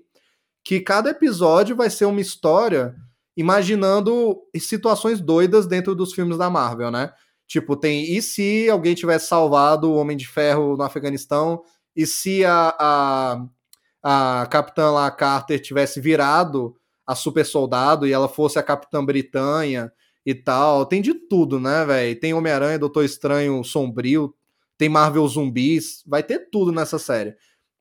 [0.64, 2.96] Que cada episódio vai ser uma história
[3.36, 7.12] imaginando situações doidas dentro dos filmes da Marvel, né?
[7.48, 11.62] Tipo, tem e se alguém tivesse salvado o Homem de Ferro no Afeganistão?
[11.96, 16.76] E se a, a, a Capitã lá, Carter, tivesse virado
[17.06, 19.92] a super soldado e ela fosse a Capitã Britânia
[20.26, 20.86] e tal?
[20.86, 22.20] Tem de tudo, né, velho?
[22.20, 24.34] Tem Homem-Aranha, Doutor Estranho Sombrio,
[24.78, 27.36] tem Marvel Zumbis, vai ter tudo nessa série.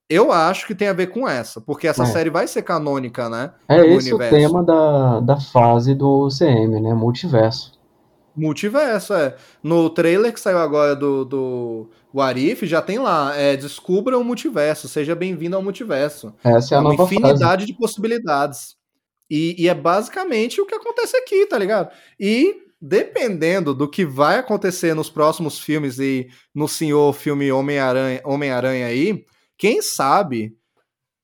[0.08, 2.06] Eu acho que tem a ver com essa, porque essa é.
[2.06, 3.52] série vai ser canônica, né?
[3.68, 4.34] É esse universo.
[4.34, 6.92] o tema da, da fase do CM, né?
[6.92, 7.80] Multiverso.
[8.36, 9.36] Multiverso, é.
[9.62, 14.88] No trailer que saiu agora do, do Warif, já tem lá, é, descubra o multiverso,
[14.88, 16.34] seja bem-vindo ao multiverso.
[16.42, 17.66] Essa é a é uma nova infinidade fase.
[17.66, 18.76] de possibilidades.
[19.32, 21.90] E, e é basicamente o que acontece aqui, tá ligado?
[22.20, 28.50] E dependendo do que vai acontecer nos próximos filmes e no senhor filme Homem-Aranha Homem
[28.50, 29.24] -Aranha aí,
[29.56, 30.54] quem sabe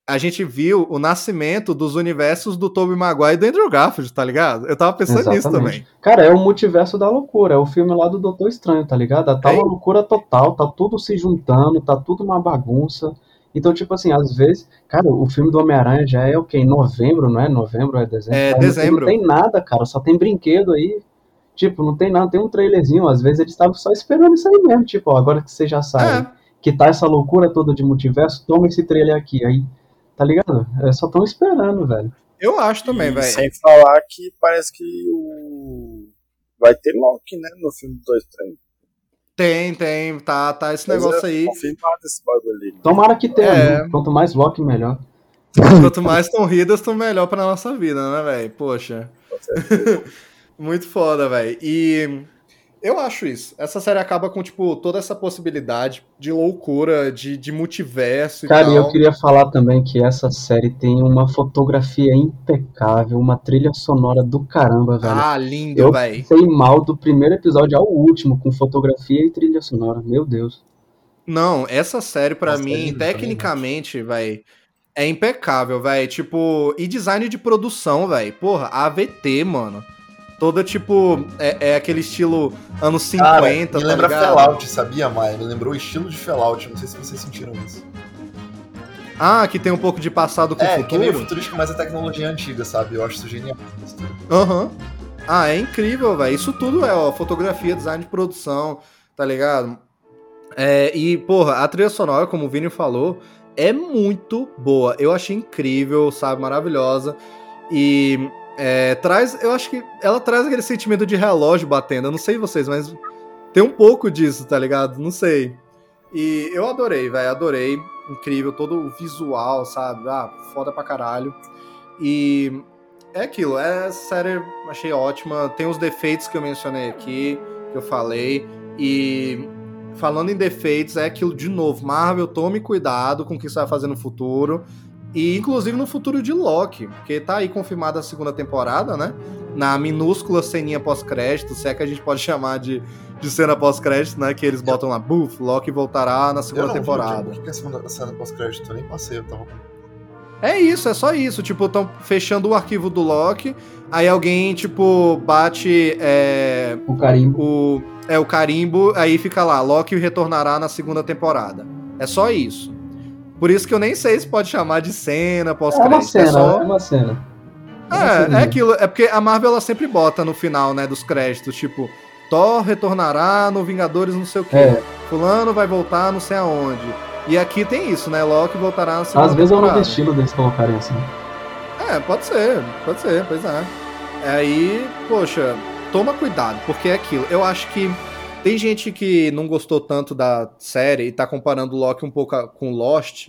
[0.09, 4.24] a gente viu o nascimento dos universos do Tobey Maguire e do Andrew Garfield, tá
[4.24, 4.66] ligado?
[4.66, 5.36] Eu tava pensando Exatamente.
[5.36, 5.86] nisso também.
[6.01, 9.39] Cara, é o multiverso da loucura, é o filme lá do Doutor Estranho, tá ligado?
[9.39, 13.14] Tá uma loucura total, tá tudo se juntando, tá tudo uma bagunça.
[13.54, 16.58] Então, tipo assim, às vezes, cara, o filme do Homem-Aranha já é o quê?
[16.58, 17.48] Em novembro, não é?
[17.48, 18.38] Novembro é dezembro?
[18.38, 19.00] É, dezembro.
[19.00, 21.00] Não tem nada, cara, só tem brinquedo aí.
[21.56, 24.62] Tipo, não tem nada, tem um trailerzinho, às vezes eles estavam só esperando isso aí
[24.62, 26.28] mesmo, tipo, ó, agora que você já sabe.
[26.34, 29.44] É que tá essa loucura toda de multiverso, toma esse trailer aqui.
[29.44, 29.62] Aí,
[30.16, 30.66] tá ligado?
[30.82, 32.12] É, só tão esperando, velho.
[32.40, 33.26] Eu acho também, velho.
[33.26, 36.08] Sem falar que parece que o.
[36.58, 37.48] Vai ter Loki, né?
[37.60, 38.58] No filme do Dois Trem.
[39.39, 40.19] Tem, tem.
[40.19, 41.47] Tá, tá esse negócio é aí.
[41.47, 41.77] Esse
[42.27, 42.74] bagulho.
[42.82, 43.48] Tomara que tenha.
[43.48, 43.82] É.
[43.85, 43.89] Né?
[43.89, 44.98] Quanto mais Loki, melhor.
[45.55, 48.51] Quanto mais Tom Hiddleston, melhor pra nossa vida, né, velho?
[48.51, 49.09] Poxa.
[50.59, 51.56] Muito foda, velho.
[51.62, 52.24] E
[52.82, 53.55] eu acho isso.
[53.59, 58.66] Essa série acaba com, tipo, toda essa possibilidade de loucura, de, de multiverso e Cara,
[58.66, 58.74] tal.
[58.74, 64.40] eu queria falar também que essa série tem uma fotografia impecável, uma trilha sonora do
[64.40, 65.14] caramba, velho.
[65.14, 66.24] Ah, lindo, velho.
[66.24, 70.00] sei mal do primeiro episódio ao último, com fotografia e trilha sonora.
[70.05, 70.62] Meu Deus.
[71.26, 74.40] Não, essa série, para mim, tecnicamente, velho,
[74.94, 76.09] é impecável, velho.
[76.09, 78.32] Tipo, e design de produção, velho.
[78.32, 79.84] Porra, AVT, mano
[80.39, 81.27] toda tipo.
[81.39, 83.27] É, é, aquele estilo anos 50.
[83.28, 84.35] Cara, me tá lembra ligado?
[84.35, 85.36] Fallout, sabia, Maia?
[85.36, 86.69] Me lembrou o estilo de Fallout.
[86.69, 87.85] Não sei se vocês sentiram isso.
[89.19, 90.85] Ah, que tem um pouco de passado com o futuro.
[90.85, 92.94] É, que é meio futurístico, mas a tecnologia antiga, sabe?
[92.94, 93.56] Eu acho isso genial.
[94.31, 94.65] Aham.
[94.65, 94.70] Uhum.
[95.27, 96.35] Ah, é incrível, velho.
[96.35, 98.78] Isso tudo é, ó, fotografia, design de produção,
[99.15, 99.78] tá ligado?
[100.56, 103.19] É, e, porra, a trilha sonora, como o Vini falou,
[103.55, 104.97] é muito boa.
[104.98, 106.40] Eu achei incrível, sabe?
[106.40, 107.15] Maravilhosa.
[107.70, 112.09] E é, traz, eu acho que ela traz aquele sentimento de relógio batendo.
[112.09, 112.93] Eu não sei vocês, mas
[113.52, 114.98] tem um pouco disso, tá ligado?
[114.98, 115.56] Não sei.
[116.12, 117.78] E eu adorei, velho, adorei.
[118.10, 120.09] Incrível, todo o visual, sabe?
[120.09, 121.32] Ah, foda pra caralho.
[122.01, 122.60] E
[123.14, 125.48] é aquilo, é série, achei ótima.
[125.51, 127.39] Tem os defeitos que eu mencionei aqui,
[127.70, 128.44] que eu falei.
[128.76, 129.48] E
[129.94, 131.86] falando em defeitos, é aquilo de novo.
[131.86, 134.64] Marvel, tome cuidado com o que você vai fazer no futuro.
[135.14, 139.14] E inclusive no futuro de Loki, porque tá aí confirmada a segunda temporada, né?
[139.55, 142.82] Na minúscula ceninha pós-crédito, se é que a gente pode chamar de,
[143.20, 144.35] de cena pós-crédito, né?
[144.35, 147.30] Que eles botam lá, buf, Loki voltará na segunda eu não temporada.
[147.30, 148.70] Vi, o que é a segunda cena pós-crédito?
[148.70, 149.47] Eu nem passei, eu tava
[150.40, 151.43] é isso, é só isso.
[151.43, 153.56] Tipo, estão fechando o arquivo do Loki,
[153.90, 155.97] aí alguém, tipo, bate.
[155.98, 157.43] É, o carimbo.
[157.43, 161.66] O, é, o carimbo, aí fica lá: Loki retornará na segunda temporada.
[161.98, 162.72] É só isso.
[163.39, 165.93] Por isso que eu nem sei se pode chamar de cena pós-crédito.
[165.93, 166.60] É uma cena, é, só...
[166.60, 167.27] é uma cena.
[167.90, 168.74] É, é, é aquilo.
[168.74, 171.89] É porque a Marvel ela sempre bota no final, né, dos créditos, tipo,
[172.28, 174.56] Thor retornará no Vingadores não sei o quê.
[174.56, 174.82] É.
[175.09, 176.94] Fulano vai voltar não sei aonde.
[177.27, 178.23] E aqui tem isso, né?
[178.23, 180.94] Loki voltará na segunda Às vezes é o novo estilo deles colocarem assim.
[181.90, 183.65] É, pode ser, pode ser, pois é.
[184.24, 185.55] Aí, poxa,
[185.93, 187.27] toma cuidado, porque é aquilo.
[187.31, 187.90] Eu acho que
[188.48, 192.48] tem gente que não gostou tanto da série e tá comparando o Loki um pouco
[192.48, 193.28] com Lost,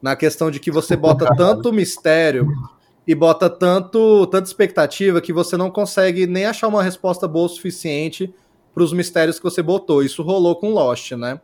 [0.00, 2.48] na questão de que você bota tanto mistério
[3.06, 7.48] e bota tanto tanta expectativa que você não consegue nem achar uma resposta boa o
[7.50, 8.32] suficiente
[8.72, 10.02] para os mistérios que você botou.
[10.02, 11.38] Isso rolou com Lost, né?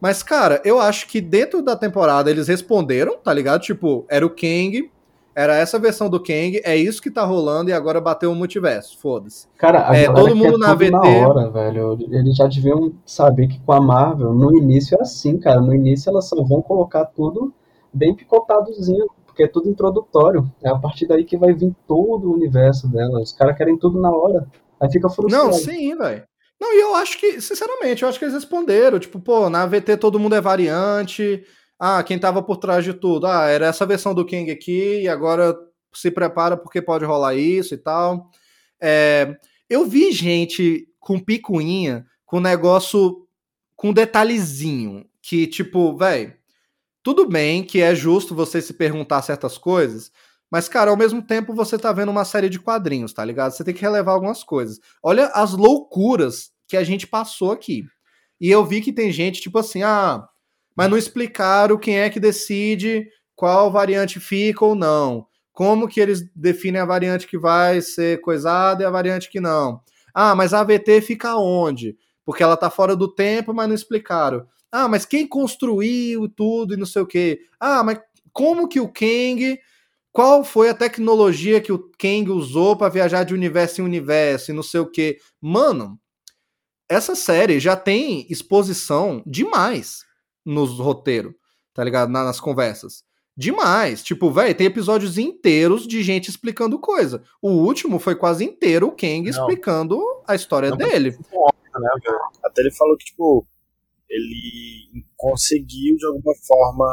[0.00, 3.62] Mas, cara, eu acho que dentro da temporada eles responderam, tá ligado?
[3.62, 4.90] Tipo, era o Kang,
[5.38, 8.98] era essa versão do Kang, é isso que tá rolando e agora bateu o multiverso,
[8.98, 9.46] foda-se.
[9.56, 10.90] Cara, é, todo mundo na VT.
[10.90, 11.96] Na hora, velho.
[12.10, 15.60] Eles já deviam saber que com a Marvel, no início é assim, cara.
[15.60, 17.54] No início elas só vão colocar tudo
[17.94, 20.44] bem picotadozinho, porque é tudo introdutório.
[20.60, 23.20] É a partir daí que vai vir todo o universo dela.
[23.20, 24.44] Os caras querem tudo na hora.
[24.80, 25.46] Aí fica frustrado.
[25.46, 26.24] Não, sim, velho.
[26.60, 28.98] Não, e eu acho que, sinceramente, eu acho que eles responderam.
[28.98, 31.44] Tipo, pô, na VT todo mundo é variante
[31.78, 33.26] ah, quem tava por trás de tudo?
[33.26, 35.56] Ah, era essa versão do King aqui, e agora
[35.94, 38.30] se prepara porque pode rolar isso e tal.
[38.80, 39.36] É,
[39.68, 43.26] eu vi gente com picuinha, com negócio
[43.76, 46.34] com detalhezinho, que tipo, velho,
[47.02, 50.10] tudo bem que é justo você se perguntar certas coisas,
[50.50, 53.52] mas, cara, ao mesmo tempo você tá vendo uma série de quadrinhos, tá ligado?
[53.52, 54.80] Você tem que relevar algumas coisas.
[55.02, 57.84] Olha as loucuras que a gente passou aqui.
[58.40, 60.26] E eu vi que tem gente, tipo assim, ah,
[60.78, 65.26] mas não explicaram quem é que decide qual variante fica ou não.
[65.52, 69.80] Como que eles definem a variante que vai ser coisada e a variante que não.
[70.14, 71.96] Ah, mas a AVT fica onde?
[72.24, 74.46] Porque ela tá fora do tempo, mas não explicaram.
[74.70, 77.40] Ah, mas quem construiu tudo e não sei o quê?
[77.58, 77.98] Ah, mas
[78.32, 79.58] como que o Kang
[80.12, 84.54] qual foi a tecnologia que o Kang usou para viajar de universo em universo e
[84.54, 85.18] não sei o quê?
[85.40, 85.98] Mano,
[86.88, 90.06] essa série já tem exposição demais
[90.48, 91.34] nos roteiros,
[91.74, 92.10] tá ligado?
[92.10, 93.04] nas conversas.
[93.36, 94.02] Demais.
[94.02, 97.22] Tipo, velho, tem episódios inteiros de gente explicando coisa.
[97.40, 99.30] O último foi quase inteiro o Kang não.
[99.30, 101.10] explicando a história não, dele.
[101.12, 101.90] Né,
[102.44, 103.46] Até ele falou que, tipo,
[104.08, 106.86] ele conseguiu de alguma forma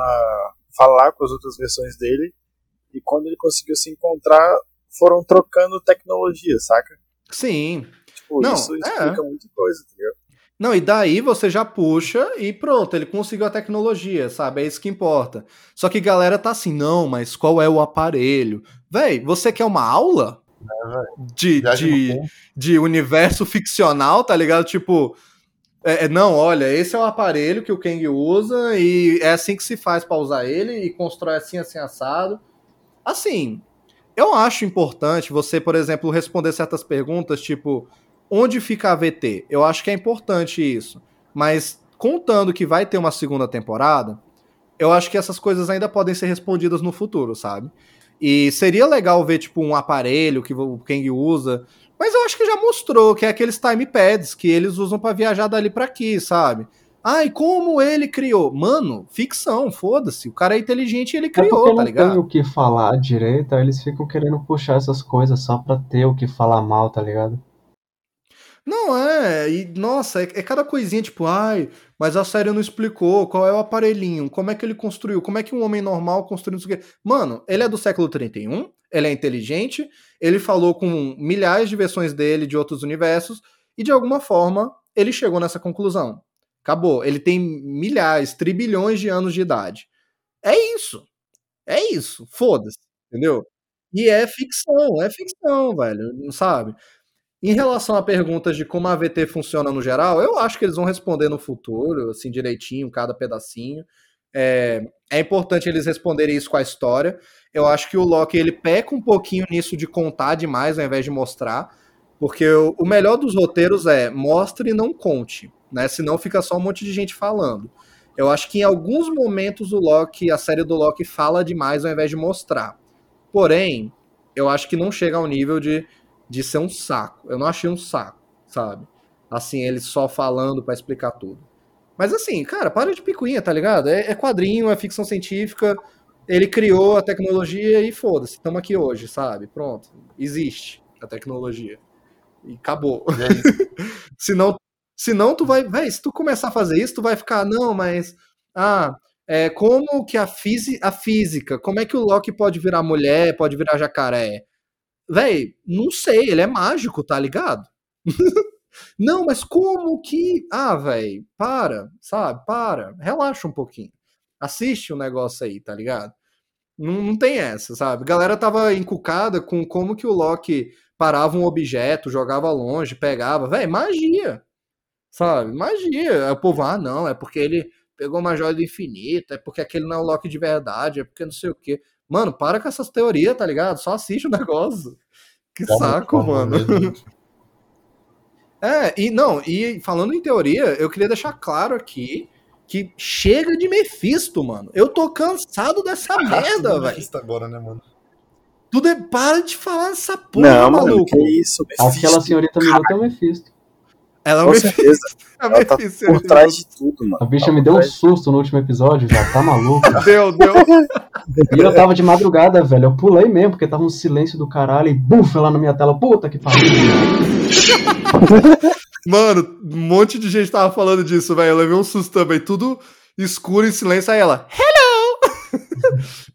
[0.77, 2.34] falar com as outras versões dele
[2.94, 4.56] e quando ele conseguiu se encontrar,
[4.98, 6.98] foram trocando tecnologia, saca?
[7.32, 7.88] Sim.
[8.14, 9.26] Tipo, não, isso explica é.
[9.26, 10.24] muita coisa, tá ligado?
[10.57, 14.61] Não, e daí você já puxa e pronto, ele conseguiu a tecnologia, sabe?
[14.61, 15.45] É isso que importa.
[15.76, 18.64] Só que galera tá assim, não, mas qual é o aparelho?
[18.90, 20.41] Véi, você quer uma aula?
[20.61, 22.19] É, de, de,
[22.56, 24.64] de universo ficcional, tá ligado?
[24.64, 25.15] Tipo,
[25.84, 29.56] é, é, não, olha, esse é o aparelho que o Kang usa e é assim
[29.56, 32.40] que se faz para usar ele e constrói assim, assim, assado.
[33.03, 33.61] Assim,
[34.15, 37.88] eu acho importante você, por exemplo, responder certas perguntas, tipo,
[38.30, 39.45] onde fica a VT?
[39.49, 41.02] Eu acho que é importante isso.
[41.34, 44.19] Mas contando que vai ter uma segunda temporada,
[44.77, 47.72] eu acho que essas coisas ainda podem ser respondidas no futuro, sabe?
[48.19, 51.65] E seria legal ver, tipo, um aparelho que o Kang usa.
[51.99, 55.14] Mas eu acho que já mostrou que é aqueles time pads que eles usam para
[55.14, 56.68] viajar dali para aqui, sabe?
[57.03, 58.52] Ai, como ele criou?
[58.52, 60.27] Mano, ficção, foda-se.
[60.27, 62.07] O cara é inteligente e ele é criou, é tá ligado?
[62.07, 65.77] Não tem o que falar direito, aí eles ficam querendo puxar essas coisas só pra
[65.77, 67.39] ter o que falar mal, tá ligado?
[68.67, 71.69] Não, é, e nossa, é, é, cada coisinha tipo, ai,
[71.99, 75.37] mas a série não explicou qual é o aparelhinho, como é que ele construiu, como
[75.37, 76.83] é que um homem normal construiu isso aqui.
[77.03, 79.87] Mano, ele é do século 31, ele é inteligente,
[80.19, 83.39] ele falou com milhares de versões dele de outros universos,
[83.77, 86.19] e de alguma forma ele chegou nessa conclusão.
[86.63, 87.03] Acabou.
[87.05, 89.87] Ele tem milhares, trilhões de anos de idade.
[90.43, 91.05] É isso.
[91.67, 92.27] É isso.
[92.31, 92.77] Foda-se.
[93.11, 93.45] Entendeu?
[93.93, 96.13] E é ficção, é ficção, velho.
[96.15, 96.75] Não sabe?
[97.44, 100.76] Em relação a perguntas de como a AVT funciona no geral, eu acho que eles
[100.76, 103.84] vão responder no futuro, assim, direitinho, cada pedacinho.
[104.34, 104.82] É,
[105.12, 107.20] é importante eles responderem isso com a história.
[107.53, 111.06] Eu acho que o Loki ele peca um pouquinho nisso de contar demais ao invés
[111.06, 111.70] de mostrar,
[112.20, 115.88] porque o, o melhor dos roteiros é mostre e não conte, né?
[115.88, 117.70] Senão fica só um monte de gente falando.
[118.18, 121.91] Eu acho que em alguns momentos o Loki, a série do Loki fala demais ao
[121.91, 122.80] invés de mostrar.
[123.32, 123.91] Porém,
[124.36, 125.86] eu acho que não chega ao nível de
[126.30, 127.30] de ser um saco.
[127.30, 128.88] Eu não achei um saco, sabe?
[129.30, 131.39] Assim, ele só falando para explicar tudo.
[131.97, 133.89] Mas assim, cara, para de picuinha, tá ligado?
[133.89, 135.76] É, é quadrinho, é ficção científica.
[136.27, 139.47] Ele criou a tecnologia e foda-se, estamos aqui hoje, sabe?
[139.47, 139.89] Pronto.
[140.18, 141.80] Existe a tecnologia.
[142.43, 143.06] E acabou.
[143.10, 143.76] É
[144.18, 144.56] senão,
[144.97, 145.64] senão tu vai.
[145.64, 148.15] Véi, se tu começar a fazer isso, tu vai ficar, não, mas.
[148.56, 148.95] Ah,
[149.27, 153.35] é, como que a, fisi, a física, como é que o Loki pode virar mulher,
[153.35, 154.43] pode virar jacaré?
[155.10, 157.68] Véi, não sei, ele é mágico, tá ligado?
[158.99, 160.48] não, mas como que.
[160.52, 162.45] Ah, véi, para, sabe?
[162.45, 163.91] Para, relaxa um pouquinho.
[164.40, 166.14] Assiste o um negócio aí, tá ligado?
[166.77, 168.03] Não, não tem essa, sabe?
[168.03, 173.48] A galera tava encucada com como que o Loki parava um objeto, jogava longe, pegava.
[173.49, 174.44] Véi, magia.
[175.11, 175.53] Sabe?
[175.53, 176.27] Magia.
[176.27, 179.61] Aí o povo, ah, não, é porque ele pegou uma joia do infinito, é porque
[179.61, 181.82] aquele não é o Loki de verdade, é porque não sei o quê.
[182.07, 183.77] Mano, para com essas teorias, tá ligado?
[183.77, 184.98] Só assiste o negócio.
[185.53, 186.57] Que saco, mano.
[188.61, 192.27] É, e não, e falando em teoria, eu queria deixar claro aqui
[192.65, 194.72] que chega de Mephisto, mano.
[194.73, 197.10] Eu tô cansado dessa ah, merda, velho.
[197.14, 197.80] agora, né, mano?
[198.72, 198.95] Tudo é.
[198.95, 200.95] Para de falar essa porra, não, maluco.
[200.95, 203.52] Mano, que isso, Mephisto, Aquela senhorita Minuto é o Mephisto.
[204.26, 205.15] Ela é o Mephisto.
[205.39, 207.18] Ela tá por trás de tudo, mano.
[207.22, 209.88] A bicha me deu um susto no último episódio, já tá maluco.
[210.03, 210.53] deu, deu.
[211.56, 212.85] E eu tava de madrugada, velho.
[212.85, 215.99] Eu pulei mesmo, porque tava um silêncio do caralho e buf, lá na minha tela.
[215.99, 216.64] Puta que pariu.
[219.06, 221.49] Mano, um monte de gente tava falando disso, velho.
[221.49, 222.39] Eu levei um susto também.
[222.39, 222.80] Tudo
[223.18, 224.11] escuro em silêncio.
[224.11, 225.61] Aí ela, hello!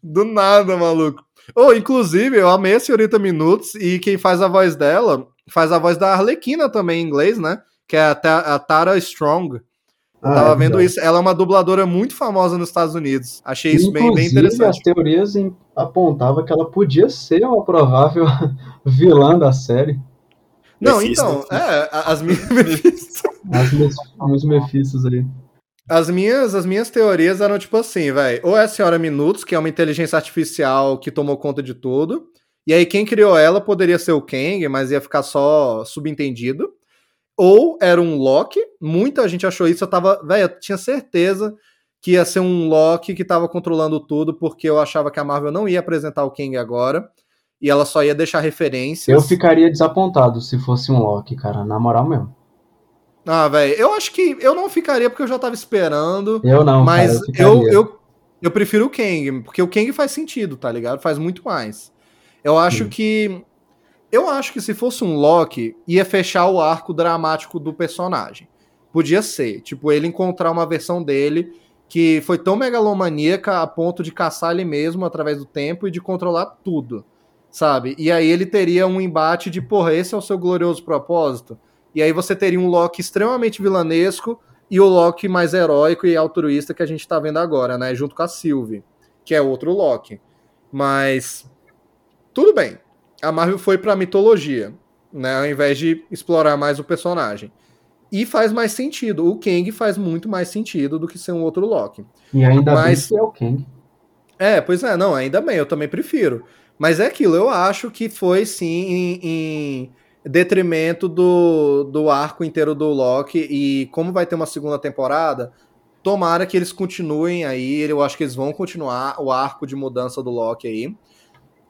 [0.01, 1.21] Do nada, maluco.
[1.55, 5.79] Oh, inclusive, eu amei a senhorita Minutos e quem faz a voz dela faz a
[5.79, 7.59] voz da Arlequina também em inglês, né?
[7.87, 9.55] Que é a, Tara Strong.
[9.55, 9.61] Eu
[10.29, 10.99] ah, tava é vendo isso.
[10.99, 13.41] Ela é uma dubladora muito famosa nos Estados Unidos.
[13.43, 14.69] Achei isso bem, bem interessante.
[14.69, 15.33] as teorias
[15.75, 18.25] apontavam que ela podia ser uma provável
[18.85, 19.99] vilã da série.
[20.79, 22.41] Não, Mephisto, então, é, as minhas
[23.49, 25.25] as minhas Mephistos ali.
[25.89, 28.39] As minhas, as minhas teorias eram tipo assim, velho.
[28.43, 32.27] Ou é a senhora Minutos, que é uma inteligência artificial que tomou conta de tudo.
[32.65, 36.69] E aí quem criou ela poderia ser o Kang, mas ia ficar só subentendido.
[37.43, 38.59] Ou era um Loki.
[38.79, 39.83] Muita gente achou isso.
[39.83, 41.55] Eu tava, velho, eu tinha certeza
[41.99, 45.51] que ia ser um Loki que tava controlando tudo, porque eu achava que a Marvel
[45.51, 47.09] não ia apresentar o Kang agora
[47.59, 49.07] e ela só ia deixar referências.
[49.07, 52.35] Eu ficaria desapontado se fosse um Loki, cara, na moral mesmo.
[53.25, 56.41] Ah, velho, eu acho que eu não ficaria porque eu já tava esperando.
[56.43, 57.99] Eu não, mas cara, eu, eu, eu,
[58.39, 61.01] eu, prefiro o Kang, porque o Kang faz sentido, tá ligado?
[61.01, 61.91] Faz muito mais.
[62.43, 62.89] Eu acho Sim.
[62.91, 63.45] que
[64.11, 68.47] eu acho que se fosse um Loki, ia fechar o arco dramático do personagem.
[68.91, 71.53] Podia ser, tipo, ele encontrar uma versão dele
[71.87, 76.01] que foi tão megalomaníaca a ponto de caçar ele mesmo através do tempo e de
[76.01, 77.05] controlar tudo
[77.51, 77.93] sabe?
[77.99, 81.59] E aí ele teria um embate de, porra, esse é o seu glorioso propósito.
[81.93, 84.39] E aí você teria um Loki extremamente vilanesco
[84.69, 87.93] e o Loki mais heróico e altruísta que a gente tá vendo agora, né?
[87.93, 88.83] Junto com a Sylvie,
[89.25, 90.21] que é outro Loki.
[90.71, 91.45] Mas
[92.33, 92.77] tudo bem.
[93.21, 94.73] A Marvel foi pra mitologia,
[95.11, 95.37] né?
[95.37, 97.51] Ao invés de explorar mais o personagem.
[98.11, 99.29] E faz mais sentido.
[99.29, 102.05] O Kang faz muito mais sentido do que ser um outro Loki.
[102.33, 103.09] E ainda Mas...
[103.09, 103.65] bem que é o Kang.
[104.37, 106.43] É, pois é, não, ainda bem, eu também prefiro.
[106.77, 109.91] Mas é aquilo, eu acho que foi sim em, em
[110.25, 113.37] detrimento do, do arco inteiro do Loki.
[113.37, 115.53] E como vai ter uma segunda temporada,
[116.01, 117.81] tomara que eles continuem aí.
[117.81, 120.95] Eu acho que eles vão continuar o arco de mudança do Loki aí.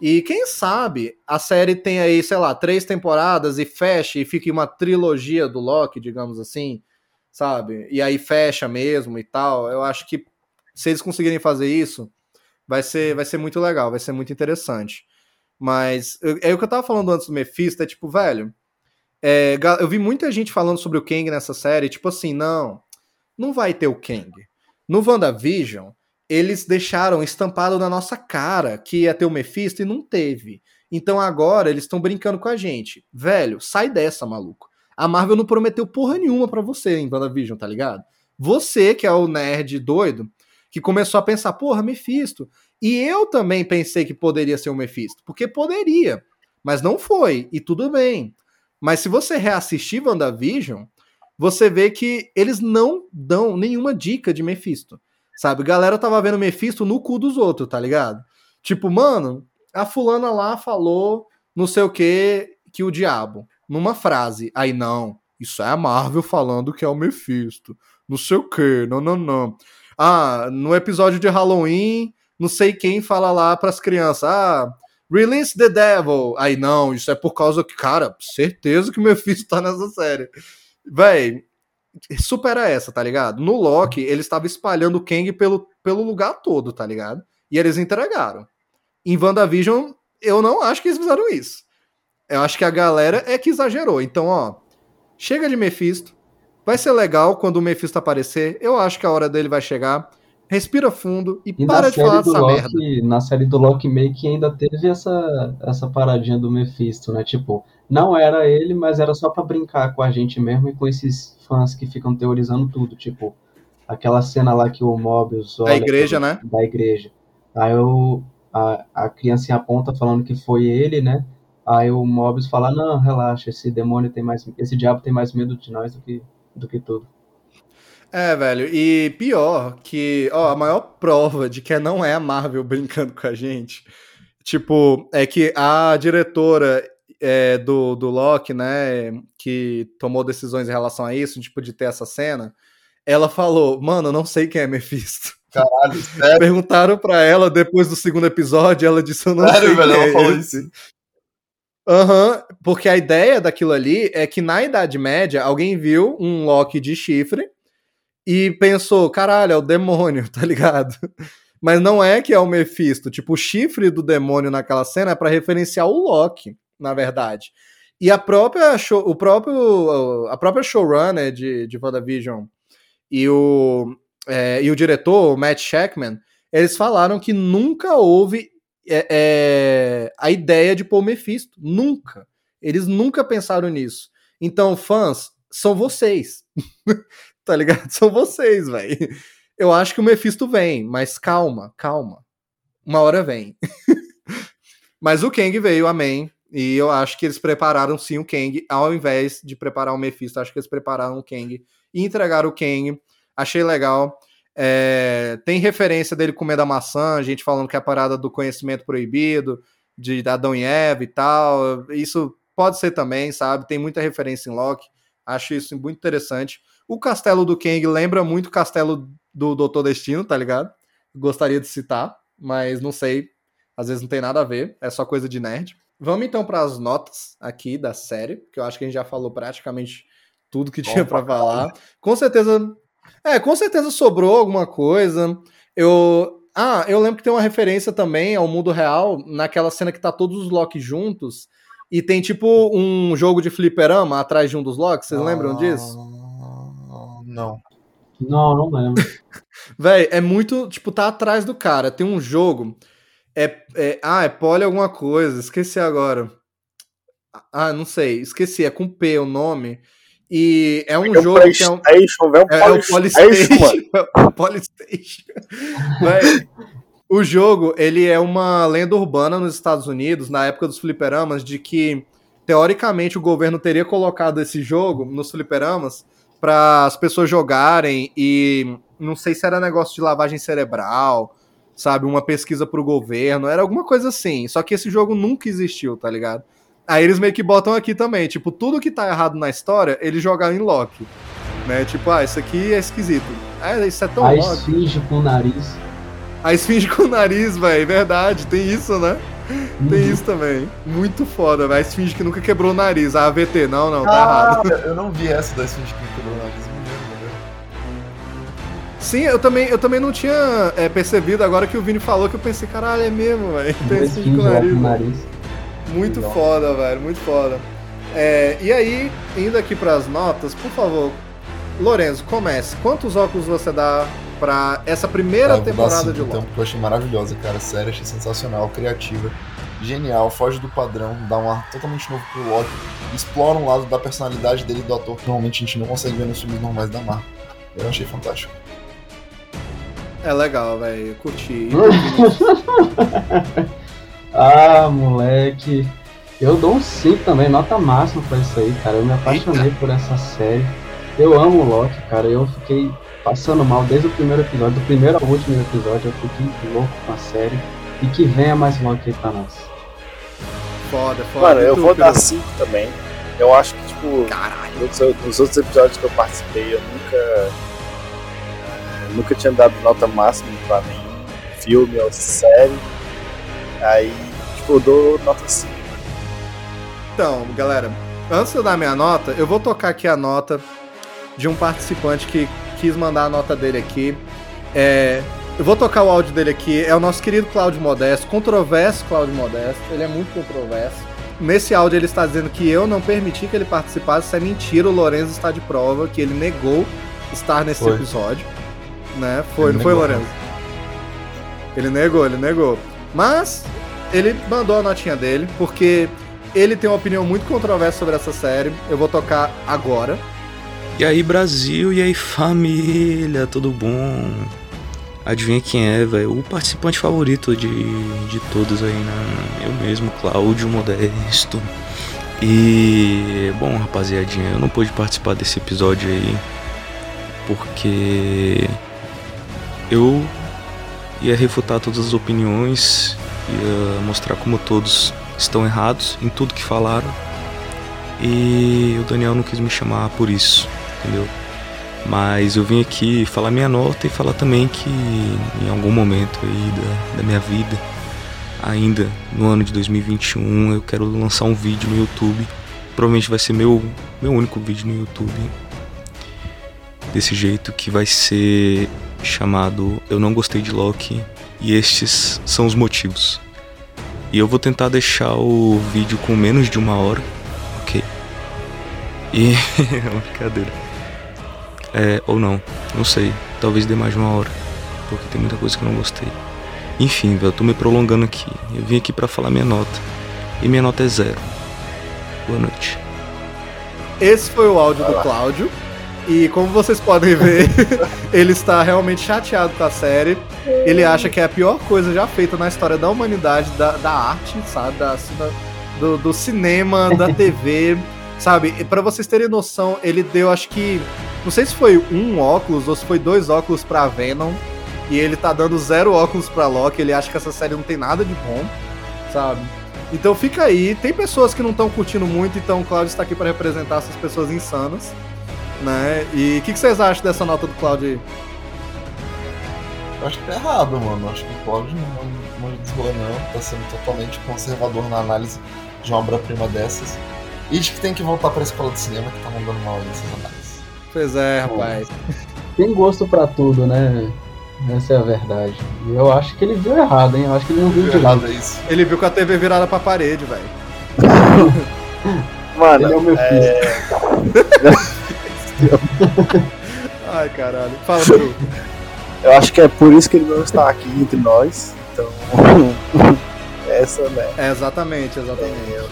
[0.02, 4.50] E quem sabe a série tem aí, sei lá, três temporadas e fecha e fique
[4.50, 6.82] uma trilogia do Loki, digamos assim,
[7.32, 7.88] sabe?
[7.92, 9.70] E aí fecha mesmo e tal.
[9.70, 10.26] Eu acho que
[10.74, 12.12] se eles conseguirem fazer isso,
[12.68, 15.06] vai ser, vai ser muito legal, vai ser muito interessante.
[15.60, 18.52] Mas é o que eu tava falando antes do Mephisto, é tipo, velho,
[19.22, 22.82] é, eu vi muita gente falando sobre o Kang nessa série, tipo assim, não,
[23.38, 24.32] não vai ter o Kang.
[24.90, 25.92] No WandaVision,
[26.32, 30.62] eles deixaram estampado na nossa cara que ia ter o Mephisto e não teve.
[30.90, 33.06] Então agora eles estão brincando com a gente.
[33.12, 34.70] Velho, sai dessa, maluco.
[34.96, 38.02] A Marvel não prometeu porra nenhuma para você em WandaVision, tá ligado?
[38.40, 40.26] Você, que é o nerd doido,
[40.72, 42.50] que começou a pensar, porra, Mephisto.
[42.82, 46.24] E eu também pensei que poderia ser o Mephisto, porque poderia,
[46.64, 48.34] mas não foi, e tudo bem.
[48.80, 50.86] Mas se você reassistir WandaVision,
[51.38, 54.98] você vê que eles não dão nenhuma dica de Mephisto.
[55.42, 58.24] Sabe, galera tava vendo Mephisto no cu dos outros, tá ligado?
[58.62, 59.44] Tipo, mano,
[59.74, 64.52] a fulana lá falou não sei o que que o diabo, numa frase.
[64.54, 67.76] Aí não, isso é a Marvel falando que é o Mephisto.
[68.08, 69.58] Não sei o que, não, não, não.
[69.98, 74.72] Ah, no episódio de Halloween, não sei quem fala lá para as crianças, ah,
[75.12, 76.36] release the devil.
[76.38, 80.30] Aí não, isso é por causa que, cara, certeza que meu filho tá nessa série.
[80.86, 81.44] Véi,
[82.20, 83.42] supera essa, tá ligado?
[83.42, 87.22] No Loki, ele estava espalhando o Kang pelo, pelo lugar todo, tá ligado?
[87.50, 88.46] E eles entregaram.
[89.06, 89.92] Em WandaVision,
[90.22, 91.64] eu não acho que eles fizeram isso.
[92.30, 94.02] Eu acho que a galera é que exagerou.
[94.02, 94.56] Então, ó,
[95.18, 96.16] chega de Mephisto,
[96.66, 98.58] Vai ser legal quando o Mephisto aparecer.
[98.62, 100.10] Eu acho que a hora dele vai chegar.
[100.48, 103.08] Respira fundo e, e para de falar dessa Loki, merda.
[103.08, 107.24] Na série do Loki meio que ainda teve essa, essa paradinha do Mephisto, né?
[107.24, 110.88] Tipo, não era ele, mas era só para brincar com a gente mesmo e com
[110.88, 112.96] esses fãs que ficam teorizando tudo.
[112.96, 113.36] Tipo,
[113.88, 115.72] aquela cena lá que o Mobius olha...
[115.72, 116.40] Da igreja, né?
[116.42, 117.12] Da igreja.
[117.54, 118.24] Aí eu,
[118.54, 121.26] a, a criança aponta falando que foi ele, né?
[121.66, 124.50] Aí o Mobius fala, não, relaxa, esse demônio tem mais...
[124.58, 126.24] Esse diabo tem mais medo de nós do que
[126.56, 127.08] do que tudo.
[128.12, 132.64] É, velho, e pior que, ó, a maior prova de que não é a Marvel
[132.66, 133.86] brincando com a gente,
[134.44, 136.84] tipo, é que a diretora
[137.22, 141.86] é, do, do Loki, né, que tomou decisões em relação a isso, tipo, de ter
[141.86, 142.54] essa cena,
[143.06, 145.34] ela falou, mano, eu não sei quem é Mephisto.
[145.52, 146.40] Caralho, sério?
[146.40, 149.76] Perguntaram pra ela depois do segundo episódio, ela disse: Eu não sério, sei.
[149.76, 150.72] Velho, ela é falou isso.
[151.88, 156.46] Aham, uhum, porque a ideia daquilo ali é que na Idade Média alguém viu um
[156.46, 157.50] Loki de chifre
[158.26, 160.96] e pensou, caralho, é o demônio, tá ligado?
[161.60, 163.10] Mas não é que é o Mephisto.
[163.12, 167.52] Tipo, o chifre do demônio naquela cena é para referenciar o Loki, na verdade.
[168.00, 172.46] E a própria show, o próprio a própria showrunner de, de WandaVision
[173.12, 173.96] e o,
[174.28, 176.18] é, e o diretor, o Matt Shackman,
[176.52, 178.50] eles falaram que nunca houve
[178.88, 181.58] é, é, a ideia de pôr Mephisto.
[181.62, 182.28] Nunca.
[182.62, 184.10] Eles nunca pensaram nisso.
[184.40, 186.44] Então, fãs, são vocês.
[187.46, 187.90] tá ligado?
[187.90, 188.98] São vocês, velho.
[189.58, 192.26] Eu acho que o Mephisto vem, mas calma, calma.
[192.86, 193.56] Uma hora vem.
[195.00, 196.32] mas o Kang veio, amém.
[196.52, 200.40] E eu acho que eles prepararam sim o Kang, ao invés de preparar o Mephisto,
[200.40, 201.64] acho que eles prepararam o Kang
[201.94, 203.00] e entregaram o Kang.
[203.36, 204.20] Achei legal.
[204.54, 208.86] É, tem referência dele comendo a maçã, gente falando que é a parada do conhecimento
[208.86, 209.62] proibido,
[209.98, 211.86] de Adão e Eva e tal.
[211.92, 213.68] Isso pode ser também, sabe?
[213.68, 214.86] Tem muita referência em Loki.
[215.26, 216.60] Acho isso muito interessante.
[216.88, 220.70] O castelo do Kang lembra muito o castelo do Doutor Destino, tá ligado?
[221.16, 223.30] Gostaria de citar, mas não sei.
[223.78, 225.78] Às vezes não tem nada a ver, é só coisa de nerd.
[226.04, 229.04] Vamos então para as notas aqui da série, que eu acho que a gente já
[229.04, 230.04] falou praticamente
[230.50, 231.72] tudo que tinha para falar.
[232.00, 232.76] Com certeza.
[233.24, 235.38] É, com certeza sobrou alguma coisa.
[235.76, 236.40] Eu.
[236.56, 240.12] Ah, eu lembro que tem uma referência também ao mundo real, naquela cena que tá
[240.12, 241.48] todos os Loki juntos.
[241.90, 245.08] E tem tipo um jogo de fliperama atrás de um dos Locks.
[245.08, 245.24] Vocês ah...
[245.24, 245.98] lembram disso?
[247.26, 247.58] Não.
[248.20, 249.04] Não, não lembro.
[249.78, 250.68] Véi, é muito.
[250.68, 251.92] Tipo, tá atrás do cara.
[251.92, 252.76] Tem um jogo.
[253.36, 255.40] É, é, ah, é poli alguma coisa.
[255.40, 256.32] Esqueci agora.
[257.52, 258.22] Ah, não sei.
[258.22, 258.66] Esqueci.
[258.66, 259.80] É com P o nome.
[260.30, 261.82] E é um é jogo que é um.
[261.86, 263.54] É, um é, é o Polystation.
[264.16, 265.24] É o Polystation.
[266.02, 266.48] Véi,
[267.10, 271.60] o jogo, ele é uma lenda urbana nos Estados Unidos, na época dos fliperamas, de
[271.60, 272.06] que,
[272.46, 276.06] teoricamente, o governo teria colocado esse jogo nos fliperamas
[276.40, 281.36] para as pessoas jogarem e não sei se era negócio de lavagem cerebral,
[281.82, 284.48] sabe, uma pesquisa para o governo, era alguma coisa assim.
[284.48, 286.44] Só que esse jogo nunca existiu, tá ligado?
[286.88, 290.22] Aí eles meio que botam aqui também, tipo, tudo que tá errado na história, eles
[290.22, 291.06] jogaram em Loki.
[291.68, 291.86] Né?
[291.86, 293.26] Tipo, ah, isso aqui é esquisito.
[293.62, 294.54] Ah, isso é tão A Loki.
[294.54, 295.76] esfinge com o nariz.
[296.44, 299.20] A esfinge com o nariz, velho, verdade, tem isso, né?
[299.90, 300.14] Tem uhum.
[300.14, 300.70] isso também.
[300.86, 301.78] Muito foda, velho.
[301.78, 303.16] A esfinge que nunca quebrou o nariz.
[303.16, 304.86] A AVT, não, não, tá ah, errado.
[304.86, 306.71] Eu não vi essa da esfinge que quebrou o nariz.
[309.02, 312.36] Sim, eu também, eu também não tinha é, percebido agora que o Vini falou que
[312.36, 313.76] eu pensei, caralho, é mesmo, velho.
[313.90, 314.80] Tem esse com nariz.
[314.80, 315.18] nariz.
[315.90, 317.60] Muito foda, velho, muito foda.
[318.16, 321.12] É, e aí, indo aqui para as notas, por favor,
[321.80, 322.76] Lorenzo, comece.
[322.78, 324.08] Quantos óculos você dá
[324.40, 326.38] para essa primeira ah, temporada de Loki?
[326.38, 327.60] Então, eu achei maravilhosa, cara.
[327.60, 329.32] Sério, achei sensacional, criativa,
[329.82, 332.70] genial, foge do padrão, dá um ar totalmente novo pro Loki,
[333.16, 336.26] explora um lado da personalidade dele do ator que normalmente a gente não consegue ver
[336.26, 337.26] nos filmes normais da Marvel.
[337.76, 338.54] Eu achei fantástico.
[340.24, 341.16] É legal, velho.
[341.16, 341.70] Curti.
[344.34, 345.88] ah, moleque.
[346.40, 348.98] Eu dou um 5 também, nota máxima pra isso aí, cara.
[348.98, 349.78] Eu me apaixonei Eita.
[349.80, 350.66] por essa série.
[351.18, 352.28] Eu amo o Loki, cara.
[352.28, 352.92] Eu fiquei
[353.24, 356.08] passando mal desde o primeiro episódio, do primeiro ao último episódio.
[356.08, 357.60] Eu fiquei louco com a série.
[358.02, 359.70] E que venha mais Loki aí pra nós.
[360.90, 361.48] Foda, foda.
[361.48, 362.90] Mano, eu vou dar 5 também.
[363.40, 364.62] Eu acho que, tipo, Caralho.
[364.80, 367.52] Nos, nos outros episódios que eu participei, eu nunca
[369.16, 371.26] nunca tinha dado nota máxima pra nenhum
[371.60, 372.78] filme ou série.
[373.82, 374.14] Aí,
[374.58, 375.72] tipo, eu dou nota 5.
[377.14, 377.92] Então, galera,
[378.32, 380.60] antes de eu dar minha nota, eu vou tocar aqui a nota
[381.38, 382.48] de um participante que
[382.80, 384.18] quis mandar a nota dele aqui.
[384.74, 385.22] É,
[385.58, 386.84] eu vou tocar o áudio dele aqui.
[386.84, 389.82] É o nosso querido Cláudio Modesto, controverso Cláudio Modesto.
[389.92, 390.98] Ele é muito controverso.
[391.40, 394.28] Nesse áudio ele está dizendo que eu não permiti que ele participasse.
[394.28, 394.88] Isso é mentira.
[394.88, 396.86] O Lorenzo está de prova que ele negou
[397.34, 397.94] estar nesse Foi.
[397.94, 398.46] episódio
[399.18, 399.44] né?
[399.56, 400.26] Foi, ele não foi, Lorenzo?
[401.76, 402.78] Ele negou, ele negou.
[403.14, 403.64] Mas
[404.14, 406.10] ele mandou a notinha dele, porque
[406.54, 408.72] ele tem uma opinião muito controversa sobre essa série.
[408.90, 410.18] Eu vou tocar agora.
[411.00, 414.30] E aí, Brasil, e aí, família, tudo bom?
[415.26, 416.38] Adivinha quem é, velho?
[416.38, 417.68] O participante favorito de,
[418.28, 419.66] de todos aí, né?
[419.66, 421.62] Eu mesmo, Cláudio Modesto.
[422.42, 426.36] E, bom, rapaziadinha, eu não pude participar desse episódio aí
[427.48, 428.68] porque
[429.92, 430.26] eu
[431.22, 433.16] ia refutar todas as opiniões,
[433.50, 437.14] ia mostrar como todos estão errados em tudo que falaram.
[438.22, 440.68] E o Daniel não quis me chamar por isso,
[441.00, 441.28] entendeu?
[442.06, 446.72] Mas eu vim aqui falar minha nota e falar também que em algum momento aí
[446.72, 447.78] da, da minha vida,
[448.64, 452.48] ainda no ano de 2021, eu quero lançar um vídeo no YouTube.
[452.96, 453.84] Provavelmente vai ser meu,
[454.22, 455.34] meu único vídeo no YouTube.
[457.14, 458.88] Desse jeito que vai ser
[459.24, 461.24] chamado Eu Não Gostei de Loki
[461.60, 463.40] e estes são os motivos.
[464.32, 467.22] E eu vou tentar deixar o vídeo com menos de uma hora,
[467.82, 468.04] ok?
[469.34, 469.54] E.
[469.94, 470.72] é uma brincadeira.
[471.94, 472.62] É, ou não,
[472.96, 473.34] não sei.
[473.60, 474.50] Talvez dê mais de uma hora.
[475.10, 476.28] Porque tem muita coisa que eu não gostei.
[477.00, 478.50] Enfim, velho, eu tô me prolongando aqui.
[478.74, 480.00] Eu vim aqui para falar minha nota.
[480.62, 481.40] E minha nota é zero.
[482.48, 482.98] Boa noite.
[484.22, 485.70] Esse foi o áudio do Cláudio.
[486.28, 487.68] E como vocês podem ver,
[488.32, 490.38] ele está realmente chateado com a série.
[490.86, 494.12] Ele acha que é a pior coisa já feita na história da humanidade, da, da
[494.12, 494.98] arte, sabe?
[494.98, 495.18] Da,
[496.00, 497.98] do, do cinema, da TV,
[498.40, 498.74] sabe?
[498.80, 501.02] E pra vocês terem noção, ele deu, acho que.
[501.44, 504.54] Não sei se foi um óculos ou se foi dois óculos pra Venom.
[505.10, 507.02] E ele tá dando zero óculos pra Loki.
[507.02, 508.64] Ele acha que essa série não tem nada de bom,
[509.34, 509.60] sabe?
[510.14, 510.96] Então fica aí.
[510.96, 514.16] Tem pessoas que não estão curtindo muito, então o Claudio está aqui para representar essas
[514.16, 515.12] pessoas insanas.
[515.84, 516.28] Né?
[516.34, 518.20] E o que, que, vocês acham dessa nota do Claudio aí?
[520.22, 521.26] Eu acho que tá errado, mano.
[521.26, 523.54] Eu acho que o Claudio não, não desrola, não.
[523.54, 525.60] Tá sendo totalmente conservador na análise
[526.04, 527.18] de uma obra-prima dessas.
[527.72, 530.34] E de que tem que voltar pra escola de cinema que tá mandando mal nessas
[530.40, 530.82] análises.
[531.12, 532.08] Pois é, rapaz.
[532.78, 534.32] Tem gosto pra tudo, né?
[534.90, 535.76] Essa é a verdade.
[536.08, 537.46] E eu acho que ele viu errado, hein?
[537.46, 538.80] Eu acho que ele não viu, viu errado é isso.
[538.90, 540.62] Ele viu com a TV virada pra parede, velho.
[542.78, 545.12] Mano, ele é o meu filho.
[547.28, 547.92] Ai, caralho.
[548.06, 548.54] Fala, Bru.
[549.44, 551.94] Eu acho que é por isso que ele não está aqui entre nós.
[552.14, 552.30] Então.
[553.90, 554.48] Essa, né?
[554.58, 555.94] É, exatamente, exatamente.
[555.94, 556.04] É.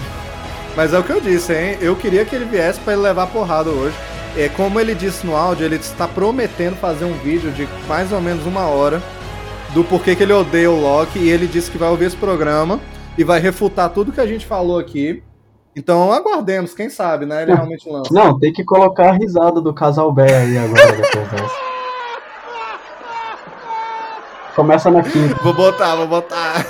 [0.76, 1.78] Mas é o que eu disse, hein?
[1.82, 3.96] Eu queria que ele viesse para ele levar porrada hoje.
[4.38, 8.22] É, como ele disse no áudio, ele está prometendo fazer um vídeo de mais ou
[8.22, 9.02] menos uma hora
[9.74, 11.20] do porquê que ele odeia o Loki.
[11.20, 12.80] E ele disse que vai ouvir esse programa
[13.18, 15.22] e vai refutar tudo que a gente falou aqui.
[15.76, 17.44] Então aguardemos, quem sabe, né?
[17.44, 18.14] Ele realmente lança.
[18.14, 21.70] Não, tem que colocar a risada do casal Bé aí agora depois dessa.
[24.56, 25.36] Começa na quinta.
[25.42, 26.66] Vou botar, vou botar.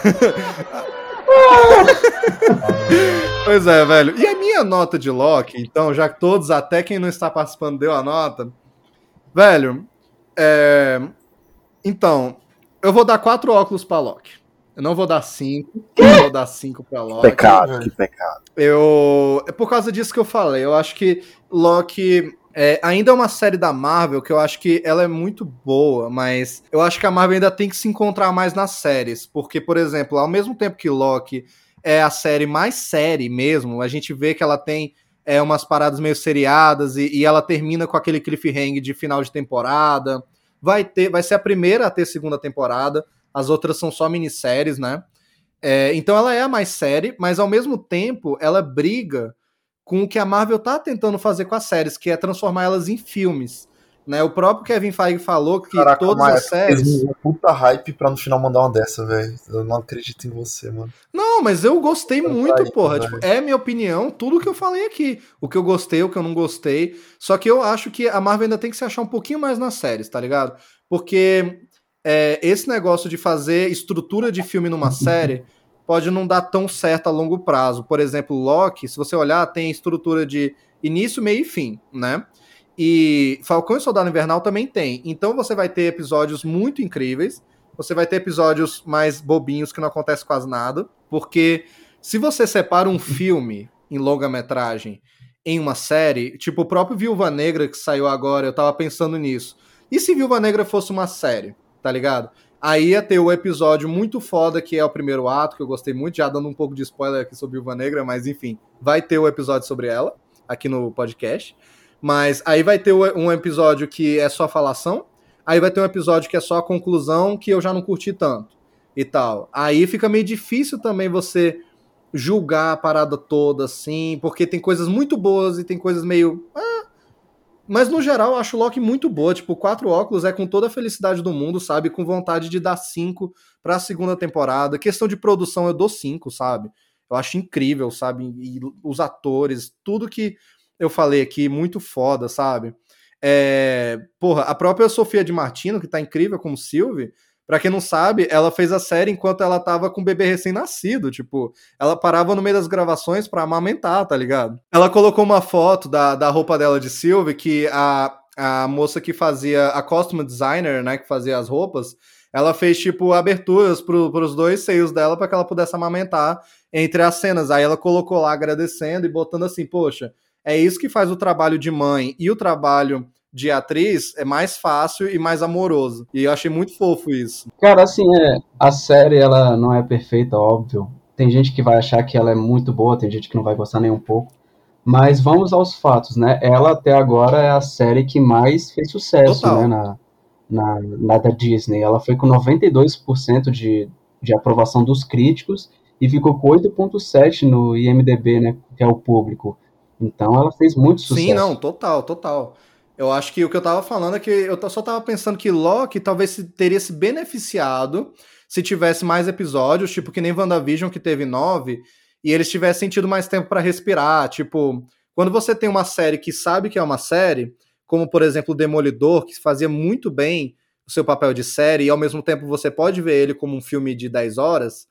[3.45, 4.15] pois é, velho.
[4.15, 7.79] E a minha nota de Loki, então, já que todos, até quem não está participando,
[7.79, 8.51] deu a nota.
[9.33, 9.87] Velho,
[10.37, 11.01] é...
[11.83, 12.37] então,
[12.81, 14.33] eu vou dar quatro óculos pra Loki.
[14.79, 15.85] Eu não vou dar 5.
[15.97, 17.29] Eu vou dar 5 pra Loki.
[17.29, 18.43] Pecado, que pecado.
[18.55, 19.43] Eu.
[19.45, 20.63] É por causa disso que eu falei.
[20.63, 22.33] Eu acho que Loki.
[22.55, 26.09] É, ainda é uma série da Marvel que eu acho que ela é muito boa,
[26.09, 29.25] mas eu acho que a Marvel ainda tem que se encontrar mais nas séries.
[29.27, 31.45] Porque, por exemplo, ao mesmo tempo que Loki
[31.83, 34.93] é a série mais série mesmo, a gente vê que ela tem
[35.25, 39.31] é, umas paradas meio seriadas e, e ela termina com aquele cliffhanger de final de
[39.31, 40.23] temporada.
[40.61, 43.03] Vai ter, vai ser a primeira a ter segunda temporada
[43.33, 45.03] as outras são só minisséries, né?
[45.61, 49.35] É, então ela é a mais série, mas ao mesmo tempo ela briga
[49.83, 52.87] com o que a Marvel tá tentando fazer com as séries, que é transformar elas
[52.87, 53.67] em filmes.
[54.09, 54.23] Né?
[54.23, 57.05] O próprio Kevin Feige falou que Caraca, todas as séries.
[57.21, 59.35] Puta hype pra no final mandar uma dessa, velho.
[59.47, 60.91] Eu não acredito em você, mano.
[61.13, 62.99] Não, mas eu gostei eu muito, porra.
[62.99, 65.21] Tipo, é minha opinião, tudo que eu falei aqui.
[65.39, 66.99] O que eu gostei, o que eu não gostei.
[67.19, 69.59] Só que eu acho que a Marvel ainda tem que se achar um pouquinho mais
[69.59, 70.59] nas séries, tá ligado?
[70.89, 71.67] Porque
[72.11, 75.43] é, esse negócio de fazer estrutura de filme numa série
[75.85, 77.83] pode não dar tão certo a longo prazo.
[77.83, 82.25] Por exemplo, Loki, se você olhar, tem estrutura de início, meio e fim, né?
[82.75, 85.03] E Falcão e Soldado Invernal também tem.
[85.05, 87.43] Então você vai ter episódios muito incríveis,
[87.77, 91.65] você vai ter episódios mais bobinhos que não acontece quase nada, porque
[92.01, 94.99] se você separa um filme em longa-metragem
[95.45, 99.57] em uma série, tipo o próprio Viúva Negra que saiu agora, eu tava pensando nisso.
[99.91, 101.55] E se Viúva Negra fosse uma série?
[101.81, 102.29] Tá ligado?
[102.61, 105.93] Aí ia ter o episódio muito foda, que é o primeiro ato, que eu gostei
[105.93, 109.17] muito, já dando um pouco de spoiler aqui sobre Viúva Negra, mas enfim, vai ter
[109.17, 110.13] o episódio sobre ela,
[110.47, 111.55] aqui no podcast.
[112.01, 115.05] Mas aí vai ter um episódio que é só falação,
[115.45, 118.11] aí vai ter um episódio que é só a conclusão, que eu já não curti
[118.11, 118.57] tanto,
[118.95, 119.49] e tal.
[119.53, 121.61] Aí fica meio difícil também você
[122.13, 126.45] julgar a parada toda, assim, porque tem coisas muito boas e tem coisas meio...
[126.53, 126.78] Ah,
[127.69, 129.33] mas no geral, eu acho Loki muito boa.
[129.33, 131.91] Tipo, quatro óculos é com toda a felicidade do mundo, sabe?
[131.91, 133.31] Com vontade de dar cinco
[133.61, 134.79] pra segunda temporada.
[134.79, 136.69] Questão de produção, eu dou cinco, sabe?
[137.09, 138.23] Eu acho incrível, sabe?
[138.39, 140.35] E os atores, tudo que
[140.79, 142.73] eu falei aqui, muito foda, sabe?
[143.21, 143.99] É...
[144.19, 147.13] Porra, a própria Sofia de Martino, que tá incrível como Sylvie,
[147.49, 151.09] Pra quem não sabe, ela fez a série enquanto ela tava com o bebê recém-nascido.
[151.09, 154.59] Tipo, ela parava no meio das gravações pra amamentar, tá ligado?
[154.71, 159.13] Ela colocou uma foto da, da roupa dela de Sylvie que a, a moça que
[159.13, 161.95] fazia a costume designer, né, que fazia as roupas,
[162.31, 166.39] ela fez tipo aberturas pro, pros dois seios dela para que ela pudesse amamentar
[166.71, 167.49] entre as cenas.
[167.49, 170.13] Aí ela colocou lá agradecendo e botando assim, poxa,
[170.45, 174.57] é isso que faz o trabalho de mãe e o trabalho de atriz é mais
[174.57, 176.07] fácil e mais amoroso.
[176.13, 177.49] E eu achei muito fofo isso.
[177.61, 180.89] Cara, assim, é, a série ela não é perfeita, óbvio.
[181.15, 183.55] Tem gente que vai achar que ela é muito boa, tem gente que não vai
[183.55, 184.31] gostar nem um pouco.
[184.83, 186.39] Mas vamos aos fatos, né?
[186.41, 189.61] Ela até agora é a série que mais fez sucesso, Total.
[189.61, 189.67] né?
[189.67, 189.97] Na,
[190.49, 191.81] na, na da Disney.
[191.81, 193.89] Ela foi com 92% de,
[194.21, 195.69] de aprovação dos críticos
[196.01, 198.55] e ficou com 8.7 no IMDB, né?
[198.75, 199.57] Que é o público.
[200.01, 201.27] Então ela fez muito sucesso.
[201.27, 202.55] Sim, não, total, total.
[202.99, 205.49] Eu acho que o que eu tava falando é que eu só tava pensando que
[205.49, 208.11] Loki talvez teria se beneficiado
[208.45, 211.79] se tivesse mais episódios, tipo que nem WandaVision, que teve nove,
[212.21, 214.27] e eles tivessem tido mais tempo para respirar.
[214.27, 214.85] Tipo,
[215.15, 217.55] quando você tem uma série que sabe que é uma série,
[217.87, 221.95] como por exemplo Demolidor, que fazia muito bem o seu papel de série, e ao
[221.97, 224.87] mesmo tempo você pode ver ele como um filme de 10 horas.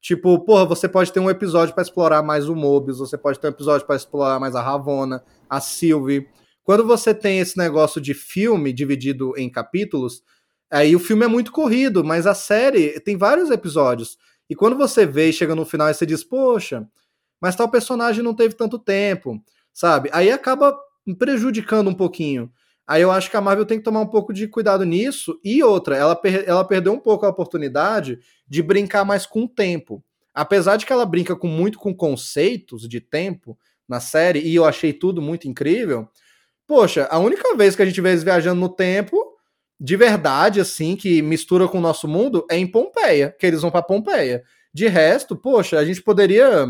[0.00, 3.48] Tipo, porra, você pode ter um episódio para explorar mais o Mobius, você pode ter
[3.48, 6.28] um episódio para explorar mais a Ravonna, a Sylvie.
[6.68, 10.22] Quando você tem esse negócio de filme dividido em capítulos,
[10.70, 14.18] aí o filme é muito corrido, mas a série tem vários episódios.
[14.50, 16.86] E quando você vê e chega no final e você diz, poxa,
[17.40, 19.42] mas tal personagem não teve tanto tempo,
[19.72, 20.10] sabe?
[20.12, 20.78] Aí acaba
[21.18, 22.52] prejudicando um pouquinho.
[22.86, 25.40] Aí eu acho que a Marvel tem que tomar um pouco de cuidado nisso.
[25.42, 29.48] E outra, ela, per ela perdeu um pouco a oportunidade de brincar mais com o
[29.48, 30.04] tempo.
[30.34, 33.58] Apesar de que ela brinca com muito com conceitos de tempo
[33.88, 36.06] na série, e eu achei tudo muito incrível,
[36.68, 39.16] Poxa, a única vez que a gente vê eles viajando no tempo,
[39.80, 43.70] de verdade, assim, que mistura com o nosso mundo, é em Pompeia, que eles vão
[43.70, 44.44] para Pompeia.
[44.72, 46.66] De resto, poxa, a gente poderia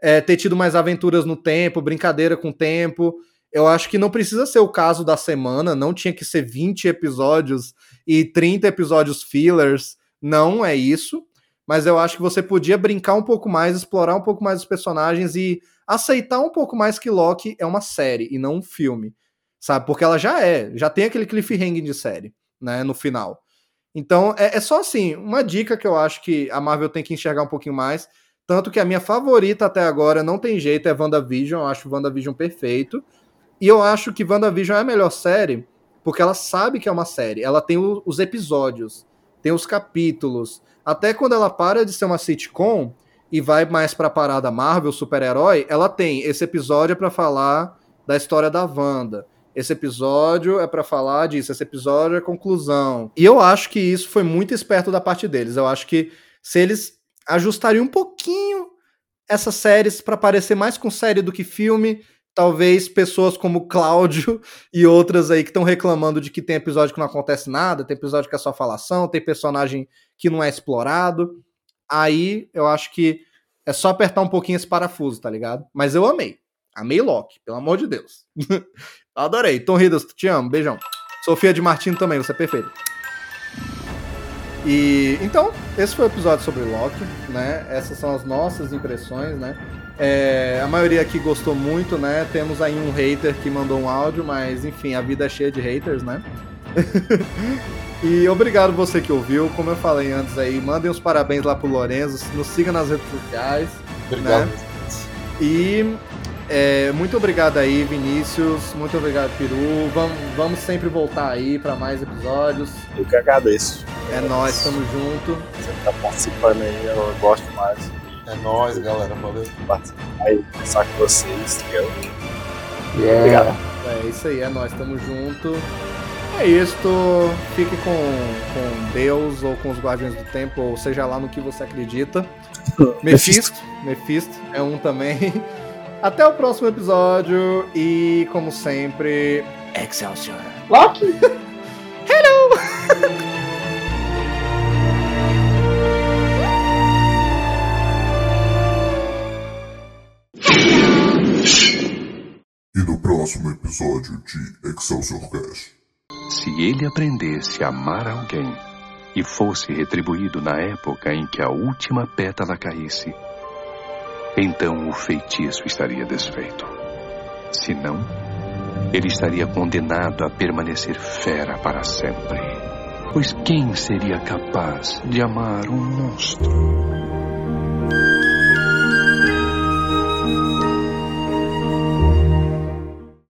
[0.00, 3.14] é, ter tido mais aventuras no tempo, brincadeira com o tempo.
[3.52, 6.88] Eu acho que não precisa ser o caso da semana, não tinha que ser 20
[6.88, 7.74] episódios
[8.06, 11.22] e 30 episódios fillers, não é isso.
[11.66, 14.64] Mas eu acho que você podia brincar um pouco mais, explorar um pouco mais os
[14.64, 19.14] personagens e aceitar um pouco mais que Loki é uma série e não um filme
[19.60, 19.86] sabe?
[19.86, 23.40] Porque ela já é, já tem aquele cliffhanger de série, né, no final.
[23.94, 27.14] Então, é, é, só assim, uma dica que eu acho que a Marvel tem que
[27.14, 28.06] enxergar um pouquinho mais.
[28.46, 31.62] Tanto que a minha favorita até agora, não tem jeito, é WandaVision.
[31.62, 33.02] Eu acho WandaVision perfeito.
[33.58, 35.66] E eu acho que WandaVision é a melhor série
[36.04, 37.42] porque ela sabe que é uma série.
[37.42, 39.04] Ela tem o, os episódios,
[39.42, 40.62] tem os capítulos.
[40.84, 42.94] Até quando ela para de ser uma sitcom
[43.32, 47.76] e vai mais pra parada Marvel, super-herói, ela tem esse episódio para falar
[48.06, 49.26] da história da Wanda
[49.56, 53.10] esse episódio é para falar disso, esse episódio é conclusão.
[53.16, 55.56] E eu acho que isso foi muito esperto da parte deles.
[55.56, 56.12] Eu acho que
[56.42, 56.92] se eles
[57.26, 58.68] ajustariam um pouquinho
[59.26, 62.04] essas séries para parecer mais com série do que filme,
[62.34, 64.42] talvez pessoas como Cláudio
[64.74, 67.96] e outras aí que estão reclamando de que tem episódio que não acontece nada, tem
[67.96, 69.88] episódio que é só falação, tem personagem
[70.18, 71.30] que não é explorado.
[71.90, 73.22] Aí eu acho que
[73.64, 75.64] é só apertar um pouquinho esse parafuso, tá ligado?
[75.72, 76.36] Mas eu amei.
[76.74, 78.26] Amei Loki, pelo amor de Deus.
[79.16, 79.58] Adorei.
[79.58, 80.50] Tom Hiddleston, te amo.
[80.50, 80.78] Beijão.
[81.24, 82.70] Sofia de Martino também, você é perfeito.
[84.66, 87.64] E então, esse foi o episódio sobre Loki, né?
[87.70, 89.56] Essas são as nossas impressões, né?
[89.98, 92.26] É, a maioria aqui gostou muito, né?
[92.32, 95.60] Temos aí um hater que mandou um áudio, mas enfim, a vida é cheia de
[95.60, 96.22] haters, né?
[98.02, 99.48] e obrigado você que ouviu.
[99.56, 103.08] Como eu falei antes aí, mandem os parabéns lá pro Lorenzo, nos siga nas redes
[103.10, 103.68] sociais.
[104.10, 104.46] Obrigado.
[104.46, 104.52] Né?
[105.40, 105.96] E
[106.48, 108.72] é, muito obrigado aí, Vinícius.
[108.74, 109.90] Muito obrigado, Peru.
[109.92, 112.70] Vamos, vamos sempre voltar aí para mais episódios.
[112.96, 113.84] Eu que agradeço.
[114.12, 115.42] É nóis, tamo junto.
[115.56, 117.78] Você tá participando aí, eu gosto mais.
[118.26, 119.14] É nóis, galera.
[119.16, 119.44] Valeu.
[119.66, 121.64] Participar aí, pensar com vocês?
[121.70, 123.18] Yeah.
[123.18, 123.56] Obrigado.
[123.86, 125.56] É isso aí, é nóis, tamo junto.
[126.38, 126.76] É isso.
[127.54, 131.40] Fique com, com Deus ou com os Guardiões do Tempo, ou seja lá no que
[131.40, 132.26] você acredita.
[133.02, 133.58] Mephisto.
[133.84, 135.32] Mephisto é um também.
[136.06, 140.38] Até o próximo episódio e, como sempre, Excelsior.
[140.70, 141.06] Loki!
[142.06, 142.54] Hello!
[152.72, 155.72] e no próximo episódio de Excelsior Cash.
[156.30, 158.56] Se ele aprendesse a amar alguém
[159.16, 163.12] e fosse retribuído na época em que a última pétala caísse,
[164.36, 166.66] então o feitiço estaria desfeito.
[167.52, 168.04] Se não,
[168.92, 172.38] ele estaria condenado a permanecer fera para sempre.
[173.12, 176.50] Pois quem seria capaz de amar um monstro?